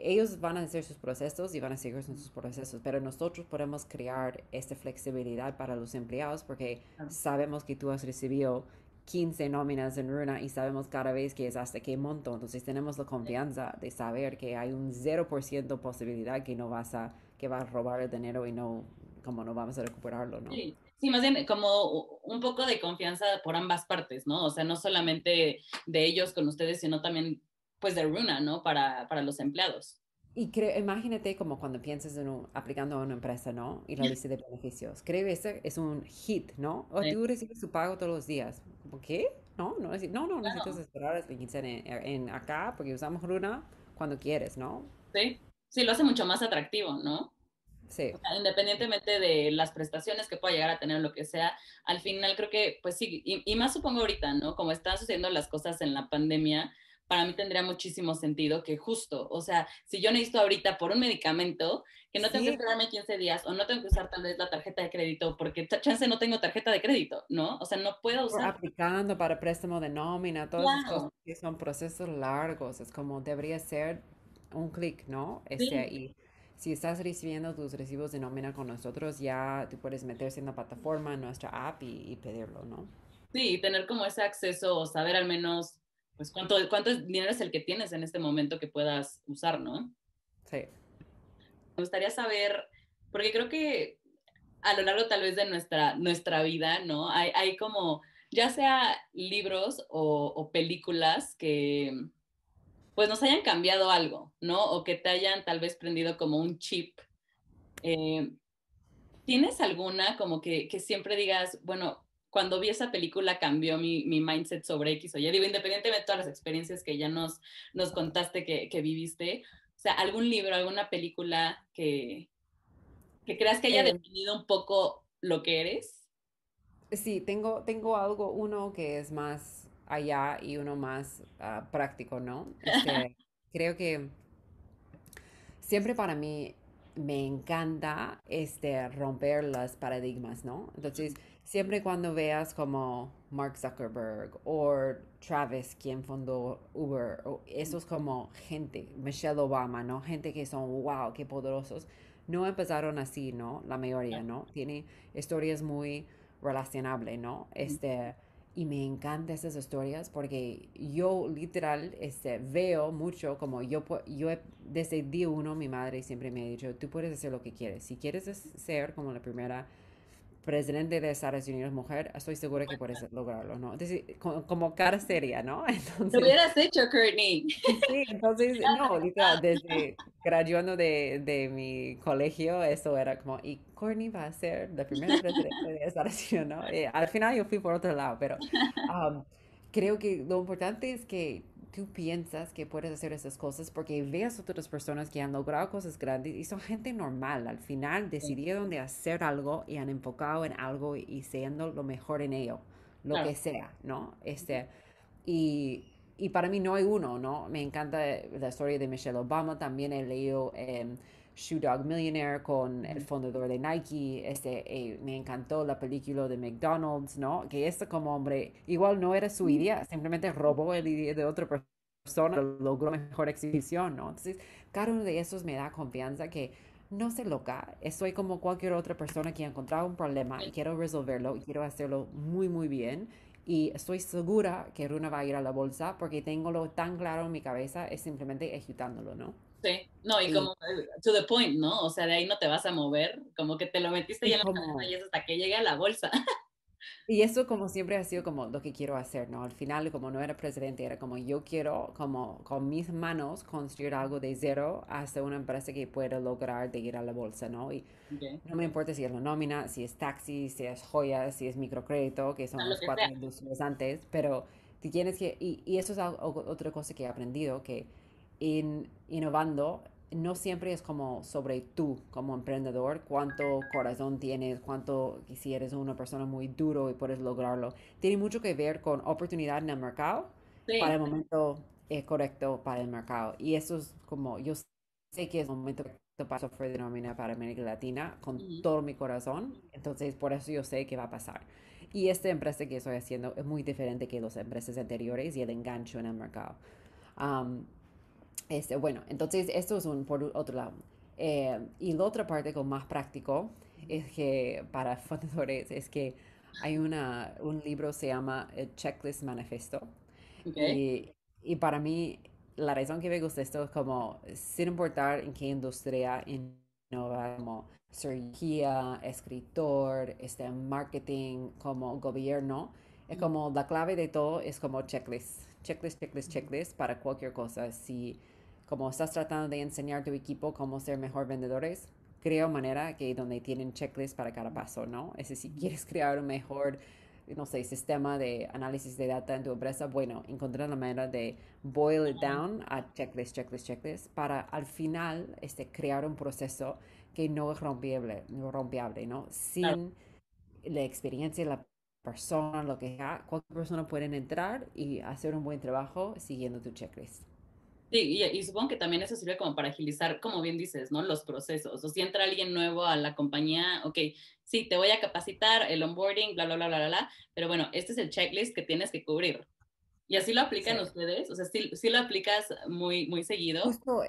ellos 0.03 0.41
van 0.41 0.57
a 0.57 0.61
hacer 0.61 0.82
sus 0.82 0.97
procesos 0.97 1.55
y 1.55 1.61
van 1.61 1.72
a 1.72 1.76
seguir 1.76 2.03
sus 2.03 2.30
procesos, 2.30 2.80
pero 2.82 3.01
nosotros 3.01 3.47
podemos 3.47 3.84
crear 3.84 4.43
esta 4.51 4.74
flexibilidad 4.74 5.57
para 5.57 5.76
los 5.76 5.95
empleados 5.95 6.43
porque 6.43 6.82
sabemos 7.09 7.64
que 7.64 7.76
tú 7.76 7.91
has 7.91 8.05
recibido 8.05 8.64
15 9.11 9.48
nóminas 9.48 9.98
en 9.98 10.08
Runa 10.08 10.40
y 10.40 10.48
sabemos 10.48 10.86
cada 10.86 11.11
vez 11.11 11.34
que 11.34 11.48
es 11.48 11.56
hasta 11.56 11.80
qué 11.80 11.96
monto. 11.96 12.32
Entonces 12.32 12.62
tenemos 12.62 12.96
la 12.96 13.04
confianza 13.04 13.76
de 13.80 13.90
saber 13.90 14.38
que 14.38 14.56
hay 14.56 14.72
un 14.72 14.92
0% 14.92 15.80
posibilidad 15.80 16.44
que 16.44 16.54
no 16.54 16.68
vas 16.68 16.94
a, 16.94 17.14
que 17.36 17.48
vas 17.48 17.62
a 17.62 17.66
robar 17.66 18.00
el 18.00 18.11
dinero 18.11 18.46
y 18.46 18.52
no, 18.52 18.84
como 19.24 19.42
no 19.42 19.52
vamos 19.52 19.78
a 19.78 19.82
recuperarlo, 19.82 20.40
¿no? 20.40 20.52
Sí. 20.52 20.76
sí. 21.00 21.11
más 21.11 21.22
bien 21.22 21.44
como 21.44 22.20
un 22.22 22.38
poco 22.40 22.66
de 22.66 22.78
confianza 22.78 23.24
por 23.42 23.56
ambas 23.56 23.84
partes, 23.86 24.28
¿no? 24.28 24.44
O 24.44 24.50
sea, 24.50 24.62
no 24.62 24.76
solamente 24.76 25.61
de 25.86 26.04
ellos 26.04 26.32
con 26.32 26.46
ustedes, 26.46 26.80
sino 26.80 27.02
también 27.02 27.42
pues 27.80 27.96
de 27.96 28.04
Runa, 28.04 28.40
¿no? 28.40 28.62
Para, 28.62 29.08
para 29.08 29.22
los 29.22 29.40
empleados. 29.40 30.00
Y 30.32 30.52
creo, 30.52 30.78
imagínate 30.78 31.34
como 31.34 31.58
cuando 31.58 31.82
piensas 31.82 32.16
en 32.16 32.28
un, 32.28 32.48
aplicando 32.54 32.96
a 32.96 33.02
una 33.02 33.14
empresa, 33.14 33.52
¿no? 33.52 33.82
Y 33.88 33.96
la 33.96 34.04
lista 34.04 34.28
de 34.28 34.36
beneficios. 34.36 35.02
Creo 35.04 35.24
que 35.24 35.32
ese 35.32 35.61
es 35.64 35.76
un 35.76 36.04
hit, 36.04 36.52
¿no? 36.56 36.86
O 36.92 37.00
tú 37.02 37.26
recibes 37.26 37.58
tu 37.58 37.70
pago 37.70 37.98
todos 37.98 38.12
los 38.12 38.26
días. 38.28 38.62
¿Qué? 39.03 39.28
No, 39.57 39.76
no, 39.78 39.93
no, 39.93 40.26
no, 40.26 40.41
necesitas 40.41 40.78
esperar 40.78 41.16
a 41.16 41.26
en, 41.28 41.87
en, 41.87 42.31
acá 42.31 42.74
porque 42.76 42.95
usamos 42.95 43.22
Runa 43.22 43.62
cuando 43.95 44.18
quieres, 44.18 44.57
¿no? 44.57 44.87
Sí, 45.14 45.39
sí, 45.68 45.85
lo 45.85 45.93
hace 45.93 46.05
mucho 46.05 46.24
más 46.24 46.43
atractivo, 46.43 46.95
¿no? 46.95 47.33
Sí. 47.89 48.12
independientemente 48.37 49.18
de 49.18 49.51
las 49.51 49.72
prestaciones 49.72 50.28
que 50.28 50.37
pueda 50.37 50.55
llegar 50.55 50.70
a 50.70 50.78
tener, 50.78 51.01
lo 51.01 51.12
que 51.12 51.24
sea, 51.24 51.53
al 51.85 51.99
final 51.99 52.37
creo 52.37 52.49
que, 52.49 52.78
pues 52.83 52.97
sí, 52.97 53.20
y, 53.24 53.43
y 53.45 53.57
más 53.57 53.72
supongo 53.72 54.01
ahorita, 54.01 54.33
¿no? 54.35 54.55
Como 54.55 54.70
están 54.70 54.97
sucediendo 54.97 55.28
las 55.28 55.49
cosas 55.49 55.81
en 55.81 55.93
la 55.93 56.09
pandemia, 56.09 56.72
para 57.11 57.24
mí 57.24 57.34
tendría 57.34 57.64
muchísimo 57.64 58.14
sentido 58.14 58.62
que 58.62 58.76
justo, 58.76 59.26
o 59.32 59.40
sea, 59.40 59.66
si 59.84 60.00
yo 60.00 60.12
necesito 60.12 60.38
ahorita 60.38 60.78
por 60.78 60.92
un 60.92 61.00
medicamento, 61.00 61.82
que 62.12 62.20
no 62.20 62.30
tengo 62.30 62.44
que 62.44 62.52
esperarme 62.52 62.88
15 62.88 63.18
días 63.18 63.44
o 63.46 63.52
no 63.52 63.66
tengo 63.66 63.80
que 63.80 63.88
usar 63.88 64.08
tal 64.08 64.22
vez 64.22 64.38
la 64.38 64.48
tarjeta 64.48 64.82
de 64.82 64.90
crédito 64.90 65.36
porque 65.36 65.66
chance 65.66 66.06
no 66.06 66.20
tengo 66.20 66.38
tarjeta 66.38 66.70
de 66.70 66.80
crédito, 66.80 67.24
¿no? 67.28 67.56
O 67.56 67.64
sea, 67.64 67.78
no 67.78 67.96
puedo 68.00 68.26
usar. 68.26 68.50
aplicando 68.50 69.18
para 69.18 69.40
préstamo 69.40 69.80
de 69.80 69.88
nómina, 69.88 70.48
todas 70.48 70.66
esas 70.66 70.92
cosas 70.92 71.12
que 71.24 71.34
son 71.34 71.58
procesos 71.58 72.08
largos, 72.08 72.78
es 72.78 72.92
como 72.92 73.20
debería 73.20 73.58
ser 73.58 74.04
un 74.54 74.70
clic, 74.70 75.08
¿no? 75.08 75.42
Este, 75.46 75.92
Y 75.92 76.14
si 76.54 76.72
estás 76.72 77.02
recibiendo 77.02 77.56
tus 77.56 77.72
recibos 77.72 78.12
de 78.12 78.20
nómina 78.20 78.54
con 78.54 78.68
nosotros, 78.68 79.18
ya 79.18 79.66
tú 79.68 79.78
puedes 79.78 80.04
meterse 80.04 80.38
en 80.38 80.46
la 80.46 80.54
plataforma, 80.54 81.14
en 81.14 81.22
nuestra 81.22 81.48
app 81.66 81.82
y, 81.82 82.12
y 82.12 82.14
pedirlo, 82.14 82.64
¿no? 82.64 82.86
Sí, 83.32 83.58
tener 83.61 83.88
como 83.88 84.04
ese 84.04 84.22
acceso 84.22 84.78
o 84.78 84.86
saber 84.86 85.16
al 85.16 85.26
menos 85.26 85.80
pues 86.20 86.32
cuánto, 86.32 86.54
cuánto 86.68 86.94
dinero 86.94 87.30
es 87.30 87.40
el 87.40 87.50
que 87.50 87.60
tienes 87.60 87.92
en 87.92 88.02
este 88.02 88.18
momento 88.18 88.60
que 88.60 88.66
puedas 88.66 89.22
usar, 89.26 89.58
¿no? 89.58 89.90
Sí. 90.44 90.66
Me 91.78 91.82
gustaría 91.82 92.10
saber, 92.10 92.68
porque 93.10 93.32
creo 93.32 93.48
que 93.48 93.98
a 94.60 94.74
lo 94.74 94.82
largo 94.82 95.06
tal 95.06 95.22
vez 95.22 95.34
de 95.34 95.46
nuestra, 95.46 95.94
nuestra 95.94 96.42
vida, 96.42 96.80
¿no? 96.80 97.08
Hay, 97.08 97.32
hay 97.34 97.56
como, 97.56 98.02
ya 98.30 98.50
sea 98.50 98.98
libros 99.14 99.86
o, 99.88 100.50
películas 100.52 101.36
que 101.36 101.90
pues 102.94 103.08
nos 103.08 103.22
hayan 103.22 103.40
cambiado 103.40 103.90
algo, 103.90 104.30
¿no? 104.42 104.62
O 104.62 104.84
que 104.84 104.96
te 104.96 105.08
hayan 105.08 105.42
tal 105.46 105.58
vez 105.58 105.74
prendido 105.74 106.18
como 106.18 106.36
un 106.36 106.58
chip. 106.58 107.00
Eh, 107.82 108.30
¿Tienes 109.24 109.58
alguna 109.62 110.18
como 110.18 110.42
que, 110.42 110.68
que 110.68 110.80
siempre 110.80 111.16
digas, 111.16 111.58
bueno, 111.62 112.04
cuando 112.31 112.61
vi 112.61 112.68
esa 112.68 112.91
película 112.91 113.39
cambió 113.39 113.76
mi, 113.76 114.05
mi, 114.05 114.20
mindset 114.20 114.64
sobre 114.64 114.93
X 114.93 115.14
o 115.14 115.18
Y. 115.18 115.31
Digo, 115.31 115.45
independientemente 115.45 116.01
de 116.01 116.05
todas 116.05 116.20
las 116.20 116.28
experiencias 116.28 116.83
que 116.83 116.97
ya 116.97 117.09
nos, 117.09 117.41
nos 117.74 117.91
contaste 117.91 118.45
que, 118.45 118.68
que 118.68 118.81
viviste, 118.81 119.43
o 119.76 119.78
sea, 119.78 119.95
algún 119.95 120.28
libro, 120.28 120.55
alguna 120.55 120.91
película 120.91 121.66
que, 121.74 122.28
que 123.24 123.37
creas 123.37 123.61
que 123.61 123.68
haya 123.68 123.81
eh. 123.81 123.93
definido 123.93 124.37
un 124.37 124.47
poco 124.47 125.05
lo 125.20 125.43
que 125.43 125.61
eres. 125.61 126.09
Sí, 126.93 127.20
tengo, 127.20 127.62
tengo 127.64 127.97
algo, 127.97 128.31
uno 128.31 128.72
que 128.72 128.99
es 128.99 129.12
más 129.12 129.68
allá 129.87 130.39
y 130.41 130.57
uno 130.57 130.76
más 130.76 131.22
ah, 131.39 131.68
práctico, 131.70 132.20
¿no? 132.20 132.53
Este, 132.62 133.16
creo 133.53 133.76
que 133.76 134.09
siempre 135.61 135.95
para 135.95 136.14
mí 136.14 136.55
me 136.95 137.24
encanta 137.24 138.20
este, 138.26 138.89
romper 138.89 139.45
los 139.45 139.72
paradigmas, 139.76 140.45
¿no? 140.45 140.72
Entonces, 140.76 141.14
siempre 141.51 141.82
cuando 141.82 142.14
veas 142.14 142.55
como 142.55 143.11
Mark 143.32 143.59
Zuckerberg 143.59 144.38
o 144.44 144.94
Travis, 145.18 145.76
quien 145.82 146.05
fundó 146.05 146.61
Uber, 146.74 147.22
o 147.24 147.40
esos 147.44 147.84
como 147.84 148.30
gente, 148.46 148.86
Michelle 148.96 149.40
Obama, 149.40 149.82
¿no? 149.82 150.01
Gente 150.01 150.32
que 150.32 150.46
son, 150.46 150.84
wow, 150.84 151.12
qué 151.12 151.26
poderosos. 151.26 151.88
No 152.28 152.46
empezaron 152.46 153.01
así, 153.01 153.32
¿no? 153.32 153.64
La 153.66 153.78
mayoría, 153.78 154.22
¿no? 154.22 154.46
Tiene 154.53 154.84
historias 155.12 155.61
muy 155.61 156.07
relacionables, 156.40 157.18
¿no? 157.18 157.48
Este, 157.53 158.14
y 158.55 158.64
me 158.64 158.86
encantan 158.86 159.34
esas 159.34 159.57
historias 159.57 160.09
porque 160.09 160.68
yo 160.76 161.28
literal 161.28 161.96
este, 162.01 162.38
veo 162.38 162.92
mucho 162.92 163.38
como 163.38 163.61
yo, 163.62 163.82
yo 164.07 164.28
desde 164.64 165.03
día 165.03 165.28
uno 165.28 165.57
mi 165.57 165.68
madre 165.68 166.05
siempre 166.05 166.30
me 166.30 166.42
ha 166.42 166.48
dicho, 166.48 166.76
tú 166.76 166.88
puedes 166.88 167.12
hacer 167.12 167.32
lo 167.32 167.42
que 167.42 167.53
quieres. 167.53 167.82
Si 167.82 167.96
quieres 167.96 168.24
ser 168.57 168.94
como 168.94 169.12
la 169.12 169.20
primera 169.20 169.66
presidente 170.45 171.01
de 171.01 171.11
Estados 171.11 171.47
Unidos 171.49 171.72
mujer, 171.72 172.11
estoy 172.14 172.36
segura 172.36 172.66
que 172.66 172.78
puedes 172.78 173.01
lograrlo, 173.12 173.59
¿no? 173.59 173.72
Entonces, 173.72 174.05
como, 174.18 174.74
cara 174.74 174.99
seria, 174.99 175.43
¿no? 175.43 175.64
Entonces, 175.68 176.12
Lo 176.12 176.20
hubieras 176.20 176.57
hecho, 176.57 176.80
Courtney. 176.91 177.47
Sí, 177.49 178.05
entonces, 178.09 178.59
no, 178.78 178.99
desde 179.41 179.97
graduando 180.24 180.76
de, 180.76 181.22
de, 181.24 181.49
mi 181.49 181.97
colegio, 181.97 182.62
eso 182.62 182.97
era 182.97 183.18
como, 183.18 183.38
y 183.43 183.61
Courtney 183.74 184.09
va 184.09 184.24
a 184.24 184.32
ser 184.32 184.70
la 184.74 184.86
primera 184.86 185.18
presidenta 185.20 185.66
de 185.66 185.76
Estados 185.84 186.32
Unidos, 186.32 186.49
¿no? 186.49 186.74
Y 186.74 186.84
al 186.91 187.09
final 187.09 187.36
yo 187.36 187.45
fui 187.45 187.59
por 187.59 187.74
otro 187.74 187.93
lado, 187.95 188.16
pero 188.18 188.36
um, 188.88 189.22
creo 189.70 189.99
que 189.99 190.24
lo 190.26 190.41
importante 190.41 190.93
es 190.93 191.05
que 191.05 191.43
tú 191.72 191.86
piensas 191.86 192.52
que 192.52 192.66
puedes 192.66 192.92
hacer 192.92 193.12
esas 193.12 193.36
cosas 193.36 193.70
porque 193.70 194.02
veas 194.02 194.38
otras 194.38 194.68
personas 194.68 195.10
que 195.10 195.20
han 195.20 195.32
logrado 195.32 195.70
cosas 195.70 195.98
grandes 195.98 196.34
y 196.34 196.44
son 196.44 196.60
gente 196.60 196.92
normal. 196.92 197.46
Al 197.46 197.58
final 197.58 198.10
decidieron 198.10 198.70
de 198.70 198.80
hacer 198.80 199.22
algo 199.22 199.64
y 199.66 199.76
han 199.76 199.88
enfocado 199.88 200.44
en 200.44 200.58
algo 200.58 200.96
y 200.96 201.22
siendo 201.22 201.72
lo 201.72 201.82
mejor 201.82 202.22
en 202.22 202.32
ello, 202.32 202.60
lo 203.04 203.22
que 203.22 203.34
sea, 203.34 203.72
¿no? 203.82 204.14
Este, 204.24 204.66
y, 205.24 205.84
y, 206.18 206.30
para 206.30 206.48
mí 206.48 206.60
no 206.60 206.74
hay 206.74 206.84
uno, 206.84 207.18
¿no? 207.18 207.48
Me 207.48 207.62
encanta 207.62 207.98
la 207.98 208.48
historia 208.48 208.78
de 208.78 208.88
Michelle 208.88 209.18
Obama, 209.18 209.58
también 209.58 209.92
he 209.92 210.04
leído... 210.04 210.52
Eh, 210.54 210.96
Shoe 211.41 211.59
Dog 211.59 211.84
Millionaire 211.86 212.43
con 212.43 212.84
el 212.84 213.01
fundador 213.01 213.49
de 213.49 213.59
Nike. 213.59 214.30
Este, 214.30 214.62
eh, 214.66 214.99
me 215.03 215.16
encantó 215.16 215.64
la 215.64 215.78
película 215.78 216.28
de 216.28 216.36
McDonald's, 216.36 217.16
¿no? 217.18 217.49
Que 217.49 217.66
este 217.66 217.88
como 217.88 218.14
hombre, 218.14 218.53
igual 218.66 219.01
no 219.01 219.14
era 219.14 219.30
su 219.30 219.49
idea, 219.49 219.84
simplemente 219.86 220.32
robó 220.32 220.74
el 220.74 220.86
idea 220.86 221.14
de 221.14 221.24
otra 221.24 221.49
persona, 222.05 222.43
logró 222.43 222.91
mejor 222.91 223.28
exhibición, 223.30 223.97
¿no? 223.97 224.11
Entonces, 224.11 224.38
cada 224.70 224.93
uno 224.93 225.03
de 225.05 225.18
esos 225.18 225.45
me 225.45 225.55
da 225.55 225.70
confianza 225.72 226.28
que 226.28 226.53
no 226.91 227.11
se 227.11 227.24
loca, 227.24 227.76
estoy 227.80 228.12
como 228.12 228.41
cualquier 228.41 228.72
otra 228.74 228.97
persona 228.97 229.32
que 229.32 229.45
ha 229.45 229.49
encontrado 229.49 229.86
un 229.86 229.97
problema 229.97 230.45
y 230.45 230.51
quiero 230.51 230.76
resolverlo 230.76 231.36
y 231.36 231.41
quiero 231.41 231.62
hacerlo 231.62 232.09
muy, 232.12 232.49
muy 232.49 232.68
bien. 232.68 233.09
Y 233.47 233.72
estoy 233.74 234.01
segura 234.01 234.68
que 234.74 234.86
Runa 234.88 235.09
va 235.09 235.20
a 235.20 235.24
ir 235.24 235.34
a 235.36 235.41
la 235.41 235.51
bolsa 235.51 235.97
porque 235.99 236.20
tengo 236.22 236.51
lo 236.53 236.70
tan 236.70 236.99
claro 236.99 237.26
en 237.26 237.32
mi 237.32 237.41
cabeza, 237.41 237.86
es 237.86 238.03
simplemente 238.03 238.55
ejecutándolo, 238.55 239.14
¿no? 239.14 239.49
Sí, 239.62 239.90
no, 240.04 240.20
y 240.20 240.32
como 240.32 240.52
eh, 240.52 240.88
to 241.02 241.12
the 241.12 241.24
point, 241.24 241.58
¿no? 241.58 241.80
O 241.80 241.90
sea, 241.90 242.06
de 242.06 242.14
ahí 242.14 242.26
no 242.26 242.38
te 242.38 242.46
vas 242.46 242.64
a 242.64 242.72
mover, 242.72 243.22
como 243.36 243.58
que 243.58 243.66
te 243.66 243.80
lo 243.80 243.90
metiste 243.90 244.28
ya 244.28 244.36
en 244.36 244.46
la 244.46 244.52
cabeza 244.52 244.84
y 244.84 244.94
es 244.94 245.04
hasta 245.04 245.24
que 245.24 245.36
llegue 245.36 245.54
a 245.54 245.62
la 245.62 245.76
bolsa. 245.76 246.11
Y 247.06 247.22
eso 247.22 247.46
como 247.46 247.68
siempre 247.68 247.96
ha 247.96 248.04
sido 248.04 248.22
como 248.22 248.46
lo 248.46 248.62
que 248.62 248.72
quiero 248.72 248.96
hacer, 248.96 249.28
¿no? 249.28 249.42
Al 249.42 249.50
final, 249.52 249.90
como 249.90 250.11
no 250.11 250.20
era 250.20 250.36
presidente, 250.36 250.84
era 250.84 250.98
como 250.98 251.18
yo 251.18 251.44
quiero 251.44 251.92
como 251.96 252.42
con 252.44 252.68
mis 252.68 252.90
manos 252.90 253.44
construir 253.44 253.94
algo 253.94 254.20
de 254.20 254.34
cero 254.34 254.84
hasta 254.88 255.22
una 255.22 255.36
empresa 255.36 255.72
que 255.72 255.86
pueda 255.86 256.20
lograr 256.20 256.70
de 256.70 256.78
ir 256.78 256.96
a 256.96 257.02
la 257.02 257.12
bolsa, 257.12 257.48
¿no? 257.48 257.72
Y 257.72 257.84
no 258.44 258.56
me 258.56 258.64
importa 258.64 258.94
si 258.94 259.04
es 259.04 259.11
la 259.11 259.20
nómina, 259.20 259.68
si 259.68 259.84
es 259.84 259.94
taxi, 259.96 260.48
si 260.48 260.66
es 260.66 260.82
joyas, 260.82 261.34
si 261.36 261.48
es 261.48 261.56
microcrédito, 261.56 262.34
que 262.34 262.48
son 262.48 262.68
los 262.68 262.80
cuatro 262.80 263.06
industrias 263.11 263.61
antes, 263.61 264.06
pero 264.11 264.46
tienes 264.80 265.18
que, 265.18 265.36
y, 265.40 265.62
y 265.66 265.78
eso 265.78 265.92
es 265.92 265.98
algo, 265.98 266.44
otra 266.46 266.70
cosa 266.70 266.94
que 266.94 267.02
he 267.04 267.06
aprendido, 267.08 267.62
que 267.62 267.86
in, 268.41 268.88
innovando 269.09 269.84
no 270.11 270.34
siempre 270.34 270.72
es 270.72 270.82
como 270.82 271.22
sobre 271.22 271.61
tú 271.61 272.01
como 272.11 272.34
emprendedor, 272.34 273.03
cuánto 273.03 273.61
corazón 273.72 274.18
tienes, 274.18 274.61
cuánto, 274.61 275.22
si 275.34 275.55
eres 275.55 275.72
una 275.72 275.97
persona 275.97 276.24
muy 276.24 276.49
duro 276.49 276.91
y 276.91 276.95
puedes 276.95 277.20
lograrlo. 277.20 277.74
Tiene 278.01 278.16
mucho 278.16 278.41
que 278.41 278.55
ver 278.55 278.80
con 278.80 279.01
oportunidad 279.05 279.59
en 279.59 279.70
el 279.70 279.76
mercado 279.76 280.28
para 280.80 280.95
el 280.95 281.01
momento 281.01 281.59
eh, 281.88 282.05
correcto 282.05 282.61
para 282.64 282.80
el 282.80 282.88
mercado. 282.88 283.34
Y 283.38 283.55
eso 283.55 283.76
es 283.76 283.95
como, 284.07 284.38
yo 284.38 284.55
sé 284.55 285.28
que 285.28 285.41
es 285.41 285.49
el 285.49 285.57
momento 285.57 285.84
correcto 285.84 286.28
para 286.28 286.41
software 286.41 286.72
de 286.76 287.14
para 287.14 287.32
América 287.32 287.62
Latina 287.62 288.18
con 288.20 288.41
todo 288.62 288.82
mi 288.82 288.95
corazón. 288.95 289.55
Entonces, 289.72 290.16
por 290.16 290.32
eso 290.32 290.51
yo 290.51 290.64
sé 290.64 290.86
que 290.86 290.97
va 290.97 291.05
a 291.05 291.11
pasar. 291.11 291.43
Y 291.93 292.09
esta 292.09 292.28
empresa 292.28 292.66
que 292.66 292.76
estoy 292.76 292.97
haciendo 292.97 293.34
es 293.36 293.45
muy 293.45 293.62
diferente 293.62 294.07
que 294.07 294.20
las 294.20 294.36
empresas 294.36 294.76
anteriores 294.78 295.36
y 295.36 295.43
el 295.43 295.51
engancho 295.51 295.99
en 295.99 296.07
el 296.07 296.14
mercado. 296.14 296.57
Este, 298.51 298.74
bueno, 298.74 299.03
entonces 299.09 299.48
esto 299.55 299.78
es 299.78 299.86
un 299.86 300.05
por 300.05 300.24
otro 300.34 300.57
lado. 300.57 300.72
Eh, 301.16 301.59
y 301.78 301.92
la 301.92 302.05
otra 302.05 302.26
parte 302.26 302.53
con 302.53 302.68
más 302.68 302.84
práctico 302.84 303.51
es 303.88 304.11
que 304.11 304.64
para 304.72 304.96
fundadores 305.09 305.70
es 305.70 305.88
que 305.88 306.14
hay 306.62 306.76
una, 306.76 307.34
un 307.40 307.61
libro 307.61 307.92
se 307.92 308.09
llama 308.09 308.48
el 308.57 308.74
Checklist 308.74 309.22
Manifesto. 309.22 309.80
Y, 310.44 311.12
y, 311.42 311.57
para 311.57 311.78
mí 311.78 312.18
la 312.57 312.74
razón 312.74 313.01
que 313.01 313.09
me 313.09 313.20
gusta 313.20 313.42
esto 313.42 313.64
es 313.64 313.70
como, 313.70 314.20
sin 314.34 314.68
importar 314.68 315.20
en 315.20 315.32
qué 315.32 315.46
industria 315.46 316.24
innova, 316.26 317.36
como 317.36 317.68
cirugía, 317.90 318.98
escritor, 319.03 320.16
este, 320.18 320.51
marketing, 320.51 321.51
como 321.59 322.01
gobierno, 322.01 322.72
es 323.09 323.18
como 323.18 323.51
la 323.55 323.66
clave 323.66 323.96
de 323.96 324.09
todo 324.09 324.40
es 324.40 324.59
como 324.59 324.82
checklist, 324.82 325.42
checklist, 325.62 326.01
checklist, 326.01 326.32
checklist 326.32 326.76
para 326.76 327.01
cualquier 327.01 327.32
cosa. 327.32 327.70
Si 327.72 328.18
como 328.70 328.88
estás 328.88 329.10
tratando 329.10 329.48
de 329.48 329.60
enseñar 329.60 330.02
a 330.02 330.04
tu 330.04 330.12
equipo 330.12 330.54
cómo 330.54 330.78
ser 330.78 330.96
mejor 330.96 331.26
vendedores, 331.26 331.88
crea 332.20 332.46
manera 332.46 332.96
que 332.96 333.12
donde 333.16 333.40
tienen 333.40 333.72
checklist 333.72 334.16
para 334.16 334.32
cada 334.32 334.54
paso, 334.54 334.86
¿no? 334.86 335.12
Es 335.16 335.28
decir, 335.28 335.50
si 335.50 335.58
quieres 335.58 335.84
crear 335.84 336.20
un 336.20 336.26
mejor, 336.26 336.78
no 337.34 337.46
sé, 337.46 337.64
sistema 337.64 338.16
de 338.16 338.48
análisis 338.52 338.96
de 338.96 339.08
data 339.08 339.34
en 339.34 339.42
tu 339.42 339.50
empresa, 339.50 339.86
bueno, 339.86 340.22
encontrar 340.28 340.68
la 340.68 340.76
manera 340.76 341.08
de 341.08 341.36
boil 341.64 342.08
it 342.08 342.18
down 342.22 342.62
a 342.68 342.94
checklist, 342.94 343.34
checklist, 343.34 343.66
checklist, 343.66 344.06
para 344.14 344.40
al 344.40 344.66
final 344.66 345.36
este, 345.40 345.66
crear 345.66 346.04
un 346.06 346.14
proceso 346.14 346.78
que 347.12 347.28
no 347.28 347.50
es 347.50 347.58
rompible, 347.58 348.22
no 348.28 348.52
rompiable, 348.52 349.04
¿no? 349.04 349.26
Sin 349.30 349.96
la 350.62 350.82
experiencia 350.82 351.42
de 351.42 351.50
la 351.50 351.66
persona, 352.04 352.62
lo 352.62 352.78
que 352.78 352.96
sea, 352.96 353.24
cualquier 353.26 353.56
persona 353.56 353.88
puede 353.88 354.04
entrar 354.04 354.68
y 354.76 355.00
hacer 355.00 355.34
un 355.34 355.42
buen 355.42 355.58
trabajo 355.58 356.14
siguiendo 356.18 356.60
tu 356.60 356.70
checklist. 356.70 357.30
Sí, 357.91 358.22
y, 358.22 358.43
supongo 358.45 358.68
que 358.68 358.76
también 358.76 359.03
eso 359.03 359.16
sirve 359.16 359.36
como 359.36 359.57
para 359.57 359.68
agilizar, 359.68 360.20
como 360.20 360.41
bien 360.43 360.57
dices, 360.57 360.93
¿no? 360.93 361.03
Los 361.03 361.24
procesos. 361.24 361.82
O 361.82 361.88
si 361.88 362.01
entra 362.01 362.22
alguien 362.22 362.55
nuevo 362.55 362.84
a 362.84 362.95
la 362.95 363.16
compañía, 363.16 363.82
ok, 363.84 363.99
sí, 364.45 364.64
te 364.68 364.76
voy 364.76 364.91
a 364.93 365.01
capacitar, 365.01 365.70
el 365.70 365.82
onboarding, 365.82 366.34
bla, 366.34 366.45
bla, 366.45 366.55
bla, 366.55 366.68
bla, 366.68 366.78
bla, 366.78 366.88
bla, 366.88 367.11
pero 367.34 367.49
bueno, 367.49 367.68
este 367.72 367.93
es 367.93 367.99
el 367.99 368.11
checklist 368.11 368.55
que 368.55 368.62
tienes 368.62 368.93
que 368.93 369.05
cubrir. 369.05 369.45
¿Y 370.07 370.16
así 370.16 370.32
lo 370.32 370.41
aplican 370.41 370.78
ustedes? 370.78 371.30
O 371.30 371.36
sea, 371.36 371.45
¿sí, 371.47 371.91
lo 371.91 371.99
aplicas 371.99 372.47
muy, 372.68 373.09
muy 373.09 373.24
seguido? 373.24 373.62
Justo 373.62 374.05
eh, 374.05 374.09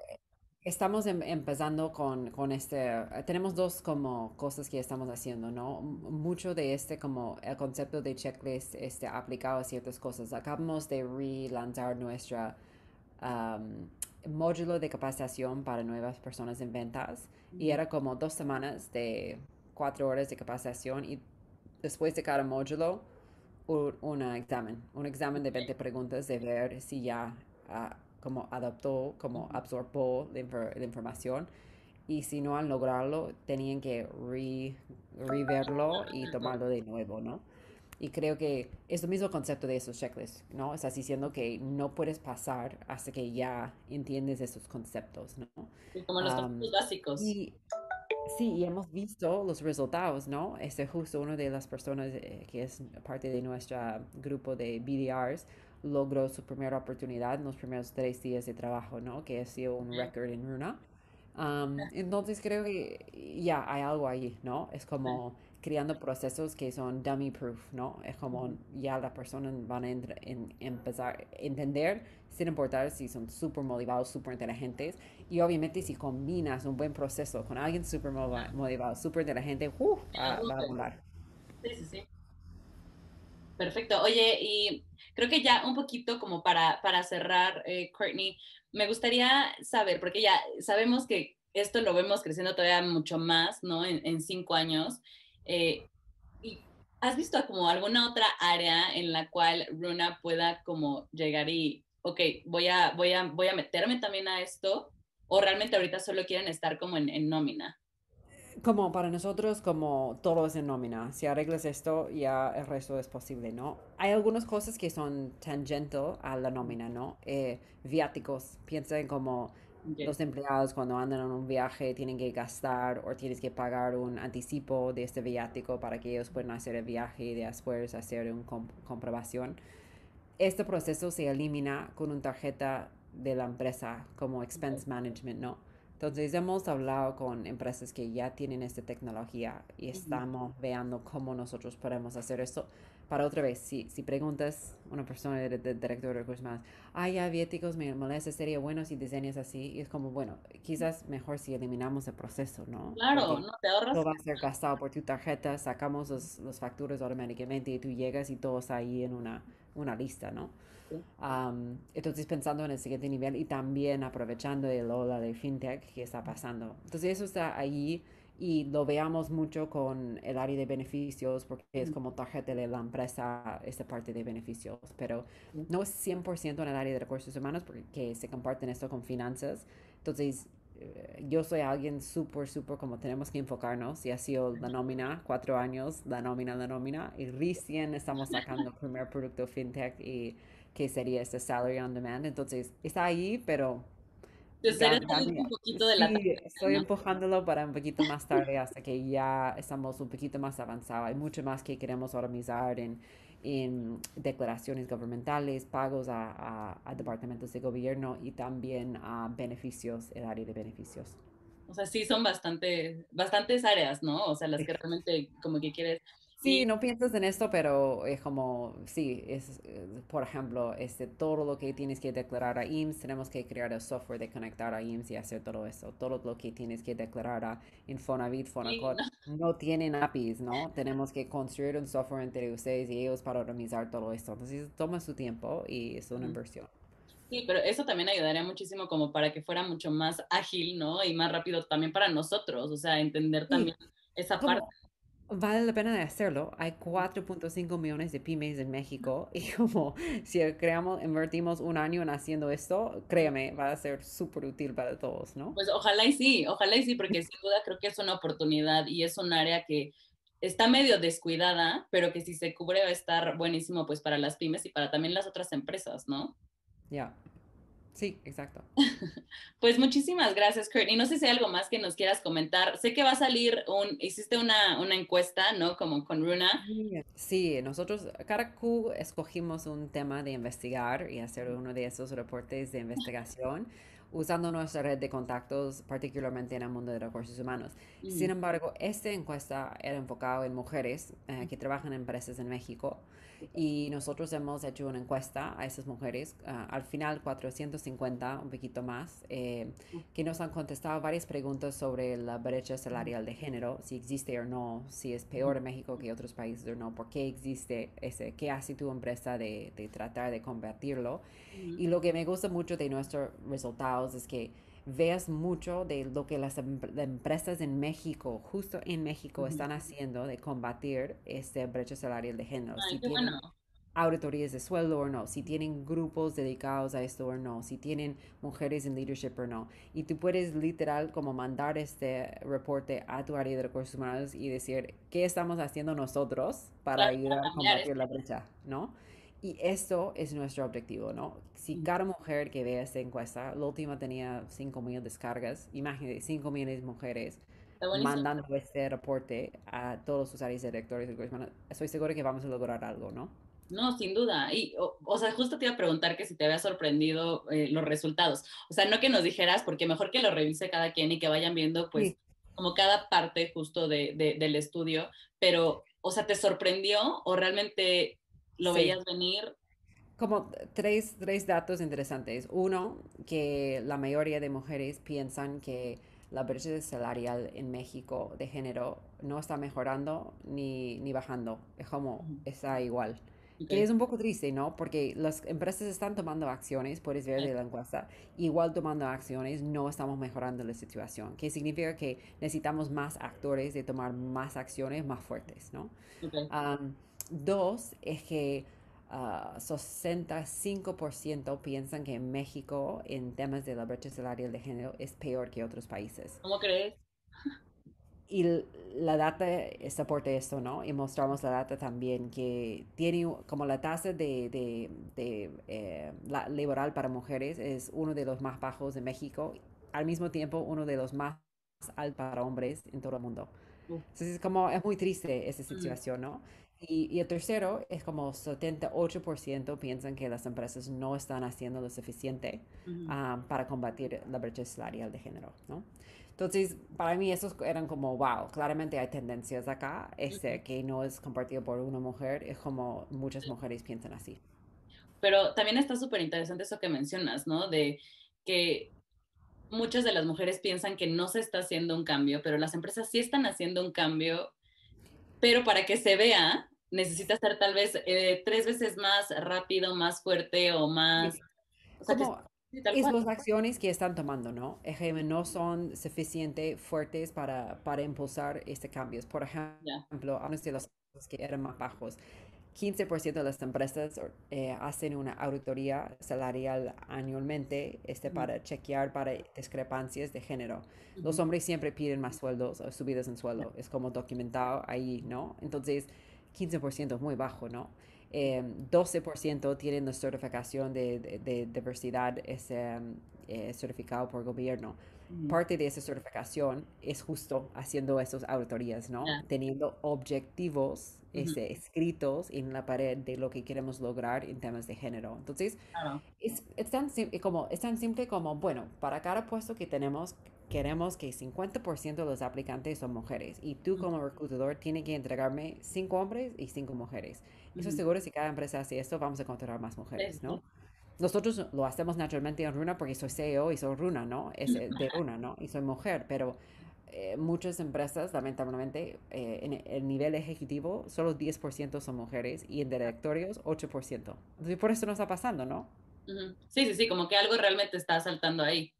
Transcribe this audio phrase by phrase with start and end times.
[0.63, 2.91] estamos em, empezando con, con, este,
[3.25, 5.81] tenemos dos como cosas que estamos haciendo, ¿no?
[5.81, 10.33] Mucho de este como el concepto de checklist este, aplicado a ciertas cosas.
[10.33, 12.57] Acabamos de relanzar nuestra
[14.29, 17.27] módulo de capacitación para nuevas personas en ventas.
[17.57, 19.39] Y era como dos semanas de
[19.73, 21.19] cuatro horas de capacitación y
[21.81, 23.01] después de cada módulo
[23.67, 27.33] un, examen, un examen de 20 preguntas de ver si ya
[27.69, 31.47] uh, como adaptó, como absorbió la, información.
[32.07, 34.07] Y si no han logrado tenían que
[35.17, 37.39] reverlo y tomarlo de nuevo, ¿no?
[38.01, 40.73] Y creo que es el mismo concepto de esos checklists, ¿no?
[40.73, 45.47] Estás diciendo que no puedes pasar hasta que ya entiendes esos conceptos, ¿no?
[46.07, 47.21] como los conceptos básicos.
[47.21, 47.53] Y,
[48.39, 50.57] sí, y hemos visto los resultados, ¿no?
[50.57, 53.77] Este justo una de las personas eh, que es parte de nuestro
[54.15, 55.45] grupo de BDRs
[55.83, 59.23] logró su primera oportunidad en los primeros tres días de trabajo, ¿no?
[59.23, 60.79] Que ha sido un récord en Runa.
[61.91, 64.69] entonces creo que ya hay algo ahí, ¿no?
[64.73, 68.01] Es como creando procesos que son dummy proof, ¿no?
[68.03, 73.63] Es como ya las personas van a empezar a entender sin importar si son súper
[73.63, 74.97] motivados, súper inteligentes.
[75.29, 80.35] Y obviamente si combinas un buen proceso con alguien súper motivado, súper inteligente, uh, va,
[80.35, 81.03] a volar.
[81.63, 82.03] Sí, sí, sí.
[83.57, 84.01] Perfecto.
[84.01, 88.37] Oye, y creo que ya un poquito como para, para cerrar, eh, Courtney,
[88.71, 93.85] me gustaría saber, porque ya sabemos que esto lo vemos creciendo todavía mucho más, ¿no?
[93.85, 94.99] En, cinco años.
[95.45, 95.89] Eh,
[96.41, 96.59] ¿Y
[96.99, 102.19] has visto como alguna otra área en la cual Runa pueda como llegar y, ok,
[102.45, 104.91] voy a, voy a, voy a meterme también a esto?
[105.27, 107.81] ¿O realmente ahorita solo quieren estar como en nómina?
[108.61, 111.11] como para nosotros, como todo es en nómina.
[111.13, 113.79] Si arreglas esto, ya el resto es posible, ¿no?
[113.97, 117.17] Hay algunas cosas que son tangentes a la nómina, ¿no?
[117.23, 118.57] Eh, viáticos.
[118.65, 119.07] Piensa en
[119.83, 123.95] como los empleados cuando andan en un viaje tienen que gastar o tienes que pagar
[123.97, 128.31] un anticipo de este viático para que ellos puedan hacer el viaje y después hacer
[128.31, 128.43] una
[128.85, 129.57] comprobación.
[130.39, 135.57] Este proceso se elimina con una tarjeta de la empresa como expense management, ¿no?
[135.93, 141.77] Entonces hemos hablado con empresas que ya tienen esta tecnología y estamos viendo cómo nosotros
[141.77, 142.67] podemos hacer esto.
[143.11, 146.61] Para otra vez, si, si preguntas a una persona de, director de recursos humanos,
[146.93, 149.73] ay, ya viéticos me molesta, sería bueno si diseñas así.
[149.73, 152.93] Y es como, bueno, quizás mejor si eliminamos el proceso, ¿no?
[152.93, 153.95] Claro, no te ahorras.
[153.95, 157.89] Todo va a ser gastado por tu tarjeta, sacamos los, los facturas automáticamente y tú
[157.89, 159.43] llegas y todo está ahí en una,
[159.75, 160.49] una lista, ¿no?
[161.93, 166.23] entonces pensando en el siguiente nivel y también aprovechando el ola de fintech que está
[166.23, 166.75] pasando.
[166.83, 168.03] Entonces eso está ahí
[168.41, 172.79] y lo veamos mucho con el área de beneficios porque es como tarjeta de la
[172.79, 175.25] empresa esta parte de beneficios, pero
[175.69, 179.67] no es 100% en el área de recursos humanos porque se comparten esto con finanzas.
[179.97, 180.47] Entonces
[180.79, 185.21] eh, yo soy alguien súper, súper como tenemos que enfocarnos y ha sido la nómina,
[185.23, 190.35] cuatro años, la nómina, la nómina y recién estamos sacando el primer producto fintech y
[190.73, 192.25] que sería este salary on demand.
[192.25, 193.83] Entonces, está ahí, pero...
[194.63, 196.07] un poquito de la
[196.45, 201.07] estoy empujándolo para un poquito más tarde hasta que ya estamos un poquito más avanzados.
[201.07, 203.01] Hay mucho más que queremos organizar en,
[203.43, 210.45] en declaraciones gubernamentales, pagos a, a, departamentos de gobierno y también a beneficios, el área
[210.45, 211.17] de beneficios.
[211.67, 214.25] O sea, sí son bastante, bastantes áreas, ¿no?
[214.25, 216.01] O sea, las que realmente como que quieres
[216.41, 221.45] Sí, no piensas en esto, pero es como, sí, es, eh, por ejemplo, este, todo
[221.45, 224.81] lo que tienes que declarar a IMSS, tenemos que crear el software de conectar a
[224.81, 225.93] IMSS y hacer todo eso.
[225.99, 229.55] Todo lo que tienes que declarar a Infonavit, Fonacot, no.
[229.55, 230.71] tienen APIs, ¿no?
[230.73, 234.33] Tenemos que construir un software entre ustedes y ellos para organizar todo esto.
[234.33, 236.67] Entonces, toma su tiempo y es una inversión.
[237.29, 241.03] Sí, pero eso también ayudaría muchísimo como para que fuera mucho más ágil, ¿no?
[241.03, 243.77] Y más rápido también para nosotros, o sea, entender también
[244.15, 244.65] esa parte
[245.31, 246.51] vale la pena de hacerlo.
[246.57, 252.09] Hay 4.5 millones de pymes en México y como si creamos, invertimos un año en
[252.09, 255.53] haciendo esto, créeme, va a ser súper útil para todos, ¿no?
[255.53, 258.85] Pues ojalá y sí, ojalá y sí, porque sin duda creo que es una oportunidad
[258.87, 259.93] y es un área que
[260.41, 264.37] está medio descuidada, pero que si se cubre va a estar buenísimo pues para las
[264.37, 266.35] pymes y para también las otras empresas, ¿no?
[266.89, 267.15] Ya.
[267.93, 268.63] Sí, exacto.
[269.59, 270.89] Pues muchísimas gracias, Kurt.
[270.89, 272.79] Y no sé si hay algo más que nos quieras comentar.
[272.79, 275.77] Sé que va a salir un, hiciste una, una encuesta, ¿no?
[275.77, 276.65] Como con Runa.
[277.13, 282.71] Sí, nosotros, cada Q escogimos un tema de investigar y hacer uno de esos reportes
[282.71, 283.67] de investigación
[284.11, 287.71] usando nuestra red de contactos, particularmente en el mundo de recursos humanos.
[288.01, 292.99] Sin embargo, esta encuesta era enfocada en mujeres eh, que trabajan en empresas en México
[293.55, 298.83] y nosotros hemos hecho una encuesta a esas mujeres, ah, al final 450, un poquito
[298.83, 299.71] más, eh,
[300.13, 304.45] que nos han contestado varias preguntas sobre la brecha salarial de género, si existe o
[304.45, 308.33] no, si es peor en México que otros países o no, por qué existe ese,
[308.33, 311.21] qué hace tu empresa de, de tratar de convertirlo.
[311.77, 314.51] Y lo que me gusta mucho de nuestros resultados es que
[314.85, 320.25] veas mucho de lo que las em, empresas en México, justo en México, están haciendo
[320.25, 322.77] de combatir este brecha salarial de género.
[322.89, 323.33] si tienen
[323.93, 328.17] auditorías de sueldo o no, si tienen grupos dedicados a esto o no, si tienen
[328.41, 329.67] mujeres en leadership o no.
[329.93, 334.49] Y tú puedes literal como mandar este reporte a tu área de recursos humanos y
[334.49, 338.45] decir, ¿qué estamos haciendo nosotros para ayudar a combatir la brecha?
[338.65, 338.93] ¿No?
[339.41, 341.41] Y esto es nuestro objetivo, ¿no?
[341.55, 346.21] Si cada mujer que vea esta encuesta, la última tenía 5 millones de descargas, imagínate,
[346.21, 347.39] 5 millones de mujeres
[348.03, 351.09] mandando este reporte a todos sus áreas directores,
[351.69, 353.31] estoy seguro que vamos a lograr algo, ¿no?
[353.71, 354.53] No, sin duda.
[354.53, 357.85] Y, o, sea, justo te iba a preguntar que si te había sorprendido eh, los
[357.85, 358.43] resultados.
[358.69, 361.29] O sea, no que nos dijeras, porque mejor que lo revise cada quien y que
[361.29, 362.15] vayan viendo, pues,
[362.53, 368.19] como cada parte justo de, del estudio, pero, o sea, ¿te sorprendió o realmente
[368.61, 369.55] ¿Lo veías venir?
[370.17, 372.47] Como tres, tres datos interesantes.
[372.51, 375.99] Uno, que la mayoría de mujeres piensan que
[376.29, 382.25] la brecha salarial en México de género no está mejorando ni, ni bajando, es como
[382.45, 383.19] está igual.
[383.69, 384.75] Que es un poco triste, ¿no?
[384.75, 389.87] Porque las empresas están tomando acciones, puedes ver de la encuesta, igual tomando acciones no
[389.87, 395.23] estamos mejorando la situación, que significa que necesitamos más actores de tomar más acciones más
[395.23, 395.91] fuertes, ¿no?
[397.31, 398.65] Dos, es que
[399.09, 405.13] 65% ah, piensan que en México en temas de la brecha salarial de género es
[405.13, 406.37] peor que otros países.
[406.41, 406.95] ¿Cómo crees?
[408.27, 408.43] Y
[408.95, 409.45] la data
[409.89, 410.83] soporta esto, ¿no?
[410.85, 416.47] Y mostramos la data también que tiene como la tasa de, de, de eh, la,
[416.47, 419.55] laboral para mujeres es uno de los más bajos de México,
[419.91, 421.39] al mismo tiempo uno de los más
[421.97, 423.49] altos para hombres en todo el mundo.
[423.89, 426.41] Entonces es como, es muy triste esa situación, ¿no?
[426.83, 432.61] Y, el tercero es como 78% piensan que las empresas no están haciendo lo suficiente
[433.07, 435.83] ah, para combatir la brecha salarial de género, ¿no?
[436.31, 441.21] Entonces, para mí esos eran como, wow, claramente hay tendencias acá, este, que no es
[441.21, 444.41] compartido por una mujer, es como muchas mujeres piensan así.
[445.19, 447.67] Pero también está súper interesante eso que mencionas, ¿no?
[447.67, 447.99] De
[448.43, 448.91] que
[449.69, 453.11] muchas de las mujeres piensan que no se está haciendo un cambio, pero las empresas
[453.11, 454.51] sí están haciendo un cambio,
[455.39, 460.21] pero para que se vea, necesita ser tal vez eh, tres veces más rápido, más
[460.21, 461.39] fuerte o más...
[461.99, 462.15] O sea,
[462.71, 464.79] es las acciones que están tomando, ¿no?
[465.23, 469.19] no son suficientemente fuertes para, para impulsar este cambio.
[469.29, 470.89] Por ejemplo, algunos de los
[471.27, 472.17] que eran más bajos,
[472.79, 474.19] 15% de las empresas
[474.49, 480.81] eh, hacen una auditoría salarial anualmente este, para chequear para discrepancias de género.
[481.17, 483.73] Los hombres siempre piden más sueldos o subidas en sueldo.
[483.75, 485.57] Es como documentado ahí, ¿no?
[485.61, 486.07] Entonces,
[486.57, 487.89] 15% es muy bajo, ¿no?
[488.31, 493.15] 12% em, tienen la certificación de, diversidad es, em,
[493.47, 494.95] eh, certificado por gobierno.
[495.47, 499.23] Parte de esa certificación es justo haciendo esas auditorías, ¿no?
[499.47, 504.95] Teniendo objetivos este, escritos en la pared de lo que queremos lograr en temas de
[504.95, 505.37] género.
[505.37, 505.77] Entonces,
[506.41, 507.09] es, tan,
[507.41, 510.35] como, es tan simple como, bueno, para cada puesto que tenemos,
[510.71, 515.77] queremos que 50% de los aplicantes son mujeres y tú como reclutador tienes que entregarme
[515.81, 517.43] 5 hombres y 5 mujeres.
[517.75, 520.63] Eso es seguro si cada empresa hace esto, vamos a encontrar más mujeres, ¿no?
[521.19, 524.51] Nosotros lo hacemos naturalmente en Runa porque soy CEO y soy Runa, ¿no?
[524.55, 525.55] Es eh, de Runa, ¿no?
[525.59, 526.57] Y soy mujer, pero
[527.11, 532.89] eh, muchas empresas, lamentablemente, eh, en el nivel ejecutivo, solo 10% son mujeres y en
[532.89, 534.13] directorios, 8%.
[534.13, 535.87] Entonces, por eso no está pasando, ¿no?
[536.25, 538.93] Sí, sí, sí, como que algo realmente está saltando ahí.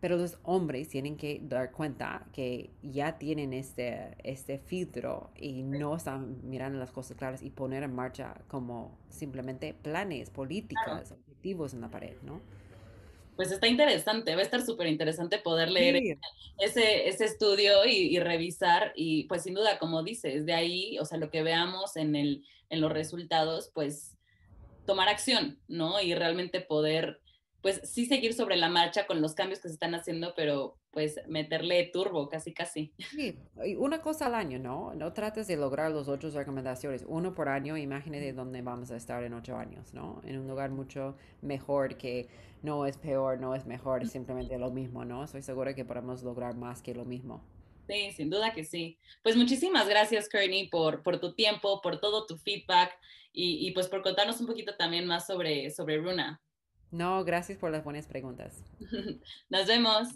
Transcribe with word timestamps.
Pero 0.00 0.16
los 0.16 0.38
hombres 0.44 0.88
tienen 0.88 1.16
que 1.16 1.40
dar 1.42 1.72
cuenta 1.72 2.26
que 2.32 2.70
ya 2.82 3.18
tienen 3.18 3.52
este, 3.52 4.16
este 4.24 4.58
filtro 4.58 5.30
y 5.36 5.62
no 5.62 5.94
están 5.96 6.38
mirando 6.48 6.78
las 6.78 6.90
cosas 6.90 7.16
claras 7.16 7.42
y 7.42 7.50
poner 7.50 7.82
en 7.82 7.94
marcha 7.94 8.34
como 8.48 8.98
simplemente 9.10 9.74
planes, 9.74 10.30
políticas, 10.30 11.12
objetivos 11.12 11.74
en 11.74 11.82
la 11.82 11.90
pared, 11.90 12.16
¿no? 12.22 12.40
Pues 13.36 13.52
está 13.52 13.68
interesante, 13.68 14.34
va 14.34 14.40
a 14.40 14.44
estar 14.44 14.62
súper 14.62 14.86
interesante 14.86 15.38
poder 15.38 15.70
leer 15.70 16.18
ese, 16.58 17.08
ese 17.08 17.24
estudio 17.24 17.86
y, 17.86 18.14
y, 18.14 18.18
revisar 18.18 18.92
y 18.94 19.24
pues 19.24 19.44
sin 19.44 19.54
duda, 19.54 19.78
como 19.78 20.02
dices, 20.02 20.44
de 20.44 20.52
ahí, 20.52 20.98
o 20.98 21.06
sea, 21.06 21.16
lo 21.16 21.30
que 21.30 21.42
veamos 21.42 21.96
en, 21.96 22.16
el, 22.16 22.44
en 22.68 22.80
los 22.82 22.92
resultados, 22.92 23.70
pues 23.74 24.18
tomar 24.84 25.08
acción, 25.08 25.58
¿no? 25.68 26.02
Y 26.02 26.14
realmente 26.14 26.60
poder 26.60 27.20
pues 27.62 27.80
sí 27.84 28.06
seguir 28.06 28.32
sobre 28.34 28.56
la 28.56 28.68
marcha 28.68 29.06
con 29.06 29.20
los 29.20 29.34
cambios 29.34 29.60
que 29.60 29.68
se 29.68 29.74
están 29.74 29.94
haciendo, 29.94 30.32
pero 30.34 30.78
pues 30.90 31.20
meterle 31.28 31.84
turbo, 31.92 32.28
casi, 32.28 32.52
casi. 32.52 32.92
Sí, 33.10 33.36
una 33.78 34.00
cosa 34.00 34.26
al 34.26 34.34
año, 34.34 34.58
¿no? 34.58 34.94
No 34.94 35.12
trates 35.12 35.46
de 35.46 35.56
lograr 35.56 35.90
los 35.90 36.08
ocho 36.08 36.30
recomendaciones, 36.30 37.04
uno 37.06 37.34
por 37.34 37.48
año, 37.48 37.76
imagínate 37.76 38.32
dónde 38.32 38.62
vamos 38.62 38.90
a 38.90 38.96
estar 38.96 39.22
en 39.22 39.34
ocho 39.34 39.56
años, 39.56 39.92
¿no? 39.92 40.20
En 40.24 40.38
un 40.38 40.48
lugar 40.48 40.70
mucho 40.70 41.16
mejor 41.42 41.96
que 41.96 42.28
no 42.62 42.86
es 42.86 42.96
peor, 42.96 43.40
no 43.40 43.54
es 43.54 43.66
mejor, 43.66 44.02
es 44.02 44.10
simplemente 44.10 44.58
lo 44.58 44.70
mismo, 44.70 45.04
¿no? 45.04 45.24
Estoy 45.24 45.42
segura 45.42 45.74
que 45.74 45.84
podemos 45.84 46.22
lograr 46.22 46.56
más 46.56 46.82
que 46.82 46.94
lo 46.94 47.04
mismo. 47.04 47.44
Sí, 47.88 48.12
sin 48.12 48.30
duda 48.30 48.52
que 48.52 48.64
sí. 48.64 48.98
Pues 49.22 49.36
muchísimas 49.36 49.88
gracias, 49.88 50.28
Kearney, 50.28 50.68
por, 50.68 51.02
por 51.02 51.18
tu 51.18 51.34
tiempo, 51.34 51.80
por 51.82 52.00
todo 52.00 52.24
tu 52.24 52.36
feedback 52.36 52.92
y, 53.32 53.66
y 53.66 53.72
pues 53.72 53.88
por 53.88 54.02
contarnos 54.02 54.40
un 54.40 54.46
poquito 54.46 54.76
también 54.76 55.06
más 55.06 55.26
sobre, 55.26 55.70
sobre 55.70 55.98
Runa. 55.98 56.40
No, 56.90 57.24
gracias 57.24 57.58
por 57.58 57.70
las 57.70 57.84
buenas 57.84 58.06
preguntas. 58.06 58.64
Nos 59.48 59.66
vemos. 59.66 60.08